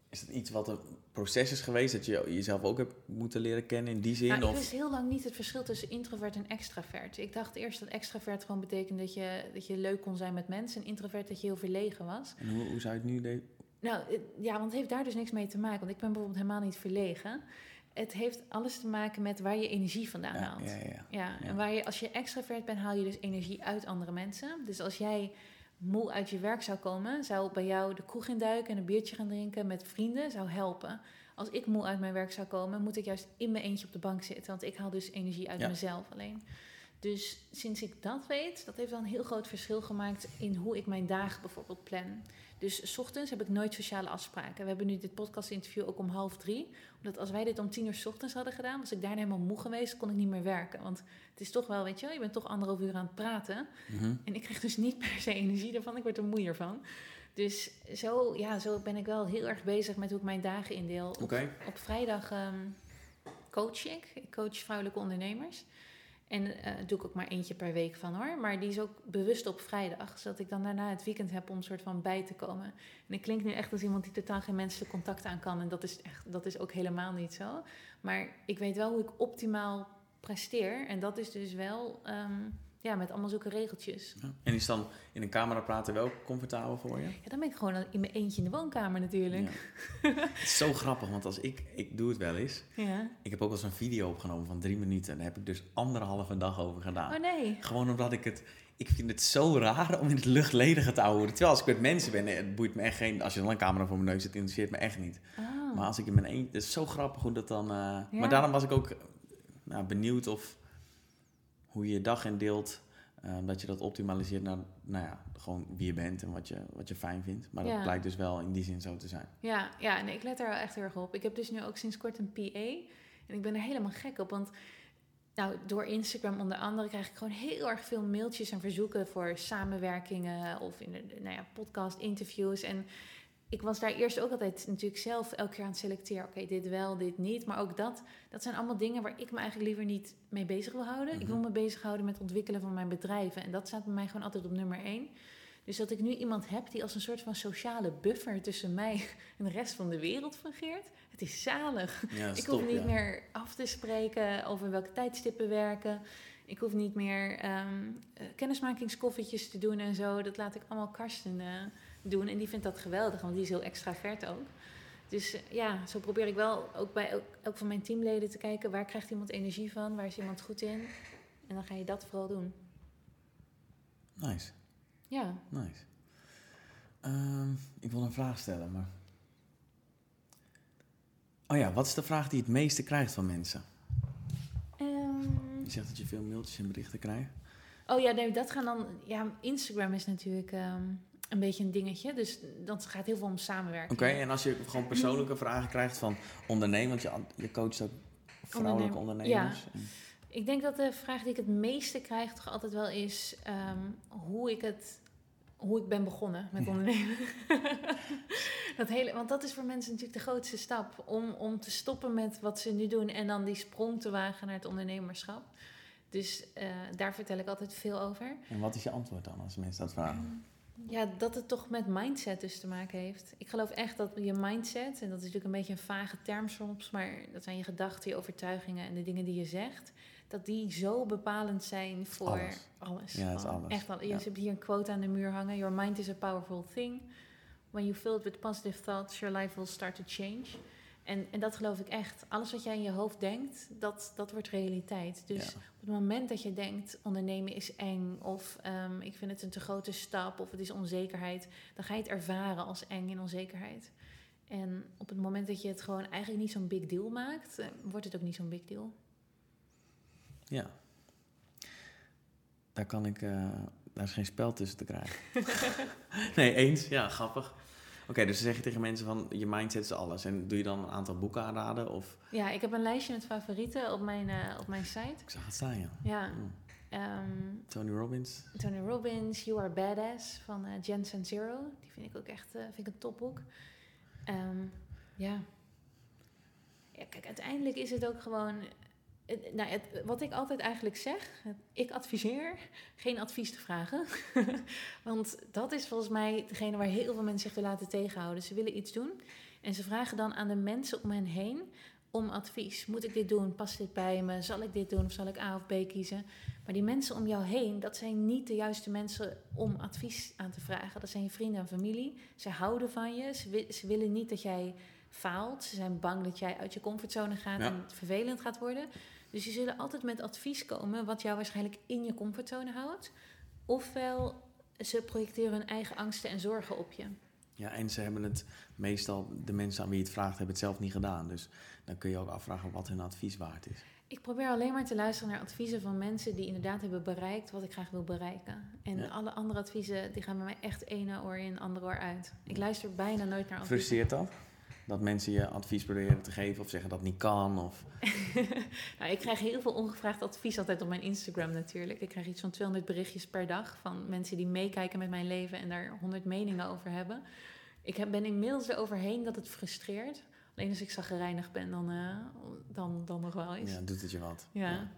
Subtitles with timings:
[0.10, 0.80] Is dat iets wat een
[1.12, 4.28] proces is geweest, dat je jezelf ook hebt moeten leren kennen in die zin?
[4.28, 4.56] Nou, ik of?
[4.56, 7.18] wist heel lang niet het verschil tussen introvert en extravert.
[7.18, 10.48] Ik dacht eerst dat extravert gewoon betekende dat je, dat je leuk kon zijn met
[10.48, 10.82] mensen.
[10.82, 12.34] En introvert dat je heel verlegen was.
[12.38, 13.44] En hoe, hoe zou je het nu
[13.80, 14.04] Nou,
[14.38, 15.80] ja, want het heeft daar dus niks mee te maken.
[15.80, 17.42] Want ik ben bijvoorbeeld helemaal niet verlegen.
[17.94, 20.64] Het heeft alles te maken met waar je energie vandaan ja, haalt.
[20.64, 21.42] ja, ja, ja.
[21.42, 24.62] En waar je, als je extravert bent, haal je dus energie uit andere mensen.
[24.66, 25.32] Dus als jij
[25.78, 29.16] moe uit je werk zou komen, zou bij jou de kroeg induiken en een biertje
[29.16, 31.02] gaan drinken met vrienden, zou helpen.
[31.36, 33.94] Als ik moe uit mijn werk zou komen, moet ik juist in mijn eentje op
[33.94, 34.48] de bank zitten.
[34.48, 36.44] Want ik haal dus energie uit mezelf alleen.
[37.00, 40.78] Dus sinds ik dat weet, dat heeft wel een heel groot verschil gemaakt in hoe
[40.78, 42.22] ik mijn dagen bijvoorbeeld plan.
[42.58, 44.62] Dus 's ochtends heb ik nooit sociale afspraken.
[44.62, 46.70] We hebben nu dit podcast-interview ook om half drie.
[46.98, 49.38] Omdat als wij dit om tien uur 's ochtends hadden gedaan, was ik daarna helemaal
[49.38, 50.82] moe geweest, kon ik niet meer werken.
[50.82, 50.98] Want
[51.32, 53.68] het is toch wel, weet je wel, je bent toch anderhalf uur aan het praten.
[53.88, 54.16] Mhm.
[54.24, 56.82] En ik krijg dus niet per se energie ervan, ik word er moeier van.
[57.34, 60.76] Dus zo, ja, zo ben ik wel heel erg bezig met hoe ik mijn dagen
[60.76, 61.16] indeel.
[61.68, 62.68] Op vrijdag ehm,
[63.50, 64.12] coach ik.
[64.14, 65.66] Ik coach vrouwelijke ondernemers.
[66.28, 68.38] En eh doe ik ook maar eentje per week van hoor.
[68.40, 70.20] Maar die is ook bewust op vrijdag.
[70.20, 72.74] Zodat ik dan daarna het weekend heb om een soort van bij te komen.
[73.08, 75.62] En ik klink nu echt als iemand die totaal geen menselijk contact aan kan.
[75.62, 77.64] En dat is, echt, dat is ook helemaal niet zo.
[78.02, 79.88] Maar ik weet wel hoe ik optimaal
[80.20, 80.88] presteer.
[80.88, 82.50] En dat is dus wel ehm,
[82.88, 84.16] ja, met allemaal zulke regeltjes.
[84.22, 84.34] Ja.
[84.44, 87.06] En is dan in een camera praten wel comfortabel voor je?
[87.06, 89.50] Ja, dan ben ik gewoon in mijn eentje in de woonkamer natuurlijk.
[90.02, 90.14] Ja.
[90.16, 92.64] het is zo grappig, want als ik, ik doe het wel eens.
[92.76, 93.10] Ja.
[93.22, 95.12] Ik heb ook wel eens een video opgenomen van drie minuten.
[95.12, 97.14] En daar heb ik dus anderhalve dag over gedaan.
[97.14, 97.58] Oh nee.
[97.60, 98.44] Gewoon omdat ik het...
[98.78, 101.28] Ik vind het zo raar om in het luchtledige te houden.
[101.28, 103.22] Terwijl als ik met mensen ben, het boeit me echt geen...
[103.22, 105.20] Als je dan een camera voor mijn neus zit, interesseert me echt niet.
[105.40, 105.76] Oh.
[105.76, 106.46] Maar als ik in mijn eentje...
[106.46, 107.72] Het is zo grappig hoe dat dan...
[107.72, 108.00] eh.
[108.12, 108.98] Maar daarom was ik ook eh,
[109.64, 110.58] nou, benieuwd of...
[111.68, 112.82] Hoe je je dag indeelt.
[113.22, 116.58] eh, dat je dat optimaliseert naar, nou ja, gewoon wie je bent en wat je,
[116.74, 117.48] wat je fijn vindt.
[117.52, 117.74] Maar Ja.
[117.74, 119.28] dat blijkt dus wel in die zin zo te zijn.
[119.40, 121.16] Ja, ja nee, ik let daar wel echt heel erg op.
[121.16, 122.42] Ik heb dus nu ook sinds kort een PA.
[123.28, 124.30] En ik ben er helemaal gek op.
[124.30, 124.50] Want
[125.36, 129.38] nou, door Instagram onder andere krijg ik gewoon heel erg veel mailtjes en verzoeken voor
[129.38, 132.62] samenwerkingen of in de, nou ja, podcast interviews.
[132.62, 132.86] En
[133.50, 136.26] ik was daar eerst ook altijd natuurlijk zelf elke keer aan het selecteren.
[136.26, 137.46] Oké, dit wel, dit niet.
[137.46, 140.74] Maar ook dat, dat zijn allemaal dingen waar ik me eigenlijk liever niet mee bezig
[140.74, 141.14] wil houden.
[141.14, 141.28] Ik Mhm.
[141.32, 143.44] wil me bezighouden met het ontwikkelen van mijn bedrijven.
[143.44, 145.08] En dat staat bij mij gewoon altijd op nummer één.
[145.64, 148.94] Dus dat ik nu iemand heb die als een soort van sociale buffer tussen mij
[149.38, 150.86] en de rest van de wereld fungeert.
[151.12, 152.04] Het is zalig.
[152.10, 152.86] Ja, Ik hoef top, niet ja.
[152.86, 156.02] meer af te spreken over welke tijdstippen werken.
[156.46, 157.40] Ik hoef niet meer
[158.36, 160.22] kennismakingskoffietjes te doen en zo.
[160.22, 161.48] Dat laat ik allemaal Karsten eh,
[162.10, 162.28] doen.
[162.28, 164.48] En die vindt dat geweldig, want die is heel extravert ook.
[165.10, 168.38] Dus eh, ja, zo probeer ik wel ook bij elk, elk van mijn teamleden te
[168.38, 168.72] kijken...
[168.72, 170.88] waar krijgt iemand energie van, waar is iemand goed in?
[171.48, 172.54] En dan ga je dat vooral doen.
[174.14, 174.52] Nice,
[175.08, 175.84] Ja, nice.
[177.02, 178.88] Ehm, ik wil een vraag stellen, maar...
[181.48, 183.64] Oh ja, wat is de vraag die het meeste krijgt van mensen?
[184.78, 187.30] Ehm, Je zegt dat je veel mailtjes en berichten krijgt.
[187.86, 188.86] Oh ja, nee, dat gaan dan.
[189.04, 190.52] Ja, Instagram is natuurlijk.
[190.52, 190.84] ehm,
[191.28, 192.14] een beetje een dingetje.
[192.14, 193.92] Dus dat gaat heel veel om samenwerking.
[193.92, 196.16] Oké, en als je gewoon persoonlijke vragen krijgt van
[196.48, 197.92] ondernemen, want je, je coacht ook
[198.44, 199.64] vrouwelijke ondernemers.
[199.74, 199.80] Ja.
[200.28, 203.80] Ik denk dat de vraag die ik het meeste krijg toch altijd wel is ehm,
[204.08, 205.00] hoe ik het
[205.58, 207.18] hoe ik ben begonnen met ondernemen.
[208.78, 211.04] dat hele, want dat is voor mensen natuurlijk de grootste stap.
[211.06, 214.48] Om, om te stoppen met wat ze nu doen en dan die sprong te wagen
[214.48, 215.44] naar het ondernemerschap.
[216.10, 216.64] Dus uh,
[216.96, 218.36] daar vertel ik altijd veel over.
[218.50, 220.46] En wat is je antwoord dan als mensen dat vragen?
[220.90, 223.34] Ja, dat het toch met mindset dus te maken heeft.
[223.38, 226.48] Ik geloof echt dat je mindset, en dat is natuurlijk een beetje een vage term
[226.48, 229.92] soms, maar dat zijn je gedachten, je overtuigingen en de dingen die je zegt
[230.28, 233.14] dat die zo bepalend zijn voor alles.
[233.14, 233.72] Ja, het is alles.
[233.72, 234.04] Echt al.
[234.04, 235.58] Je hebt hier een quote aan de muur hangen.
[235.58, 237.02] Your mind is a powerful thing.
[237.72, 240.46] When you fill it with positive thoughts, your life will start to change.
[241.08, 242.26] En, en dat geloof ik echt.
[242.28, 245.24] Alles wat jij in je hoofd denkt, dat, dat wordt realiteit.
[245.26, 248.18] Dus op het moment dat je denkt, ondernemen is eng...
[248.22, 251.48] of um, ik vind het een te grote stap of het is onzekerheid...
[251.76, 253.92] dan ga je het ervaren als eng en onzekerheid.
[254.48, 257.60] En op het moment dat je het gewoon eigenlijk niet zo'n big deal maakt...
[257.60, 258.94] Eh, wordt het ook niet zo'n big deal.
[260.44, 260.72] Ja.
[262.74, 263.52] Daar kan ik, uh,
[263.94, 265.20] daar is geen spel tussen te krijgen.
[266.36, 266.88] nee, eens.
[266.88, 267.54] Ja, grappig.
[268.10, 270.26] Oké, dus dan zeg je tegen mensen van je mindset is alles.
[270.26, 271.92] En doe je dan een aantal boeken aanraden?
[271.92, 272.18] Of?
[272.32, 275.22] Ja, ik heb een lijstje met favorieten op mijn, uh, op mijn site.
[275.24, 275.90] Ik zag het staan, ja.
[276.04, 276.32] Ja.
[276.92, 278.44] Um, Tony Robbins.
[278.58, 281.58] Tony Robbins, You Are Badass van uh, Jen Zero.
[281.80, 283.42] Die vind ik ook echt uh, vind ik een topboek.
[284.30, 284.72] Um,
[285.16, 285.42] ja.
[286.92, 287.06] ja.
[287.10, 288.56] Kijk, uiteindelijk is het ook gewoon
[289.54, 292.54] nou, het, wat ik altijd eigenlijk zeg, ik adviseer
[292.96, 294.06] geen advies te vragen.
[295.04, 298.44] Want dat is volgens mij degene waar heel veel mensen zich willen laten tegenhouden.
[298.44, 299.22] Ze willen iets doen
[299.62, 301.72] en ze vragen dan aan de mensen om hen heen
[302.12, 302.86] om advies.
[302.86, 303.56] Moet ik dit doen?
[303.56, 304.42] Past dit bij me?
[304.42, 306.26] Zal ik dit doen of zal ik A of B kiezen?
[306.64, 310.52] Maar die mensen om jou heen, dat zijn niet de juiste mensen om advies aan
[310.52, 311.00] te vragen.
[311.00, 312.18] Dat zijn je vrienden en familie.
[312.36, 313.34] Ze houden van je.
[313.34, 314.76] Ze, ze willen niet dat jij
[315.10, 315.64] faalt.
[315.64, 318.86] Ze zijn bang dat jij uit je comfortzone gaat en het vervelend gaat worden.
[319.30, 323.12] Dus die zullen altijd met advies komen wat jou waarschijnlijk in je comfortzone houdt.
[323.66, 324.44] Ofwel
[324.80, 327.06] ze projecteren hun eigen angsten en zorgen op je.
[327.54, 330.64] Ja, en ze hebben het meestal, de mensen aan wie je het vraagt, hebben het
[330.64, 331.28] zelf niet gedaan.
[331.28, 331.50] Dus
[331.86, 333.84] dan kun je ook afvragen wat hun advies waard is.
[334.08, 337.64] Ik probeer alleen maar te luisteren naar adviezen van mensen die inderdaad hebben bereikt wat
[337.64, 338.80] ik graag wil bereiken.
[338.84, 342.34] En alle andere adviezen, die gaan bij mij echt ene oor in, andere oor uit.
[342.44, 343.66] Ik luister bijna nooit naar adviezen.
[343.66, 344.32] Frustreert dat?
[344.88, 347.60] Dat mensen je advies proberen te geven of zeggen dat niet kan?
[347.60, 347.84] Of...
[349.00, 352.00] nou, ik krijg heel veel ongevraagd advies altijd op mijn Instagram natuurlijk.
[352.00, 355.60] Ik krijg iets van 200 berichtjes per dag van mensen die meekijken met mijn leven
[355.60, 357.22] en daar 100 meningen over hebben.
[357.82, 360.24] Ik ben inmiddels eroverheen dat het frustreert.
[360.58, 362.16] Alleen als ik zaggerijnig ben, dan, uh,
[362.74, 363.72] dan, dan nog wel eens.
[363.72, 364.48] Ja, doet het je wat.
[364.52, 364.92] Ja.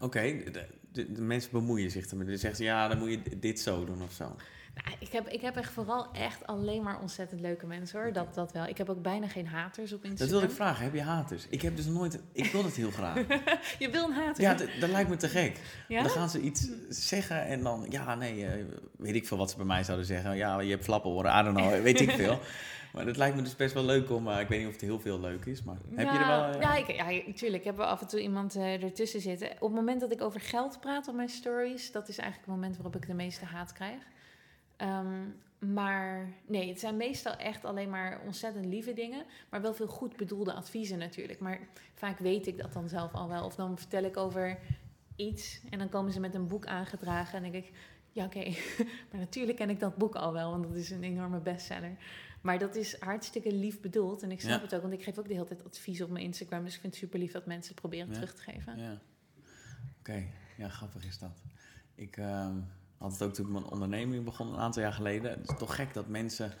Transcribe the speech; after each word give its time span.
Oké, 0.00 0.20
de, 0.20 0.66
de, 0.92 1.12
de, 1.12 1.20
mensen 1.20 1.50
bemoeien 1.50 1.90
zich 1.90 2.06
ermee. 2.06 2.26
Dus 2.26 2.40
zeggen 2.40 2.58
ze, 2.58 2.64
ja, 2.64 2.88
dan 2.88 2.98
moet 2.98 3.10
je 3.10 3.38
dit 3.38 3.60
zo 3.60 3.84
doen 3.84 4.02
of 4.02 4.12
zo. 4.12 4.36
Nou, 4.74 4.96
ik, 4.98 5.12
heb, 5.12 5.28
ik 5.28 5.40
heb 5.40 5.56
echt 5.56 5.72
vooral 5.72 6.12
echt 6.12 6.46
alleen 6.46 6.82
maar 6.82 7.00
ontzettend 7.00 7.40
leuke 7.40 7.66
mensen 7.66 8.00
hoor. 8.00 8.12
Dat, 8.12 8.34
dat 8.34 8.52
wel. 8.52 8.66
Ik 8.66 8.78
heb 8.78 8.88
ook 8.88 9.02
bijna 9.02 9.28
geen 9.28 9.46
haters 9.46 9.92
op 9.92 10.04
Instagram. 10.04 10.18
Dat 10.18 10.28
wilde 10.28 10.46
ik 10.46 10.52
vragen. 10.52 10.84
Heb 10.84 10.94
je 10.94 11.02
haters? 11.02 11.46
Ik 11.48 11.62
heb 11.62 11.76
dus 11.76 11.86
nooit... 11.86 12.20
Ik 12.32 12.52
wil 12.52 12.64
het 12.64 12.74
heel 12.74 12.90
graag. 12.90 13.14
je 13.78 13.90
wil 13.90 14.04
een 14.04 14.12
hater? 14.12 14.42
Ja, 14.42 14.54
dat 14.80 14.90
lijkt 14.90 15.08
me 15.08 15.16
te 15.16 15.28
gek. 15.28 15.60
Dan 15.88 16.10
gaan 16.10 16.30
ze 16.30 16.40
iets 16.40 16.68
zeggen 16.88 17.46
en 17.46 17.62
dan... 17.62 17.86
Ja, 17.88 18.14
nee, 18.14 18.46
eh, 18.46 18.64
weet 18.96 19.14
ik 19.14 19.26
veel 19.26 19.36
wat 19.36 19.50
ze 19.50 19.56
bij 19.56 19.66
mij 19.66 19.84
zouden 19.84 20.06
zeggen. 20.06 20.36
Ja, 20.36 20.60
je 20.60 20.70
hebt 20.70 20.84
flappen 20.84 21.10
horen. 21.10 21.40
I 21.40 21.42
don't 21.42 21.56
know. 21.56 21.82
Weet 21.82 22.00
ik 22.00 22.10
veel. 22.10 22.40
Maar 22.96 23.06
het 23.06 23.16
lijkt 23.16 23.36
me 23.36 23.42
dus 23.42 23.56
best 23.56 23.74
wel 23.74 23.84
leuk 23.84 24.10
om... 24.10 24.28
Uh, 24.28 24.40
ik 24.40 24.48
weet 24.48 24.58
niet 24.58 24.68
of 24.68 24.72
het 24.72 24.82
heel 24.82 25.00
veel 25.00 25.20
leuk 25.20 25.44
is, 25.44 25.62
maar 25.62 25.76
heb 25.94 26.12
je 26.12 26.18
er 26.18 26.26
wel... 26.26 26.54
Uh, 26.54 26.60
ja, 26.60 26.76
ik, 26.76 26.90
ja, 26.90 27.04
natuurlijk. 27.26 27.60
Ik 27.60 27.64
heb 27.64 27.76
wel 27.76 27.86
af 27.86 28.00
en 28.00 28.06
toe 28.06 28.20
iemand 28.20 28.56
ertussen 28.56 29.20
zitten. 29.20 29.50
Op 29.50 29.60
het 29.60 29.74
moment 29.74 30.00
dat 30.00 30.12
ik 30.12 30.22
over 30.22 30.40
geld 30.40 30.80
praat 30.80 31.08
op 31.08 31.14
mijn 31.14 31.28
stories... 31.28 31.92
dat 31.92 32.08
is 32.08 32.18
eigenlijk 32.18 32.48
het 32.48 32.56
moment 32.56 32.76
waarop 32.76 32.96
ik 32.96 33.06
de 33.06 33.14
meeste 33.14 33.44
haat 33.44 33.72
krijg. 33.72 34.02
Um, 34.78 35.40
maar 35.58 36.32
nee, 36.46 36.68
het 36.68 36.80
zijn 36.80 36.96
meestal 36.96 37.36
echt 37.36 37.64
alleen 37.64 37.90
maar 37.90 38.20
ontzettend 38.24 38.66
lieve 38.66 38.92
dingen. 38.92 39.24
Maar 39.50 39.62
wel 39.62 39.74
veel 39.74 39.86
goed 39.86 40.16
bedoelde 40.16 40.52
adviezen 40.52 40.98
natuurlijk. 40.98 41.40
Maar 41.40 41.60
vaak 41.94 42.18
weet 42.18 42.46
ik 42.46 42.58
dat 42.58 42.72
dan 42.72 42.88
zelf 42.88 43.12
al 43.12 43.28
wel. 43.28 43.44
Of 43.44 43.54
dan 43.54 43.78
vertel 43.78 44.02
ik 44.02 44.16
over 44.16 44.58
iets 45.16 45.60
en 45.70 45.78
dan 45.78 45.88
komen 45.88 46.12
ze 46.12 46.20
met 46.20 46.34
een 46.34 46.46
boek 46.46 46.66
aangedragen. 46.66 47.36
En 47.36 47.42
dan 47.42 47.52
denk 47.52 47.64
ik, 47.64 47.72
ja 48.12 48.24
oké, 48.24 48.44
maar 49.10 49.20
natuurlijk 49.20 49.58
ken 49.58 49.70
ik 49.70 49.80
dat 49.80 49.96
boek 49.96 50.14
al 50.14 50.32
wel. 50.32 50.50
Want 50.50 50.62
dat 50.62 50.74
is 50.74 50.90
een 50.90 51.02
enorme 51.02 51.38
bestseller. 51.40 51.96
Maar 52.46 52.58
dat 52.58 52.74
is 52.76 53.00
hartstikke 53.00 53.52
lief 53.52 53.80
bedoeld. 53.80 54.22
En 54.22 54.30
ik 54.30 54.40
snap 54.40 54.62
het 54.62 54.74
ook, 54.74 54.82
want 54.82 54.92
ik 54.92 55.02
geef 55.02 55.18
ook 55.18 55.28
de 55.28 55.34
hele 55.34 55.46
tijd 55.46 55.64
advies 55.64 56.02
op 56.02 56.10
mijn 56.10 56.24
Instagram. 56.24 56.64
Dus 56.64 56.74
ik 56.74 56.80
vind 56.80 56.92
het 56.92 57.02
super 57.02 57.18
lief 57.18 57.32
dat 57.32 57.46
mensen 57.46 57.72
het 57.72 57.80
proberen 57.80 58.12
terug 58.12 58.34
te 58.34 58.42
geven. 58.42 58.78
Ja. 58.78 59.00
Oké, 59.98 60.26
ja, 60.56 60.68
grappig 60.68 61.06
is 61.06 61.18
dat. 61.18 61.42
Ik... 61.94 62.16
Um 62.16 62.66
had 62.98 63.12
het 63.12 63.22
ook 63.22 63.34
toen 63.34 63.46
ik 63.46 63.52
mijn 63.52 63.64
onderneming 63.64 64.24
begon 64.24 64.48
een 64.48 64.58
aantal 64.58 64.82
jaar 64.82 64.92
geleden. 64.92 65.30
Het 65.30 65.50
is 65.50 65.58
toch 65.58 65.74
gek 65.74 65.94
dat 65.94 66.08
mensen 66.08 66.52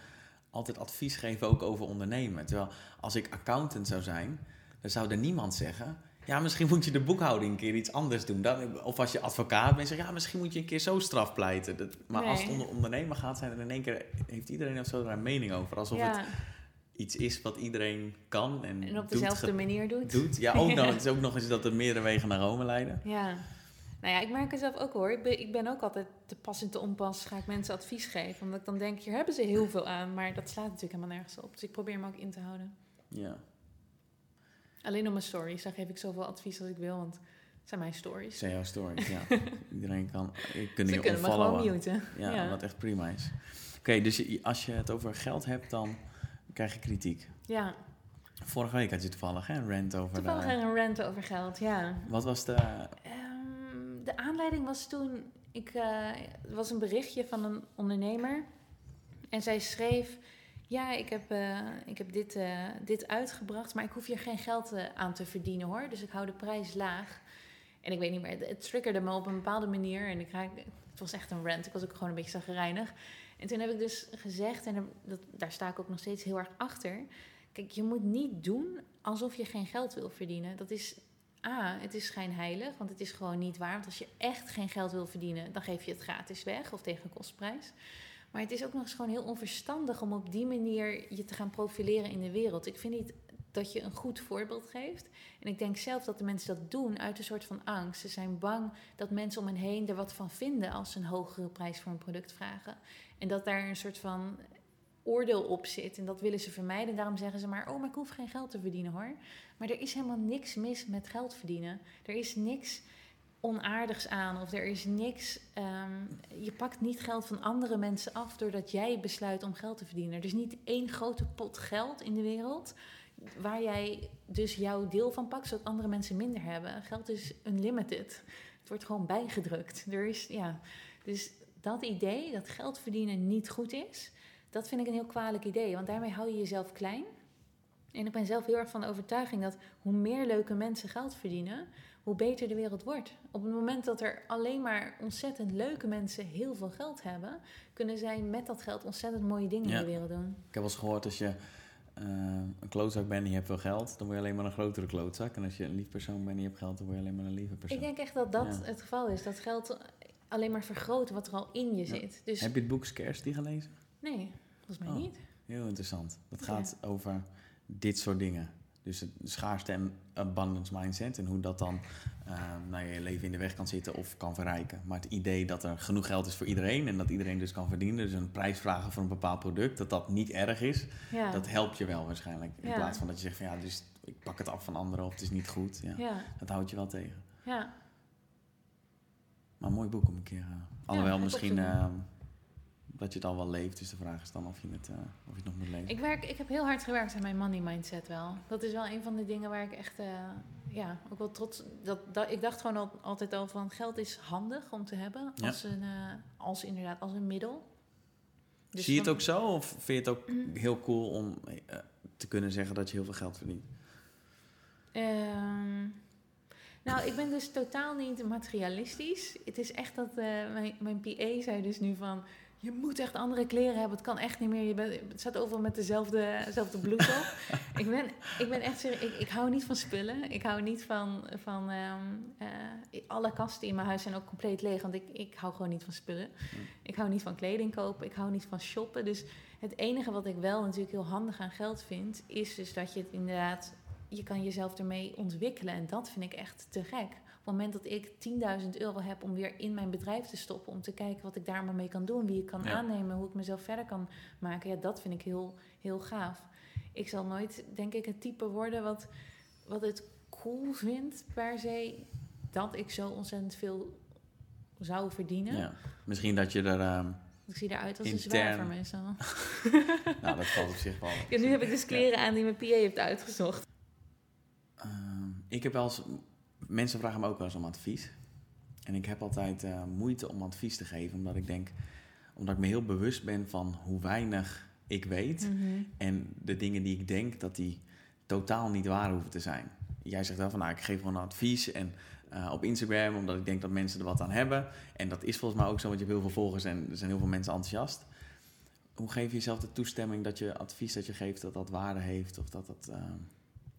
altijd 0.50 0.78
advies 0.78 1.16
geven 1.16 1.48
ook 1.48 1.62
over 1.62 1.86
ondernemen. 1.86 2.46
Terwijl 2.46 2.68
als 3.00 3.16
ik 3.16 3.32
accountant 3.32 3.88
zou 3.88 4.02
zijn, 4.02 4.38
dan 4.80 4.90
zou 4.90 5.10
er 5.10 5.16
niemand 5.16 5.54
zeggen... 5.54 5.98
Ja, 6.26 6.40
misschien 6.40 6.68
moet 6.68 6.84
je 6.84 6.90
de 6.90 7.00
boekhouding 7.00 7.50
een 7.50 7.56
keer 7.56 7.74
iets 7.74 7.92
anders 7.92 8.24
doen. 8.24 8.42
Dan, 8.42 8.82
of 8.82 8.98
als 8.98 9.12
je 9.12 9.20
advocaat 9.20 9.76
bent, 9.76 9.88
zeg 9.88 9.98
ja, 9.98 10.10
misschien 10.10 10.38
moet 10.38 10.52
je 10.52 10.58
een 10.58 10.64
keer 10.64 10.78
zo 10.78 10.98
straf 10.98 11.34
pleiten. 11.34 11.76
Dat, 11.76 11.96
maar 12.06 12.24
als 12.24 12.42
het 12.42 12.50
onder 12.50 12.66
ondernemer 12.68 13.16
gaat, 13.16 13.38
zijn 13.38 13.52
er 13.52 13.60
in 13.60 13.70
één 13.70 13.82
keer, 13.82 14.04
heeft 14.26 14.48
iedereen 14.48 14.78
of 14.78 14.86
zo 14.86 15.02
daar 15.04 15.12
een 15.12 15.22
mening 15.22 15.52
over. 15.52 15.76
Alsof 15.76 16.00
het 16.00 16.20
iets 16.96 17.16
is 17.16 17.42
wat 17.42 17.56
iedereen 17.56 18.14
kan 18.28 18.64
en, 18.64 18.82
en 18.82 18.98
op 18.98 19.08
dezelfde 19.08 19.52
manier 19.52 19.88
doet. 19.88 20.12
doet. 20.12 20.36
Ja, 20.36 20.52
ook 20.52 20.74
nog, 20.74 20.86
het 20.86 21.04
is 21.04 21.10
ook 21.10 21.20
nog 21.20 21.34
eens 21.34 21.48
dat 21.48 21.64
er 21.64 21.74
meerdere 21.74 22.04
wegen 22.04 22.28
naar 22.28 22.38
Rome 22.38 22.64
leiden. 22.64 23.00
Ja. 23.04 23.34
Nou 24.00 24.14
ja, 24.14 24.20
ik 24.20 24.30
merk 24.30 24.50
het 24.50 24.60
zelf 24.60 24.76
ook 24.76 24.92
hoor. 24.92 25.10
Ik 25.10 25.22
ben, 25.22 25.40
ik 25.40 25.52
ben 25.52 25.66
ook 25.66 25.80
altijd 25.80 26.06
te 26.26 26.36
pas 26.36 26.62
en 26.62 26.70
te 26.70 26.80
onpas 26.80 27.24
ga 27.24 27.36
ik 27.36 27.46
mensen 27.46 27.74
advies 27.74 28.06
geven. 28.06 28.42
Omdat 28.42 28.60
ik 28.60 28.66
dan 28.66 28.78
denk, 28.78 29.00
hier 29.00 29.14
hebben 29.14 29.34
ze 29.34 29.42
heel 29.42 29.68
veel 29.68 29.86
aan. 29.86 30.14
Maar 30.14 30.34
dat 30.34 30.50
slaat 30.50 30.66
natuurlijk 30.66 30.92
helemaal 30.92 31.16
nergens 31.16 31.38
op. 31.38 31.52
Dus 31.52 31.62
ik 31.62 31.72
probeer 31.72 31.98
me 31.98 32.06
ook 32.06 32.16
in 32.16 32.30
te 32.30 32.40
houden. 32.40 32.76
Ja. 33.08 33.36
Alleen 34.86 35.06
op 35.06 35.12
mijn 35.12 35.24
stories, 35.24 35.62
daar 35.62 35.72
geef 35.72 35.88
ik 35.88 35.98
zoveel 35.98 36.24
advies 36.24 36.60
als 36.60 36.68
ik 36.68 36.76
wil. 36.76 36.96
Want 36.96 37.14
het 37.14 37.68
zijn 37.68 37.80
mijn 37.80 37.94
stories. 37.94 38.28
Het 38.28 38.38
zijn 38.38 38.52
jouw 38.52 38.62
stories, 38.62 39.08
ja. 39.08 39.20
Iedereen 39.74 40.10
kan... 40.10 40.32
Je 40.52 40.72
kunt 40.74 40.88
Ze 40.88 40.98
kunnen 40.98 41.20
me 41.20 41.30
gewoon 41.30 41.72
muten. 41.72 42.02
Ja, 42.18 42.34
ja, 42.34 42.48
wat 42.48 42.62
echt 42.62 42.78
prima 42.78 43.08
is. 43.08 43.30
Oké, 43.78 44.00
dus 44.00 44.16
je, 44.16 44.38
als 44.42 44.66
je 44.66 44.72
het 44.72 44.90
over 44.90 45.14
geld 45.14 45.44
hebt, 45.44 45.70
dan 45.70 45.96
krijg 46.52 46.72
je 46.74 46.78
kritiek. 46.78 47.28
Ja. 47.46 47.74
Vorige 48.44 48.76
week 48.76 48.90
had 48.90 49.02
je 49.02 49.08
toevallig 49.08 49.46
hè, 49.46 49.54
een 49.54 49.70
rant 49.70 49.96
over... 49.96 50.14
Toevallig 50.14 50.44
de... 50.44 50.52
een 50.52 50.74
rant 50.74 51.02
over 51.02 51.22
geld, 51.22 51.58
ja. 51.58 51.98
Wat 52.08 52.24
was 52.24 52.44
de... 52.44 52.86
de 54.04 54.16
aanleiding 54.16 54.64
was 54.64 54.88
toen, 54.88 55.32
ik, 55.52 55.74
uh, 55.74 56.08
er 56.42 56.54
was 56.54 56.70
een 56.70 56.78
berichtje 56.78 57.26
van 57.26 57.44
een 57.44 57.64
ondernemer. 57.74 58.44
En 59.28 59.42
zij 59.42 59.58
schreef: 59.58 60.18
Ja, 60.68 60.92
ik 60.92 61.08
heb, 61.08 61.30
eh, 61.30 61.58
ik 61.84 61.98
heb 61.98 62.12
dit, 62.12 62.34
eh, 62.34 62.68
dit 62.80 63.08
uitgebracht, 63.08 63.74
maar 63.74 63.84
ik 63.84 63.90
hoef 63.90 64.06
hier 64.06 64.18
geen 64.18 64.38
geld 64.38 64.72
eh, 64.72 64.84
aan 64.94 65.14
te 65.14 65.26
verdienen 65.26 65.66
hoor. 65.66 65.88
Dus 65.88 66.02
ik 66.02 66.10
hou 66.10 66.26
de 66.26 66.32
prijs 66.32 66.74
laag. 66.74 67.20
En 67.80 67.92
ik 67.92 67.98
weet 67.98 68.10
niet 68.10 68.22
meer, 68.22 68.38
het, 68.38 68.60
triggerde 68.60 69.00
me 69.00 69.12
op 69.12 69.26
een 69.26 69.34
bepaalde 69.34 69.66
manier. 69.66 70.08
En 70.08 70.20
ik 70.20 70.30
raak, 70.30 70.50
het 70.90 71.00
was 71.00 71.12
echt 71.12 71.30
een 71.30 71.46
rant. 71.48 71.66
Ik 71.66 71.72
was 71.72 71.84
ook 71.84 71.92
gewoon 71.92 72.08
een 72.08 72.14
beetje 72.14 72.30
zagrijnig. 72.30 72.92
En 73.38 73.46
toen 73.46 73.60
heb 73.60 73.70
ik 73.70 73.78
dus 73.78 74.08
gezegd, 74.10 74.66
en 74.66 74.92
dat, 75.04 75.20
daar 75.30 75.52
sta 75.52 75.68
ik 75.68 75.78
ook 75.78 75.88
nog 75.88 75.98
steeds 75.98 76.24
heel 76.24 76.38
erg 76.38 76.50
achter. 76.56 77.06
Kijk, 77.52 77.70
je 77.70 77.82
moet 77.82 78.02
niet 78.02 78.44
doen 78.44 78.80
alsof 79.02 79.34
je 79.34 79.44
geen 79.44 79.66
geld 79.66 79.94
wil 79.94 80.10
verdienen. 80.10 80.56
Dat 80.56 80.70
is 80.70 81.00
A, 81.46 81.78
het 81.80 81.94
is 81.94 82.06
schijnheilig, 82.06 82.76
want 82.76 82.90
het 82.90 83.00
is 83.00 83.12
gewoon 83.12 83.38
niet 83.38 83.58
waar. 83.58 83.72
Want 83.72 83.84
als 83.84 83.98
je 83.98 84.08
echt 84.18 84.50
geen 84.50 84.68
geld 84.68 84.92
wil 84.92 85.06
verdienen, 85.06 85.52
dan 85.52 85.62
geef 85.62 85.82
je 85.82 85.92
het 85.92 86.02
gratis 86.02 86.44
weg 86.44 86.72
of 86.72 86.82
tegen 86.82 87.10
kostprijs. 87.10 87.72
Maar 88.36 88.44
het 88.44 88.54
is 88.54 88.64
ook 88.64 88.72
nog 88.72 88.82
eens 88.82 88.94
gewoon 88.94 89.10
heel 89.10 89.22
onverstandig 89.22 90.02
om 90.02 90.12
op 90.12 90.32
die 90.32 90.46
manier 90.46 91.14
je 91.14 91.24
te 91.24 91.34
gaan 91.34 91.50
profileren 91.50 92.10
in 92.10 92.20
de 92.20 92.30
wereld. 92.30 92.66
Ik 92.66 92.78
vind 92.78 92.94
niet 92.94 93.14
dat 93.50 93.72
je 93.72 93.82
een 93.82 93.92
goed 93.92 94.20
voorbeeld 94.20 94.66
geeft. 94.66 95.08
En 95.40 95.48
ik 95.48 95.58
denk 95.58 95.76
zelf 95.76 96.04
dat 96.04 96.18
de 96.18 96.24
mensen 96.24 96.54
dat 96.54 96.70
doen 96.70 96.98
uit 96.98 97.18
een 97.18 97.24
soort 97.24 97.44
van 97.44 97.64
angst. 97.64 98.00
Ze 98.00 98.08
zijn 98.08 98.38
bang 98.38 98.72
dat 98.96 99.10
mensen 99.10 99.40
om 99.40 99.46
hen 99.46 99.56
heen 99.56 99.88
er 99.88 99.94
wat 99.94 100.12
van 100.12 100.30
vinden 100.30 100.70
als 100.70 100.92
ze 100.92 100.98
een 100.98 101.04
hogere 101.04 101.48
prijs 101.48 101.80
voor 101.80 101.92
een 101.92 101.98
product 101.98 102.32
vragen. 102.32 102.78
En 103.18 103.28
dat 103.28 103.44
daar 103.44 103.68
een 103.68 103.76
soort 103.76 103.98
van 103.98 104.38
oordeel 105.02 105.42
op 105.42 105.66
zit. 105.66 105.98
En 105.98 106.04
dat 106.04 106.20
willen 106.20 106.40
ze 106.40 106.50
vermijden. 106.50 106.96
Daarom 106.96 107.16
zeggen 107.16 107.40
ze 107.40 107.48
maar: 107.48 107.70
Oh, 107.70 107.80
maar 107.80 107.88
ik 107.88 107.94
hoef 107.94 108.08
geen 108.08 108.28
geld 108.28 108.50
te 108.50 108.60
verdienen 108.60 108.92
hoor. 108.92 109.16
Maar 109.56 109.70
er 109.70 109.80
is 109.80 109.94
helemaal 109.94 110.18
niks 110.18 110.54
mis 110.54 110.86
met 110.86 111.08
geld 111.08 111.34
verdienen. 111.34 111.80
Er 112.02 112.14
is 112.14 112.34
niks 112.34 112.82
onaardigs 113.40 114.08
aan 114.08 114.40
of 114.40 114.52
er 114.52 114.64
is 114.64 114.84
niks. 114.84 115.40
ehm, 115.54 116.04
je 116.38 116.52
pakt 116.52 116.80
niet 116.80 117.00
geld 117.00 117.26
van 117.26 117.42
andere 117.42 117.76
mensen 117.76 118.12
af 118.12 118.36
doordat 118.36 118.70
jij 118.70 119.00
besluit 119.00 119.42
om 119.42 119.54
geld 119.54 119.78
te 119.78 119.84
verdienen. 119.84 120.18
Er 120.18 120.24
is 120.24 120.32
niet 120.32 120.56
één 120.64 120.88
grote 120.88 121.24
pot 121.24 121.58
geld 121.58 122.00
in 122.00 122.14
de 122.14 122.22
wereld 122.22 122.74
waar 123.38 123.62
jij 123.62 124.10
dus 124.26 124.54
jouw 124.54 124.88
deel 124.88 125.12
van 125.12 125.28
pakt 125.28 125.48
zodat 125.48 125.64
andere 125.66 125.88
mensen 125.88 126.16
minder 126.16 126.42
hebben. 126.42 126.82
Geld 126.82 127.08
is 127.08 127.34
unlimited. 127.44 128.22
Het 128.60 128.68
wordt 128.68 128.84
gewoon 128.84 129.06
bijgedrukt. 129.06 129.86
Er 129.90 130.06
is, 130.06 130.26
ja. 130.26 130.60
Dus 131.04 131.30
dat 131.60 131.82
idee 131.82 132.32
dat 132.32 132.48
geld 132.48 132.78
verdienen 132.78 133.26
niet 133.28 133.50
goed 133.50 133.72
is, 133.72 134.12
dat 134.50 134.68
vind 134.68 134.80
ik 134.80 134.86
een 134.86 134.92
heel 134.92 135.06
kwalijk 135.06 135.44
idee. 135.44 135.74
Want 135.74 135.86
daarmee 135.86 136.10
hou 136.10 136.28
je 136.28 136.38
jezelf 136.38 136.72
klein. 136.72 137.04
En 137.90 138.06
ik 138.06 138.12
ben 138.12 138.26
zelf 138.26 138.46
heel 138.46 138.56
erg 138.56 138.70
van 138.70 138.80
de 138.80 138.86
overtuiging 138.86 139.42
dat 139.42 139.56
hoe 139.82 139.92
meer 139.92 140.26
leuke 140.26 140.54
mensen 140.54 140.88
geld 140.88 141.14
verdienen, 141.14 141.68
hoe 142.06 142.14
beter 142.16 142.48
de 142.48 142.54
wereld 142.54 142.82
wordt. 142.82 143.12
Op 143.30 143.42
het 143.42 143.52
moment 143.52 143.84
dat 143.84 144.00
er 144.00 144.22
alleen 144.26 144.62
maar 144.62 144.96
ontzettend 145.00 145.52
leuke 145.52 145.86
mensen 145.86 146.26
heel 146.26 146.54
veel 146.54 146.70
geld 146.70 147.02
hebben, 147.02 147.38
kunnen 147.72 147.98
zij 147.98 148.20
met 148.22 148.46
dat 148.46 148.62
geld 148.62 148.84
ontzettend 148.84 149.22
mooie 149.22 149.48
dingen 149.48 149.68
Ja. 149.68 149.78
in 149.78 149.84
de 149.84 149.90
wereld 149.90 150.08
doen. 150.08 150.26
Ik 150.28 150.34
heb 150.44 150.54
wel 150.54 150.62
eens 150.62 150.76
gehoord 150.76 151.04
als 151.04 151.18
je 151.18 151.26
eh, 151.94 152.04
een 152.60 152.68
klootzak 152.68 153.08
bent 153.08 153.22
en 153.24 153.28
je 153.28 153.34
hebt 153.34 153.46
veel 153.46 153.58
geld, 153.58 153.98
dan 153.98 154.06
word 154.06 154.18
je 154.18 154.24
alleen 154.24 154.36
maar 154.36 154.44
een 154.44 154.52
grotere 154.52 154.86
klootzak. 154.86 155.36
En 155.36 155.44
als 155.44 155.56
je 155.56 155.64
een 155.64 155.74
lief 155.74 155.88
persoon 155.88 156.16
bent 156.24 156.36
en 156.36 156.42
je 156.42 156.48
hebt 156.48 156.58
geld, 156.58 156.78
dan 156.78 156.86
word 156.86 156.98
je 156.98 157.04
alleen 157.04 157.16
maar 157.16 157.26
een 157.26 157.34
lieve 157.34 157.56
persoon. 157.56 157.78
Ik 157.78 157.84
denk 157.84 157.98
echt 157.98 158.14
dat 158.14 158.32
dat 158.32 158.46
Ja. 158.60 158.66
het 158.66 158.80
geval 158.80 159.08
is. 159.08 159.22
Dat 159.22 159.38
geld 159.38 159.78
alleen 160.28 160.50
maar 160.50 160.64
vergroot 160.64 161.10
wat 161.10 161.26
er 161.26 161.32
al 161.32 161.48
in 161.52 161.76
je 161.76 161.86
Ja. 161.86 161.98
zit. 161.98 162.22
Dus 162.24 162.40
Heb 162.40 162.54
je 162.54 162.60
het 162.60 162.68
boek 162.68 162.84
Scarcity 162.84 163.32
gelezen? 163.32 163.70
nee, 164.00 164.30
volgens 164.56 164.78
mij 164.78 164.88
Oh. 164.88 164.96
niet. 164.96 165.18
Heel 165.46 165.66
interessant. 165.66 166.18
Dat 166.28 166.42
gaat 166.42 166.76
over 166.80 167.22
dit 167.66 167.98
soort 167.98 168.18
dingen. 168.18 168.50
Dus 168.86 169.00
het 169.00 169.10
schaarste 169.24 169.72
en 169.72 169.92
abundance 170.14 170.74
mindset 170.78 171.18
en 171.18 171.26
hoe 171.26 171.40
dat 171.40 171.58
dan 171.58 171.80
eh, 172.26 172.42
nou, 172.68 172.84
je 172.84 173.00
leven 173.00 173.24
in 173.24 173.32
de 173.32 173.38
weg 173.38 173.54
kan 173.54 173.66
zitten 173.66 173.94
of 173.94 174.16
kan 174.16 174.34
verrijken. 174.34 174.80
Maar 174.84 175.00
het 175.00 175.12
idee 175.12 175.46
dat 175.46 175.64
er 175.64 175.78
genoeg 175.78 176.06
geld 176.06 176.26
is 176.26 176.34
voor 176.34 176.46
iedereen 176.46 176.88
en 176.88 176.96
dat 176.96 177.10
iedereen 177.10 177.38
dus 177.38 177.52
kan 177.52 177.68
verdienen, 177.68 178.04
dus 178.04 178.12
een 178.12 178.30
prijs 178.30 178.58
vragen 178.58 178.92
voor 178.92 179.02
een 179.02 179.08
bepaald 179.08 179.38
product, 179.38 179.78
dat 179.78 179.90
dat 179.90 180.08
niet 180.08 180.30
erg 180.30 180.60
is, 180.60 180.86
Ja. 181.10 181.30
dat 181.30 181.48
helpt 181.48 181.78
je 181.78 181.84
wel 181.84 182.06
waarschijnlijk. 182.06 182.52
In 182.60 182.68
Ja. 182.68 182.74
plaats 182.74 182.98
van 182.98 183.06
dat 183.06 183.16
je 183.16 183.22
zegt 183.22 183.36
van 183.36 183.46
ja, 183.46 183.56
dus 183.56 183.82
ik 184.00 184.20
pak 184.22 184.38
het 184.38 184.48
af 184.48 184.64
van 184.64 184.76
anderen 184.76 185.04
of 185.04 185.12
het 185.12 185.20
is 185.22 185.30
niet 185.30 185.48
goed. 185.48 185.78
Ja, 185.82 185.94
ja, 185.98 186.22
Dat 186.38 186.48
houdt 186.48 186.70
je 186.70 186.76
wel 186.76 186.86
tegen. 186.86 187.22
ja. 187.44 187.74
Maar 189.58 189.68
een 189.70 189.74
mooi 189.76 189.88
boek 189.88 190.08
om 190.08 190.16
een 190.16 190.22
keer. 190.22 190.40
eh, 190.40 190.46
alhoewel 190.84 191.18
misschien. 191.18 191.58
Dat 192.98 193.12
je 193.12 193.18
het 193.18 193.28
al 193.28 193.36
wel 193.36 193.50
leeft, 193.50 193.78
dus 193.78 193.90
de 193.90 193.96
vraag 193.96 194.22
is 194.22 194.32
dan 194.32 194.46
of 194.46 194.60
je 194.60 194.68
het, 194.70 194.88
eh, 194.88 194.96
of 194.98 195.36
je 195.36 195.42
het 195.42 195.44
nog 195.44 195.56
moet 195.56 195.68
lezen. 195.68 195.88
Ik, 195.88 195.98
werk, 195.98 196.24
ik 196.24 196.38
heb 196.38 196.48
heel 196.48 196.64
hard 196.64 196.84
gewerkt 196.84 197.14
aan 197.14 197.22
mijn 197.22 197.36
money 197.36 197.60
mindset 197.60 198.08
wel. 198.08 198.36
Dat 198.46 198.62
is 198.62 198.72
wel 198.72 198.86
een 198.86 199.02
van 199.02 199.16
de 199.16 199.24
dingen 199.24 199.50
waar 199.50 199.62
ik 199.62 199.72
echt, 199.72 199.98
eh, 199.98 200.06
ja, 200.66 201.00
ook 201.10 201.18
wel 201.18 201.30
trots... 201.30 201.62
Dat, 201.82 202.14
dat, 202.14 202.30
ik 202.30 202.40
dacht 202.40 202.60
gewoon 202.60 202.76
al, 202.76 202.90
altijd 203.02 203.32
al 203.32 203.46
van 203.46 203.70
geld 203.70 203.98
is 203.98 204.16
handig 204.16 204.72
om 204.72 204.84
te 204.84 204.94
hebben. 204.94 205.32
Ja. 205.34 205.46
Als, 205.46 205.64
een, 205.64 205.82
eh, 205.82 206.12
als 206.36 206.64
inderdaad, 206.64 207.00
als 207.00 207.12
een 207.12 207.26
middel. 207.26 207.66
Dus 208.70 208.84
Zie 208.84 208.94
je 208.94 209.00
het 209.00 209.08
ook 209.08 209.20
zo 209.20 209.46
of 209.46 209.66
vind 209.66 209.86
je 209.86 209.94
het 209.94 210.08
ook 210.08 210.28
Mm. 210.28 210.56
heel 210.66 210.80
cool 210.80 211.10
om 211.10 211.40
te 212.16 212.26
kunnen 212.26 212.52
zeggen 212.52 212.74
dat 212.74 212.90
je 212.90 212.96
heel 212.96 213.04
veel 213.04 213.14
geld 213.14 213.36
verdient? 213.36 213.64
Ehm, 214.92 215.88
nou, 216.82 217.06
ik 217.06 217.16
ben 217.16 217.30
dus 217.30 217.52
totaal 217.52 217.94
niet 217.94 218.28
materialistisch. 218.28 219.38
Het 219.44 219.58
is 219.58 219.72
echt 219.72 219.94
dat 219.94 220.14
mijn, 220.14 220.76
mijn 220.80 221.00
PA 221.00 221.42
zei 221.42 221.62
dus 221.62 221.80
nu 221.80 221.96
van... 221.96 222.24
Je 222.66 222.72
moet 222.72 222.98
echt 222.98 223.14
andere 223.14 223.46
kleren 223.46 223.78
hebben. 223.78 223.96
Het 223.96 224.06
kan 224.06 224.18
echt 224.18 224.40
niet 224.40 224.48
meer. 224.48 224.62
Je 224.62 224.74
bent, 224.74 224.92
het 225.08 225.20
staat 225.20 225.36
overal 225.36 225.60
met 225.60 225.74
dezelfde, 225.74 226.42
dezelfde 226.44 226.78
blouse 226.78 227.10
op. 227.10 227.56
ik, 227.82 227.90
ben, 227.90 228.04
ik 228.38 228.48
ben 228.48 228.60
echt 228.60 228.78
serieus. 228.78 229.02
Ik, 229.02 229.18
ik 229.18 229.28
hou 229.28 229.50
niet 229.50 229.64
van 229.64 229.76
spullen. 229.76 230.30
Ik 230.30 230.42
hou 230.42 230.62
niet 230.62 230.84
van... 230.84 231.28
van 231.36 231.70
ehm, 231.70 232.00
eh, 232.38 233.00
alle 233.06 233.32
kasten 233.32 233.68
in 233.68 233.74
mijn 233.74 233.86
huis 233.86 234.02
zijn 234.02 234.14
ook 234.14 234.26
compleet 234.26 234.62
leeg. 234.62 234.82
Want 234.82 234.94
ik, 234.94 235.02
ik 235.12 235.34
hou 235.34 235.52
gewoon 235.52 235.68
niet 235.68 235.84
van 235.84 235.92
spullen. 235.92 236.28
Ik 236.82 236.94
hou 236.94 237.08
niet 237.08 237.22
van 237.22 237.34
kleding 237.34 237.74
kopen. 237.74 238.06
Ik 238.06 238.14
hou 238.14 238.30
niet 238.30 238.46
van 238.48 238.60
shoppen. 238.60 239.04
Dus 239.04 239.24
het 239.60 239.78
enige 239.78 240.10
wat 240.10 240.26
ik 240.26 240.36
wel 240.36 240.62
natuurlijk 240.62 240.90
heel 240.90 241.06
handig 241.06 241.40
aan 241.40 241.50
geld 241.50 241.82
vind... 241.82 242.22
is 242.26 242.54
dus 242.54 242.72
dat 242.72 242.92
je 242.92 243.00
het 243.00 243.10
inderdaad 243.10 243.74
je 244.08 244.22
kan 244.22 244.42
jezelf 244.42 244.78
ermee 244.78 245.16
ontwikkelen. 245.16 245.74
En 245.74 245.86
dat 245.86 246.10
vind 246.10 246.24
ik 246.24 246.38
echt 246.38 246.66
te 246.70 246.84
gek. 246.84 247.08
Op 247.46 247.52
het 247.52 247.60
moment 247.62 247.72
dat 247.82 247.92
ik 247.92 248.12
10.000 248.62 248.68
euro 248.80 249.00
heb 249.00 249.22
om 249.22 249.34
weer 249.34 249.58
in 249.60 249.74
mijn 249.74 249.90
bedrijf 249.90 250.26
te 250.26 250.36
stoppen, 250.36 250.72
om 250.72 250.80
te 250.80 250.92
kijken 250.92 251.22
wat 251.22 251.36
ik 251.36 251.44
daar 251.46 251.64
maar 251.64 251.74
mee 251.74 251.88
kan 251.88 252.04
doen, 252.04 252.26
wie 252.26 252.40
ik 252.40 252.46
kan 252.46 252.62
Ja. 252.62 252.72
aannemen, 252.72 253.16
hoe 253.16 253.28
ik 253.28 253.34
mezelf 253.34 253.62
verder 253.62 253.84
kan 253.84 254.08
maken, 254.38 254.70
ja, 254.70 254.76
dat 254.76 255.00
vind 255.00 255.14
ik 255.14 255.22
heel, 255.22 255.54
heel 255.80 256.00
gaaf. 256.00 256.42
Ik 256.92 257.08
zal 257.08 257.24
nooit, 257.24 257.64
denk 257.74 257.94
ik, 257.94 258.04
het 258.06 258.20
type 258.20 258.48
worden 258.48 258.82
wat, 258.82 259.08
wat 259.66 259.80
het 259.82 260.02
cool 260.30 260.72
vindt 260.72 261.24
per 261.34 261.58
se 261.58 261.94
dat 262.50 262.76
ik 262.76 262.90
zo 262.90 263.08
ontzettend 263.08 263.54
veel 263.54 264.00
zou 264.78 265.10
verdienen. 265.10 265.56
Ja. 265.56 265.74
Misschien 266.04 266.34
dat 266.34 266.52
je 266.52 266.62
er... 266.62 266.80
ehm, 266.80 267.08
Ik 267.46 267.56
zie 267.56 267.70
eruit 267.70 267.98
als 267.98 268.10
een 268.10 268.18
zwerver 268.18 268.66
meestal. 268.66 269.02
nou, 270.22 270.36
dat 270.36 270.46
valt 270.46 270.68
op 270.68 270.74
zich 270.76 270.98
wel. 271.00 271.10
Ja, 271.30 271.38
nu 271.38 271.46
heb 271.46 271.62
ik 271.62 271.68
dus 271.68 271.84
kleren 271.84 272.18
aan 272.18 272.34
die 272.34 272.42
mijn 272.42 272.56
PA 272.56 272.64
heeft 272.66 272.98
uitgezocht. 272.98 273.66
Ehm, 274.76 275.28
ik 275.48 275.62
heb 275.62 275.72
wel 275.72 275.84
eens... 275.84 276.02
Mensen 276.66 276.98
vragen 276.98 277.20
me 277.20 277.26
ook 277.26 277.38
wel 277.38 277.46
eens 277.46 277.56
om 277.56 277.64
advies. 277.64 278.10
En 278.82 278.94
ik 278.94 279.06
heb 279.06 279.22
altijd 279.22 279.64
eh, 279.64 279.84
moeite 279.84 280.28
om 280.28 280.42
advies 280.42 280.76
te 280.76 280.84
geven, 280.84 281.16
omdat 281.16 281.36
ik 281.36 281.46
denk... 281.46 281.72
Omdat 282.34 282.54
ik 282.54 282.60
me 282.60 282.66
heel 282.66 282.84
bewust 282.84 283.24
ben 283.24 283.48
van 283.48 283.74
hoe 283.84 284.00
weinig 284.00 284.68
ik 284.86 285.04
weet... 285.04 285.50
Mhm. 285.52 285.82
En 285.96 286.32
de 286.42 286.56
dingen 286.56 286.82
die 286.82 286.98
ik 286.98 287.08
denk 287.08 287.40
dat 287.40 287.56
die 287.56 287.80
totaal 288.26 288.70
niet 288.70 288.86
waar 288.86 289.10
hoeven 289.10 289.30
te 289.30 289.40
zijn. 289.40 289.70
Jij 290.02 290.24
zegt 290.24 290.38
wel 290.38 290.50
van 290.50 290.58
nou, 290.58 290.70
ik 290.70 290.80
geef 290.80 290.98
gewoon 290.98 291.16
advies 291.16 291.72
en 291.72 291.92
eh, 292.28 292.50
op 292.52 292.64
Instagram, 292.64 293.16
omdat 293.16 293.36
ik 293.36 293.44
denk 293.44 293.60
dat 293.60 293.70
mensen 293.70 293.98
er 293.98 294.06
wat 294.06 294.20
aan 294.20 294.30
hebben. 294.30 294.66
En 294.96 295.08
dat 295.08 295.24
is 295.24 295.36
volgens 295.36 295.60
mij 295.60 295.70
ook 295.70 295.80
zo, 295.80 295.88
want 295.88 296.00
je 296.00 296.06
hebt 296.06 296.18
heel 296.18 296.28
veel 296.30 296.42
volgers 296.42 296.64
en 296.64 296.86
er 296.90 296.96
zijn 296.96 297.10
heel 297.10 297.18
veel 297.18 297.28
mensen 297.28 297.52
enthousiast. 297.52 298.04
Hoe 298.94 299.10
geef 299.10 299.26
je 299.26 299.36
jezelf 299.36 299.58
de 299.58 299.72
toestemming 299.72 300.24
dat 300.24 300.38
je 300.38 300.58
advies 300.58 300.92
dat 300.92 301.06
je 301.06 301.12
geeft, 301.12 301.42
dat 301.42 301.54
dat 301.54 301.70
waarde 301.70 302.00
heeft 302.00 302.38
of 302.38 302.48
dat 302.48 302.66
dat, 302.66 302.88
eh, 302.92 303.02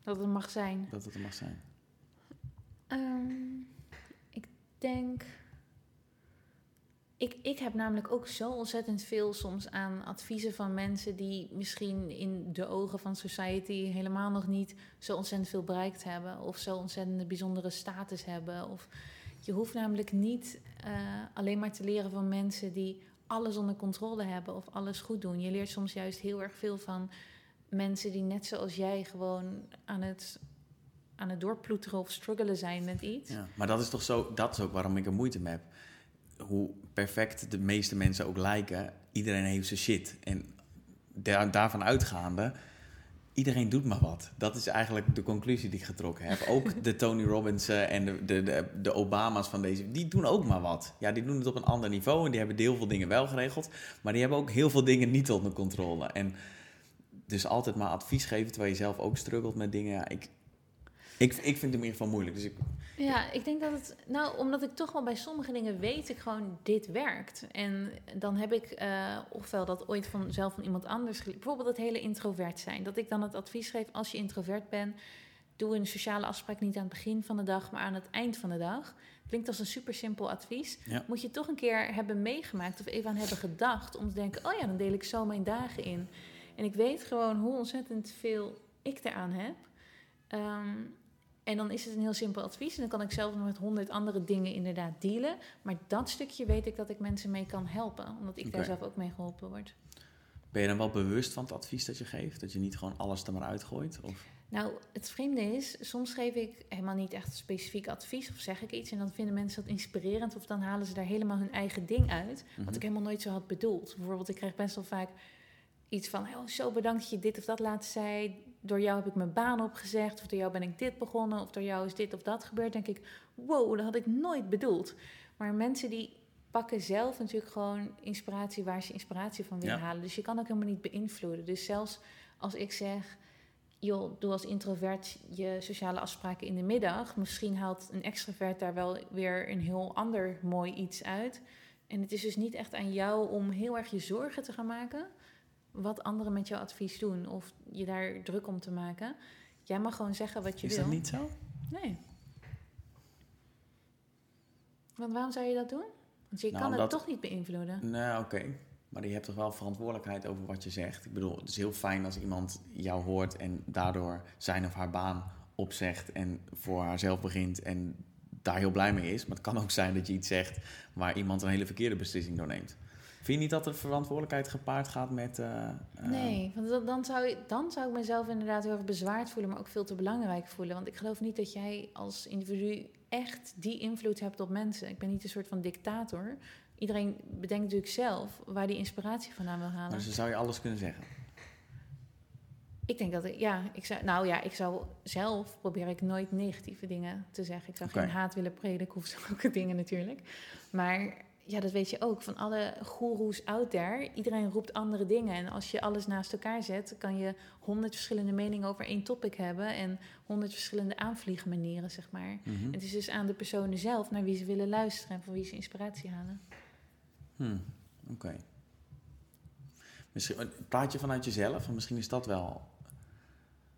Dat 0.04 0.18
het 0.18 0.28
mag 0.28 0.50
zijn. 0.50 0.88
dat 0.92 1.06
het 1.06 1.14
er 1.14 1.22
mag 1.22 1.34
zijn? 1.34 1.62
Ehm, 2.88 3.32
ik 4.30 4.48
denk. 4.78 5.26
Ik, 7.18 7.38
ik 7.42 7.60
heb 7.60 7.74
namelijk 7.74 8.12
ook 8.12 8.28
zo 8.28 8.52
ontzettend 8.52 9.02
veel 9.02 9.34
soms 9.34 9.70
aan 9.70 10.06
adviezen 10.06 10.54
van 10.54 10.74
mensen 10.74 11.16
die 11.16 11.50
misschien 11.52 12.10
in 12.10 12.54
de 12.54 12.68
ogen 12.68 13.00
van 13.00 13.16
society 13.16 13.86
helemaal 13.92 14.30
nog 14.30 14.48
niet 14.48 14.76
zo 14.98 15.16
ontzettend 15.16 15.50
veel 15.50 15.64
bereikt 15.64 16.04
hebben. 16.04 16.42
Of 16.42 16.58
zo 16.58 16.76
ontzettend 16.76 17.28
bijzondere 17.28 17.70
status 17.70 18.26
hebben. 18.26 18.70
Of 18.70 18.88
je 19.40 19.52
hoeft 19.52 19.74
namelijk 19.74 20.12
niet 20.12 20.60
eh, 20.84 20.92
alleen 21.34 21.60
maar 21.60 21.72
te 21.72 21.84
leren 21.84 22.12
van 22.12 22.28
mensen 22.28 22.74
die 22.74 23.02
alles 23.28 23.58
onder 23.58 23.76
controle 23.76 24.24
hebben 24.24 24.56
of 24.56 24.70
alles 24.70 25.02
goed 25.02 25.22
doen. 25.22 25.42
Je 25.42 25.52
leert 25.52 25.70
soms 25.70 25.94
juist 25.94 26.20
heel 26.20 26.42
erg 26.42 26.56
veel 26.56 26.78
van 26.78 27.10
mensen 27.70 28.12
die 28.12 28.24
net 28.24 28.46
zoals 28.46 28.76
jij 28.76 29.04
gewoon 29.04 29.66
aan 29.86 30.02
het 30.02 30.40
aan 31.18 31.30
het 31.30 31.42
doorploeteren 31.42 32.00
of 32.00 32.12
struggelen 32.12 32.58
zijn 32.58 32.86
met 32.86 33.02
iets. 33.02 33.30
Ja, 33.30 33.48
maar 33.56 33.68
dat 33.68 33.82
is 33.82 33.90
toch 33.90 34.02
zo, 34.02 34.32
dat 34.36 34.52
is 34.58 34.60
ook 34.60 34.74
waarom 34.74 34.98
ik 34.98 35.06
er 35.06 35.14
moeite 35.14 35.40
mee 35.40 35.54
heb. 35.54 35.64
Hoe 36.48 36.70
perfect 36.94 37.52
de 37.52 37.60
meeste 37.60 37.96
mensen 37.96 38.28
ook 38.28 38.38
lijken, 38.38 38.94
iedereen 39.12 39.44
heeft 39.44 39.68
zijn 39.68 39.80
shit. 39.80 40.16
En 40.24 40.46
daar, 41.14 41.52
daarvan 41.52 41.84
uitgaande 41.84 42.54
iedereen 43.38 43.70
doet 43.70 43.86
maar 43.86 44.00
wat. 44.00 44.32
Dat 44.38 44.56
is 44.56 44.68
eigenlijk 44.68 45.16
de 45.16 45.24
conclusie 45.24 45.70
die 45.70 45.80
ik 45.80 45.86
getrokken 45.86 46.26
heb. 46.26 46.48
Ook 46.56 46.84
de 46.84 46.96
Tony 46.96 47.24
Robbins 47.24 47.68
en 47.68 48.06
de, 48.06 48.26
de, 48.26 48.44
de, 48.44 48.66
de, 48.82 48.94
Obama's 48.94 49.48
van 49.48 49.62
deze, 49.62 49.92
die 49.92 50.08
doen 50.08 50.26
ook 50.26 50.46
maar 50.46 50.62
wat. 50.62 50.94
Ja, 51.00 51.12
die 51.12 51.26
doen 51.26 51.38
het 51.38 51.46
op 51.46 51.56
een 51.56 51.64
ander 51.64 51.90
niveau 51.90 52.26
en 52.26 52.32
die 52.32 52.40
hebben 52.40 52.58
heel 52.58 52.76
veel 52.76 52.88
dingen 52.88 53.08
wel 53.08 53.28
geregeld. 53.28 53.70
Maar 54.02 54.14
die 54.14 54.22
hebben 54.22 54.40
ook 54.40 54.52
heel 54.52 54.70
veel 54.70 54.84
dingen 54.84 55.12
niet 55.12 55.32
onder 55.32 55.54
controle. 55.54 56.06
En 56.06 56.36
dus 57.26 57.46
altijd 57.46 57.76
maar 57.76 57.88
advies 57.88 58.26
geven 58.26 58.52
terwijl 58.52 58.72
je 58.72 58.78
zelf 58.78 58.98
ook 58.98 59.18
struggelt 59.18 59.56
met 59.56 59.72
dingen. 59.72 59.94
Ja, 59.94 60.08
ik, 60.08 60.30
ik, 61.18 61.34
ik 61.34 61.58
vind 61.58 61.62
het 61.62 61.64
in 61.64 61.74
ieder 61.74 61.92
geval 61.92 62.08
moeilijk. 62.08 62.36
Dus 62.36 62.46
ik... 62.46 62.54
Ja, 62.98 63.32
ik 63.32 63.46
denk 63.46 63.62
dat 63.62 63.72
het. 63.72 63.96
Nou, 64.08 64.38
omdat 64.38 64.64
ik 64.64 64.76
toch 64.76 64.92
wel 64.92 65.04
bij 65.04 65.16
sommige 65.16 65.52
dingen 65.52 65.80
weet 65.80 66.10
ik 66.10 66.18
gewoon 66.18 66.58
dit 66.64 66.92
werkt. 66.92 67.48
En 67.52 67.92
dan 68.14 68.36
heb 68.36 68.54
ik 68.54 68.82
uh, 68.82 69.18
ofwel 69.30 69.66
dat 69.66 69.88
ooit 69.88 70.08
van 70.08 70.34
zelf 70.34 70.54
van 70.54 70.64
iemand 70.64 70.86
anders 70.86 71.20
geleerd. 71.20 71.40
Bijvoorbeeld 71.40 71.68
het 71.68 71.78
hele 71.78 72.00
introvert 72.00 72.60
zijn. 72.60 72.84
Dat 72.84 72.98
ik 72.98 73.10
dan 73.10 73.22
het 73.22 73.36
advies 73.36 73.70
geef 73.70 73.86
als 73.92 74.12
je 74.12 74.18
introvert 74.18 74.70
bent. 74.70 74.96
Doe 75.56 75.76
een 75.76 75.88
sociale 75.88 76.26
afspraak 76.26 76.60
niet 76.60 76.76
aan 76.76 76.84
het 76.84 76.94
begin 76.94 77.24
van 77.24 77.38
de 77.38 77.44
dag, 77.44 77.72
maar 77.72 77.82
aan 77.82 77.94
het 77.94 78.10
eind 78.10 78.38
van 78.38 78.50
de 78.50 78.58
dag. 78.58 78.96
Klinkt 79.28 79.48
als 79.48 79.60
een 79.60 79.66
super 79.66 79.94
simpel 79.94 80.30
advies. 80.30 80.80
Moet 81.08 81.22
je 81.22 81.32
toch 81.32 81.48
een 81.48 81.56
keer 81.56 81.94
hebben 81.94 82.22
meegemaakt 82.22 82.80
of 82.80 82.86
even 82.86 83.10
aan 83.10 83.16
hebben 83.16 83.38
gedacht. 83.38 83.98
Om 83.98 84.08
te 84.08 84.16
denken: 84.16 84.46
oh 84.46 84.54
ja, 84.60 84.66
dan 84.68 84.78
deel 84.78 84.94
ik 84.94 85.04
zo 85.04 85.26
mijn 85.26 85.44
dagen 85.44 85.84
in. 85.84 86.10
En 86.56 86.64
ik 86.64 86.76
weet 86.76 87.04
gewoon 87.04 87.38
hoe 87.38 87.58
ontzettend 87.58 88.14
veel 88.20 88.62
ik 88.82 89.00
eraan 89.04 89.32
heb. 89.32 89.56
Um, 90.30 90.96
en 91.48 91.58
dan 91.58 91.72
is 91.72 91.86
het 91.86 91.96
een 91.96 92.02
heel 92.02 92.14
simpel 92.14 92.42
advies. 92.42 92.74
En 92.74 92.80
dan 92.80 92.90
kan 92.90 93.02
ik 93.02 93.12
zelf 93.12 93.36
nog 93.36 93.46
met 93.46 93.58
honderd 93.58 93.90
andere 93.90 94.24
dingen 94.24 94.54
inderdaad 94.54 95.02
dealen. 95.02 95.38
Maar 95.62 95.78
dat 95.88 96.10
stukje 96.10 96.46
weet 96.46 96.66
ik 96.66 96.76
dat 96.76 96.90
ik 96.90 97.00
mensen 97.00 97.32
mee 97.32 97.46
kan 97.46 97.66
helpen. 97.66 98.16
Omdat 98.20 98.38
ik 98.38 98.52
daar 98.52 98.66
zelf 98.66 98.82
ook 98.82 98.96
mee 98.96 99.12
geholpen 99.16 99.50
word. 99.50 99.76
Ben 100.52 100.62
je 100.62 100.68
dan 100.68 100.78
wel 100.78 100.90
bewust 100.90 101.34
van 101.34 101.44
het 101.44 101.54
advies 101.54 101.86
dat 101.86 101.98
je 101.98 102.06
geeft? 102.06 102.42
Dat 102.42 102.54
je 102.54 102.60
niet 102.60 102.78
gewoon 102.78 102.98
alles 102.98 103.24
er 103.24 103.34
maar 103.34 103.42
uitgooit? 103.42 104.00
Of? 104.02 104.26
Nou, 104.50 104.72
het 104.94 105.10
vreemde 105.10 105.42
is, 105.42 105.78
soms 105.80 106.14
geef 106.14 106.34
ik 106.34 106.66
helemaal 106.70 106.96
niet 106.96 107.14
echt 107.14 107.36
specifiek 107.36 107.88
advies 107.88 108.30
of 108.30 108.38
zeg 108.38 108.62
ik 108.62 108.72
iets 108.72 108.92
en 108.92 108.98
dan 108.98 109.12
vinden 109.12 109.34
mensen 109.34 109.62
dat 109.62 109.72
inspirerend 109.72 110.36
of 110.36 110.46
dan 110.46 110.62
halen 110.62 110.86
ze 110.86 110.94
daar 110.94 111.06
helemaal 111.06 111.38
hun 111.38 111.52
eigen 111.52 111.86
ding 111.86 112.12
uit, 112.12 112.44
wat 112.58 112.66
mhm. 112.66 112.76
ik 112.76 112.82
helemaal 112.82 113.04
nooit 113.04 113.22
zo 113.22 113.30
had 113.30 113.48
bedoeld. 113.48 113.96
Bijvoorbeeld, 113.98 114.30
ik 114.30 114.36
krijg 114.36 114.56
best 114.56 114.76
wel 114.76 114.84
vaak 114.84 115.10
iets 115.90 116.08
van, 116.08 116.22
oh, 116.24 116.48
zo 116.48 116.72
bedankt 116.72 117.02
dat 117.02 117.10
je 117.10 117.20
dit 117.20 117.38
of 117.38 117.46
dat 117.46 117.60
laatst 117.60 117.92
zei, 117.92 118.44
door 118.62 118.82
jou 118.82 118.98
heb 118.98 119.08
ik 119.08 119.16
mijn 119.16 119.34
baan 119.34 119.62
opgezegd, 119.62 120.22
of 120.22 120.28
door 120.28 120.40
jou 120.40 120.52
ben 120.52 120.64
ik 120.64 120.80
dit 120.80 120.98
begonnen, 120.98 121.40
of 121.40 121.52
door 121.52 121.64
jou 121.64 121.86
is 121.86 121.96
dit 121.96 122.14
of 122.14 122.22
dat 122.22 122.44
gebeurd, 122.44 122.74
denk 122.74 122.88
ik, 122.88 123.02
wow, 123.34 123.76
dat 123.76 123.86
had 123.86 123.96
ik 123.96 124.06
nooit 124.06 124.50
bedoeld. 124.50 124.96
Maar 125.38 125.54
mensen 125.54 125.90
die 125.90 126.14
pakken 126.52 126.82
zelf 126.82 127.20
natuurlijk 127.20 127.52
gewoon 127.52 127.90
inspiratie 128.02 128.64
waar 128.64 128.84
ze 128.84 128.94
inspiratie 128.94 129.46
van 129.46 129.60
willen 129.60 129.80
halen. 129.80 130.02
Dus 130.02 130.16
je 130.16 130.22
kan 130.22 130.40
ook 130.40 130.48
helemaal 130.48 130.70
niet 130.70 130.82
beïnvloeden. 130.82 131.46
Dus 131.46 131.66
zelfs 131.66 132.00
als 132.38 132.54
ik 132.54 132.72
zeg, 132.72 133.18
joh, 133.80 134.20
doe 134.20 134.32
als 134.32 134.46
introvert 134.46 135.20
je 135.30 135.58
sociale 135.60 136.00
afspraken 136.00 136.48
in 136.48 136.56
de 136.56 136.62
middag, 136.62 137.16
misschien 137.16 137.58
haalt 137.58 137.90
een 137.92 138.04
extrovert 138.04 138.60
daar 138.60 138.74
wel 138.74 138.98
weer 139.10 139.50
een 139.50 139.62
heel 139.62 139.96
ander 139.96 140.40
mooi 140.42 140.74
iets 140.74 141.04
uit. 141.04 141.42
En 141.88 142.02
het 142.02 142.12
is 142.12 142.22
dus 142.22 142.36
niet 142.36 142.54
echt 142.54 142.74
aan 142.74 142.94
jou 142.94 143.30
om 143.30 143.50
heel 143.50 143.78
erg 143.78 143.90
je 143.90 144.00
zorgen 144.00 144.44
te 144.44 144.54
gaan 144.54 144.66
maken 144.66 145.08
wat 145.82 146.04
anderen 146.04 146.34
met 146.34 146.48
jouw 146.48 146.60
advies 146.60 147.00
doen 147.00 147.28
of 147.28 147.54
je 147.72 147.86
daar 147.86 148.24
druk 148.24 148.48
om 148.48 148.60
te 148.60 148.72
maken. 148.72 149.16
Jij 149.64 149.80
mag 149.80 149.96
gewoon 149.96 150.16
zeggen 150.16 150.44
wat 150.44 150.62
je 150.62 150.68
wil. 150.68 150.78
Is 150.78 150.84
dat 150.84 150.92
niet 150.92 151.08
zo? 151.08 151.30
Nee. 151.70 151.98
Want 154.96 155.14
waarom 155.14 155.32
zou 155.32 155.46
je 155.46 155.54
dat 155.54 155.70
doen? 155.70 155.86
Want 156.30 156.42
je 156.42 156.52
nou, 156.52 156.64
kan 156.64 156.80
het 156.80 156.90
toch 156.90 157.08
niet 157.08 157.20
beïnvloeden. 157.20 157.90
Nee, 157.90 158.18
oké. 158.18 158.46
Maar 158.90 159.06
je 159.06 159.14
hebt 159.14 159.26
toch 159.26 159.36
wel 159.36 159.52
verantwoordelijkheid 159.52 160.28
over 160.28 160.46
wat 160.46 160.64
je 160.64 160.70
zegt. 160.70 161.06
Ik 161.06 161.14
bedoel, 161.14 161.38
het 161.38 161.50
is 161.50 161.58
heel 161.58 161.72
fijn 161.72 162.06
als 162.06 162.20
iemand 162.20 162.62
jou 162.72 163.04
hoort 163.04 163.36
en 163.36 163.64
daardoor 163.66 164.22
zijn 164.38 164.66
of 164.66 164.74
haar 164.74 164.90
baan 164.90 165.32
opzegt 165.56 166.12
en 166.12 166.42
voor 166.54 166.84
haarzelf 166.84 167.22
begint 167.22 167.62
en 167.62 167.96
daar 168.30 168.58
heel 168.58 168.72
blij 168.72 168.94
mee 168.94 169.14
is. 169.14 169.26
Maar 169.26 169.38
het 169.38 169.46
kan 169.46 169.58
ook 169.58 169.72
zijn 169.72 169.94
dat 169.94 170.08
je 170.08 170.14
iets 170.14 170.28
zegt 170.28 170.60
waar 170.94 171.18
iemand 171.18 171.42
een 171.42 171.50
hele 171.50 171.66
verkeerde 171.66 171.96
beslissing 171.96 172.38
door 172.38 172.48
neemt. 172.48 172.78
Vind 173.28 173.40
je 173.40 173.46
niet 173.46 173.56
dat 173.56 173.64
de 173.64 173.80
verantwoordelijkheid 173.80 174.48
gepaard 174.48 174.88
gaat 174.88 175.12
met... 175.12 175.40
Uh, 175.40 175.70
nee, 176.02 176.54
want 176.56 176.86
dan 176.86 177.06
zou, 177.06 177.36
dan 177.48 177.72
zou 177.72 177.88
ik 177.88 177.94
mezelf 177.94 178.28
inderdaad 178.28 178.64
heel 178.64 178.72
erg 178.72 178.84
bezwaard 178.84 179.30
voelen, 179.30 179.52
maar 179.52 179.60
ook 179.60 179.68
veel 179.68 179.84
te 179.84 179.96
belangrijk 179.96 180.48
voelen. 180.48 180.76
Want 180.76 180.88
ik 180.88 180.96
geloof 180.96 181.22
niet 181.22 181.36
dat 181.36 181.54
jij 181.54 181.90
als 181.94 182.28
individu 182.28 182.90
echt 183.10 183.54
die 183.56 183.80
invloed 183.80 184.20
hebt 184.20 184.40
op 184.40 184.50
mensen. 184.50 184.90
Ik 184.90 184.98
ben 184.98 185.10
niet 185.10 185.24
een 185.24 185.30
soort 185.30 185.48
van 185.48 185.62
dictator. 185.62 186.38
Iedereen 186.78 187.16
bedenkt 187.24 187.64
natuurlijk 187.64 187.92
zelf 187.92 188.42
waar 188.46 188.68
die 188.68 188.78
inspiratie 188.78 189.34
vandaan 189.34 189.60
wil 189.60 189.70
halen. 189.70 189.92
Maar 189.92 190.02
ze 190.02 190.12
zou 190.12 190.30
je 190.30 190.36
alles 190.36 190.62
kunnen 190.62 190.80
zeggen? 190.80 191.04
Ik 192.86 192.98
denk 192.98 193.12
dat 193.12 193.24
ik, 193.24 193.36
ja, 193.36 193.64
ik 193.74 193.86
zou, 193.86 194.04
nou 194.04 194.28
ja, 194.28 194.42
ik 194.42 194.54
zou 194.54 194.82
zelf 195.04 195.58
probeer 195.60 195.88
ik 195.88 196.02
nooit 196.02 196.32
negatieve 196.32 196.88
dingen 196.88 197.26
te 197.32 197.44
zeggen. 197.44 197.70
Ik 197.70 197.78
zou 197.78 197.90
geen 197.90 198.10
haat 198.10 198.36
willen 198.36 198.54
prediken 198.54 198.96
of 198.96 199.06
zulke 199.06 199.50
dingen 199.60 199.76
natuurlijk. 199.76 200.22
Maar 200.70 201.26
ja, 201.48 201.60
dat 201.60 201.72
weet 201.72 201.90
je 201.90 202.02
ook, 202.02 202.22
van 202.22 202.36
alle 202.36 202.74
goeroes 202.84 203.46
out 203.46 203.70
there. 203.70 204.10
Iedereen 204.14 204.50
roept 204.50 204.74
andere 204.74 205.06
dingen. 205.06 205.36
En 205.36 205.50
als 205.50 205.72
je 205.72 205.82
alles 205.82 206.08
naast 206.08 206.34
elkaar 206.34 206.64
zet, 206.64 206.96
kan 206.98 207.18
je 207.18 207.36
honderd 207.60 207.94
verschillende 207.94 208.32
meningen 208.32 208.68
over 208.68 208.86
één 208.86 209.04
topic 209.04 209.36
hebben. 209.36 209.76
En 209.76 210.00
honderd 210.26 210.52
verschillende 210.52 210.98
aanvliegmanieren, 210.98 211.92
zeg 211.92 212.12
maar. 212.12 212.40
Mhm. 212.44 212.72
Het 212.72 212.84
is 212.84 212.92
dus 212.92 213.10
aan 213.10 213.28
de 213.28 213.34
personen 213.34 213.78
zelf 213.78 214.12
naar 214.12 214.24
wie 214.24 214.38
ze 214.38 214.46
willen 214.46 214.70
luisteren 214.70 215.16
en 215.16 215.24
van 215.24 215.34
wie 215.34 215.44
ze 215.44 215.56
inspiratie 215.56 216.10
halen. 216.10 216.42
Hmm, 217.36 217.64
Oké. 218.10 218.36
Misschien 220.12 220.52
Praat 220.68 220.92
je 220.92 221.00
vanuit 221.00 221.26
jezelf? 221.26 221.68
En 221.68 221.74
misschien 221.74 221.98
is 221.98 222.08
dat 222.08 222.26
wel 222.26 222.68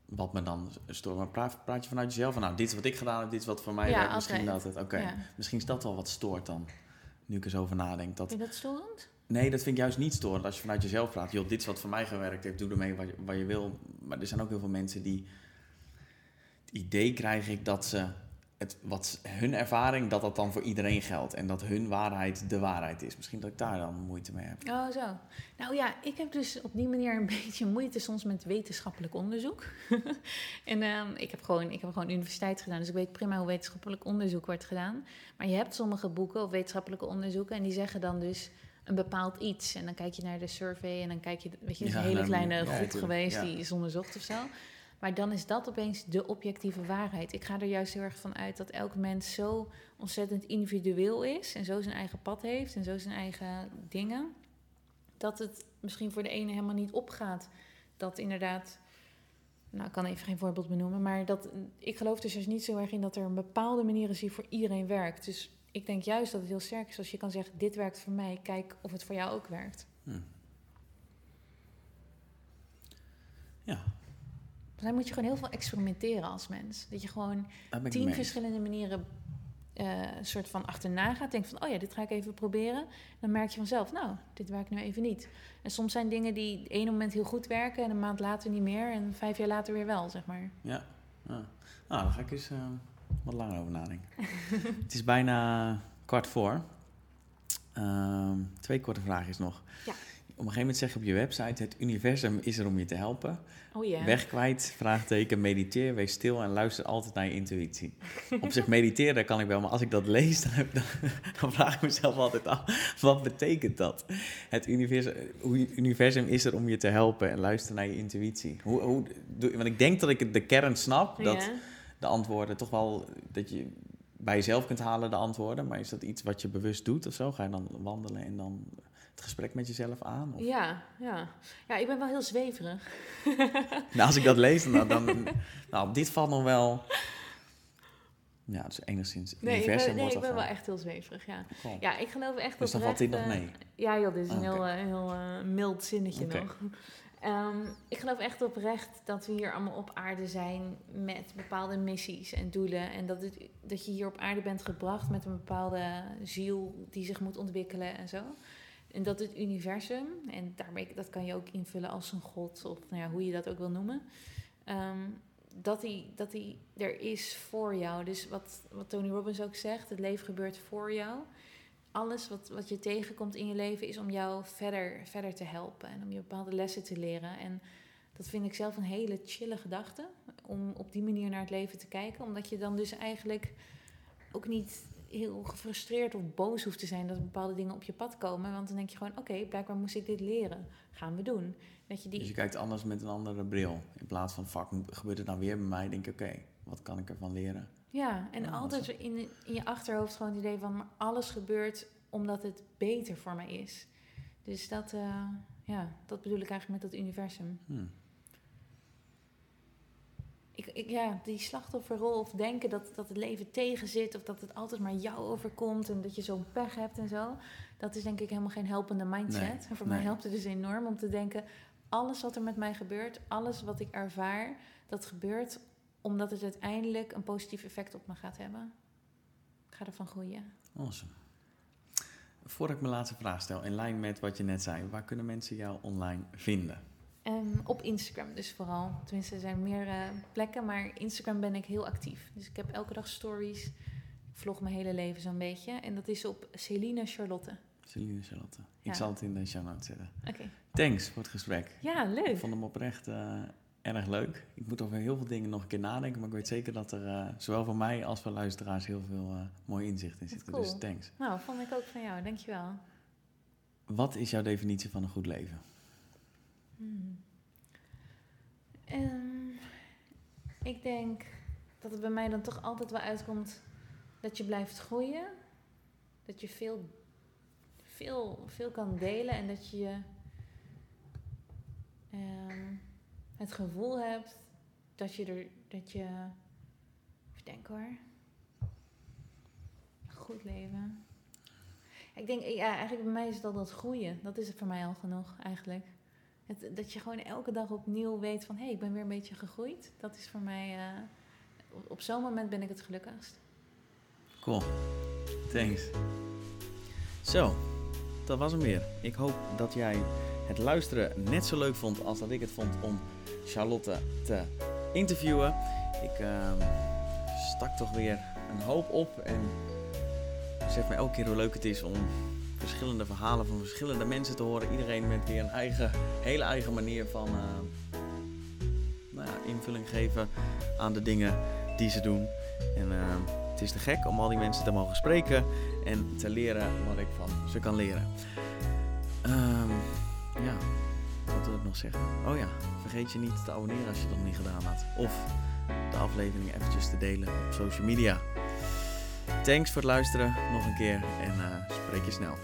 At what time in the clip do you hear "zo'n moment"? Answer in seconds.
302.02-302.50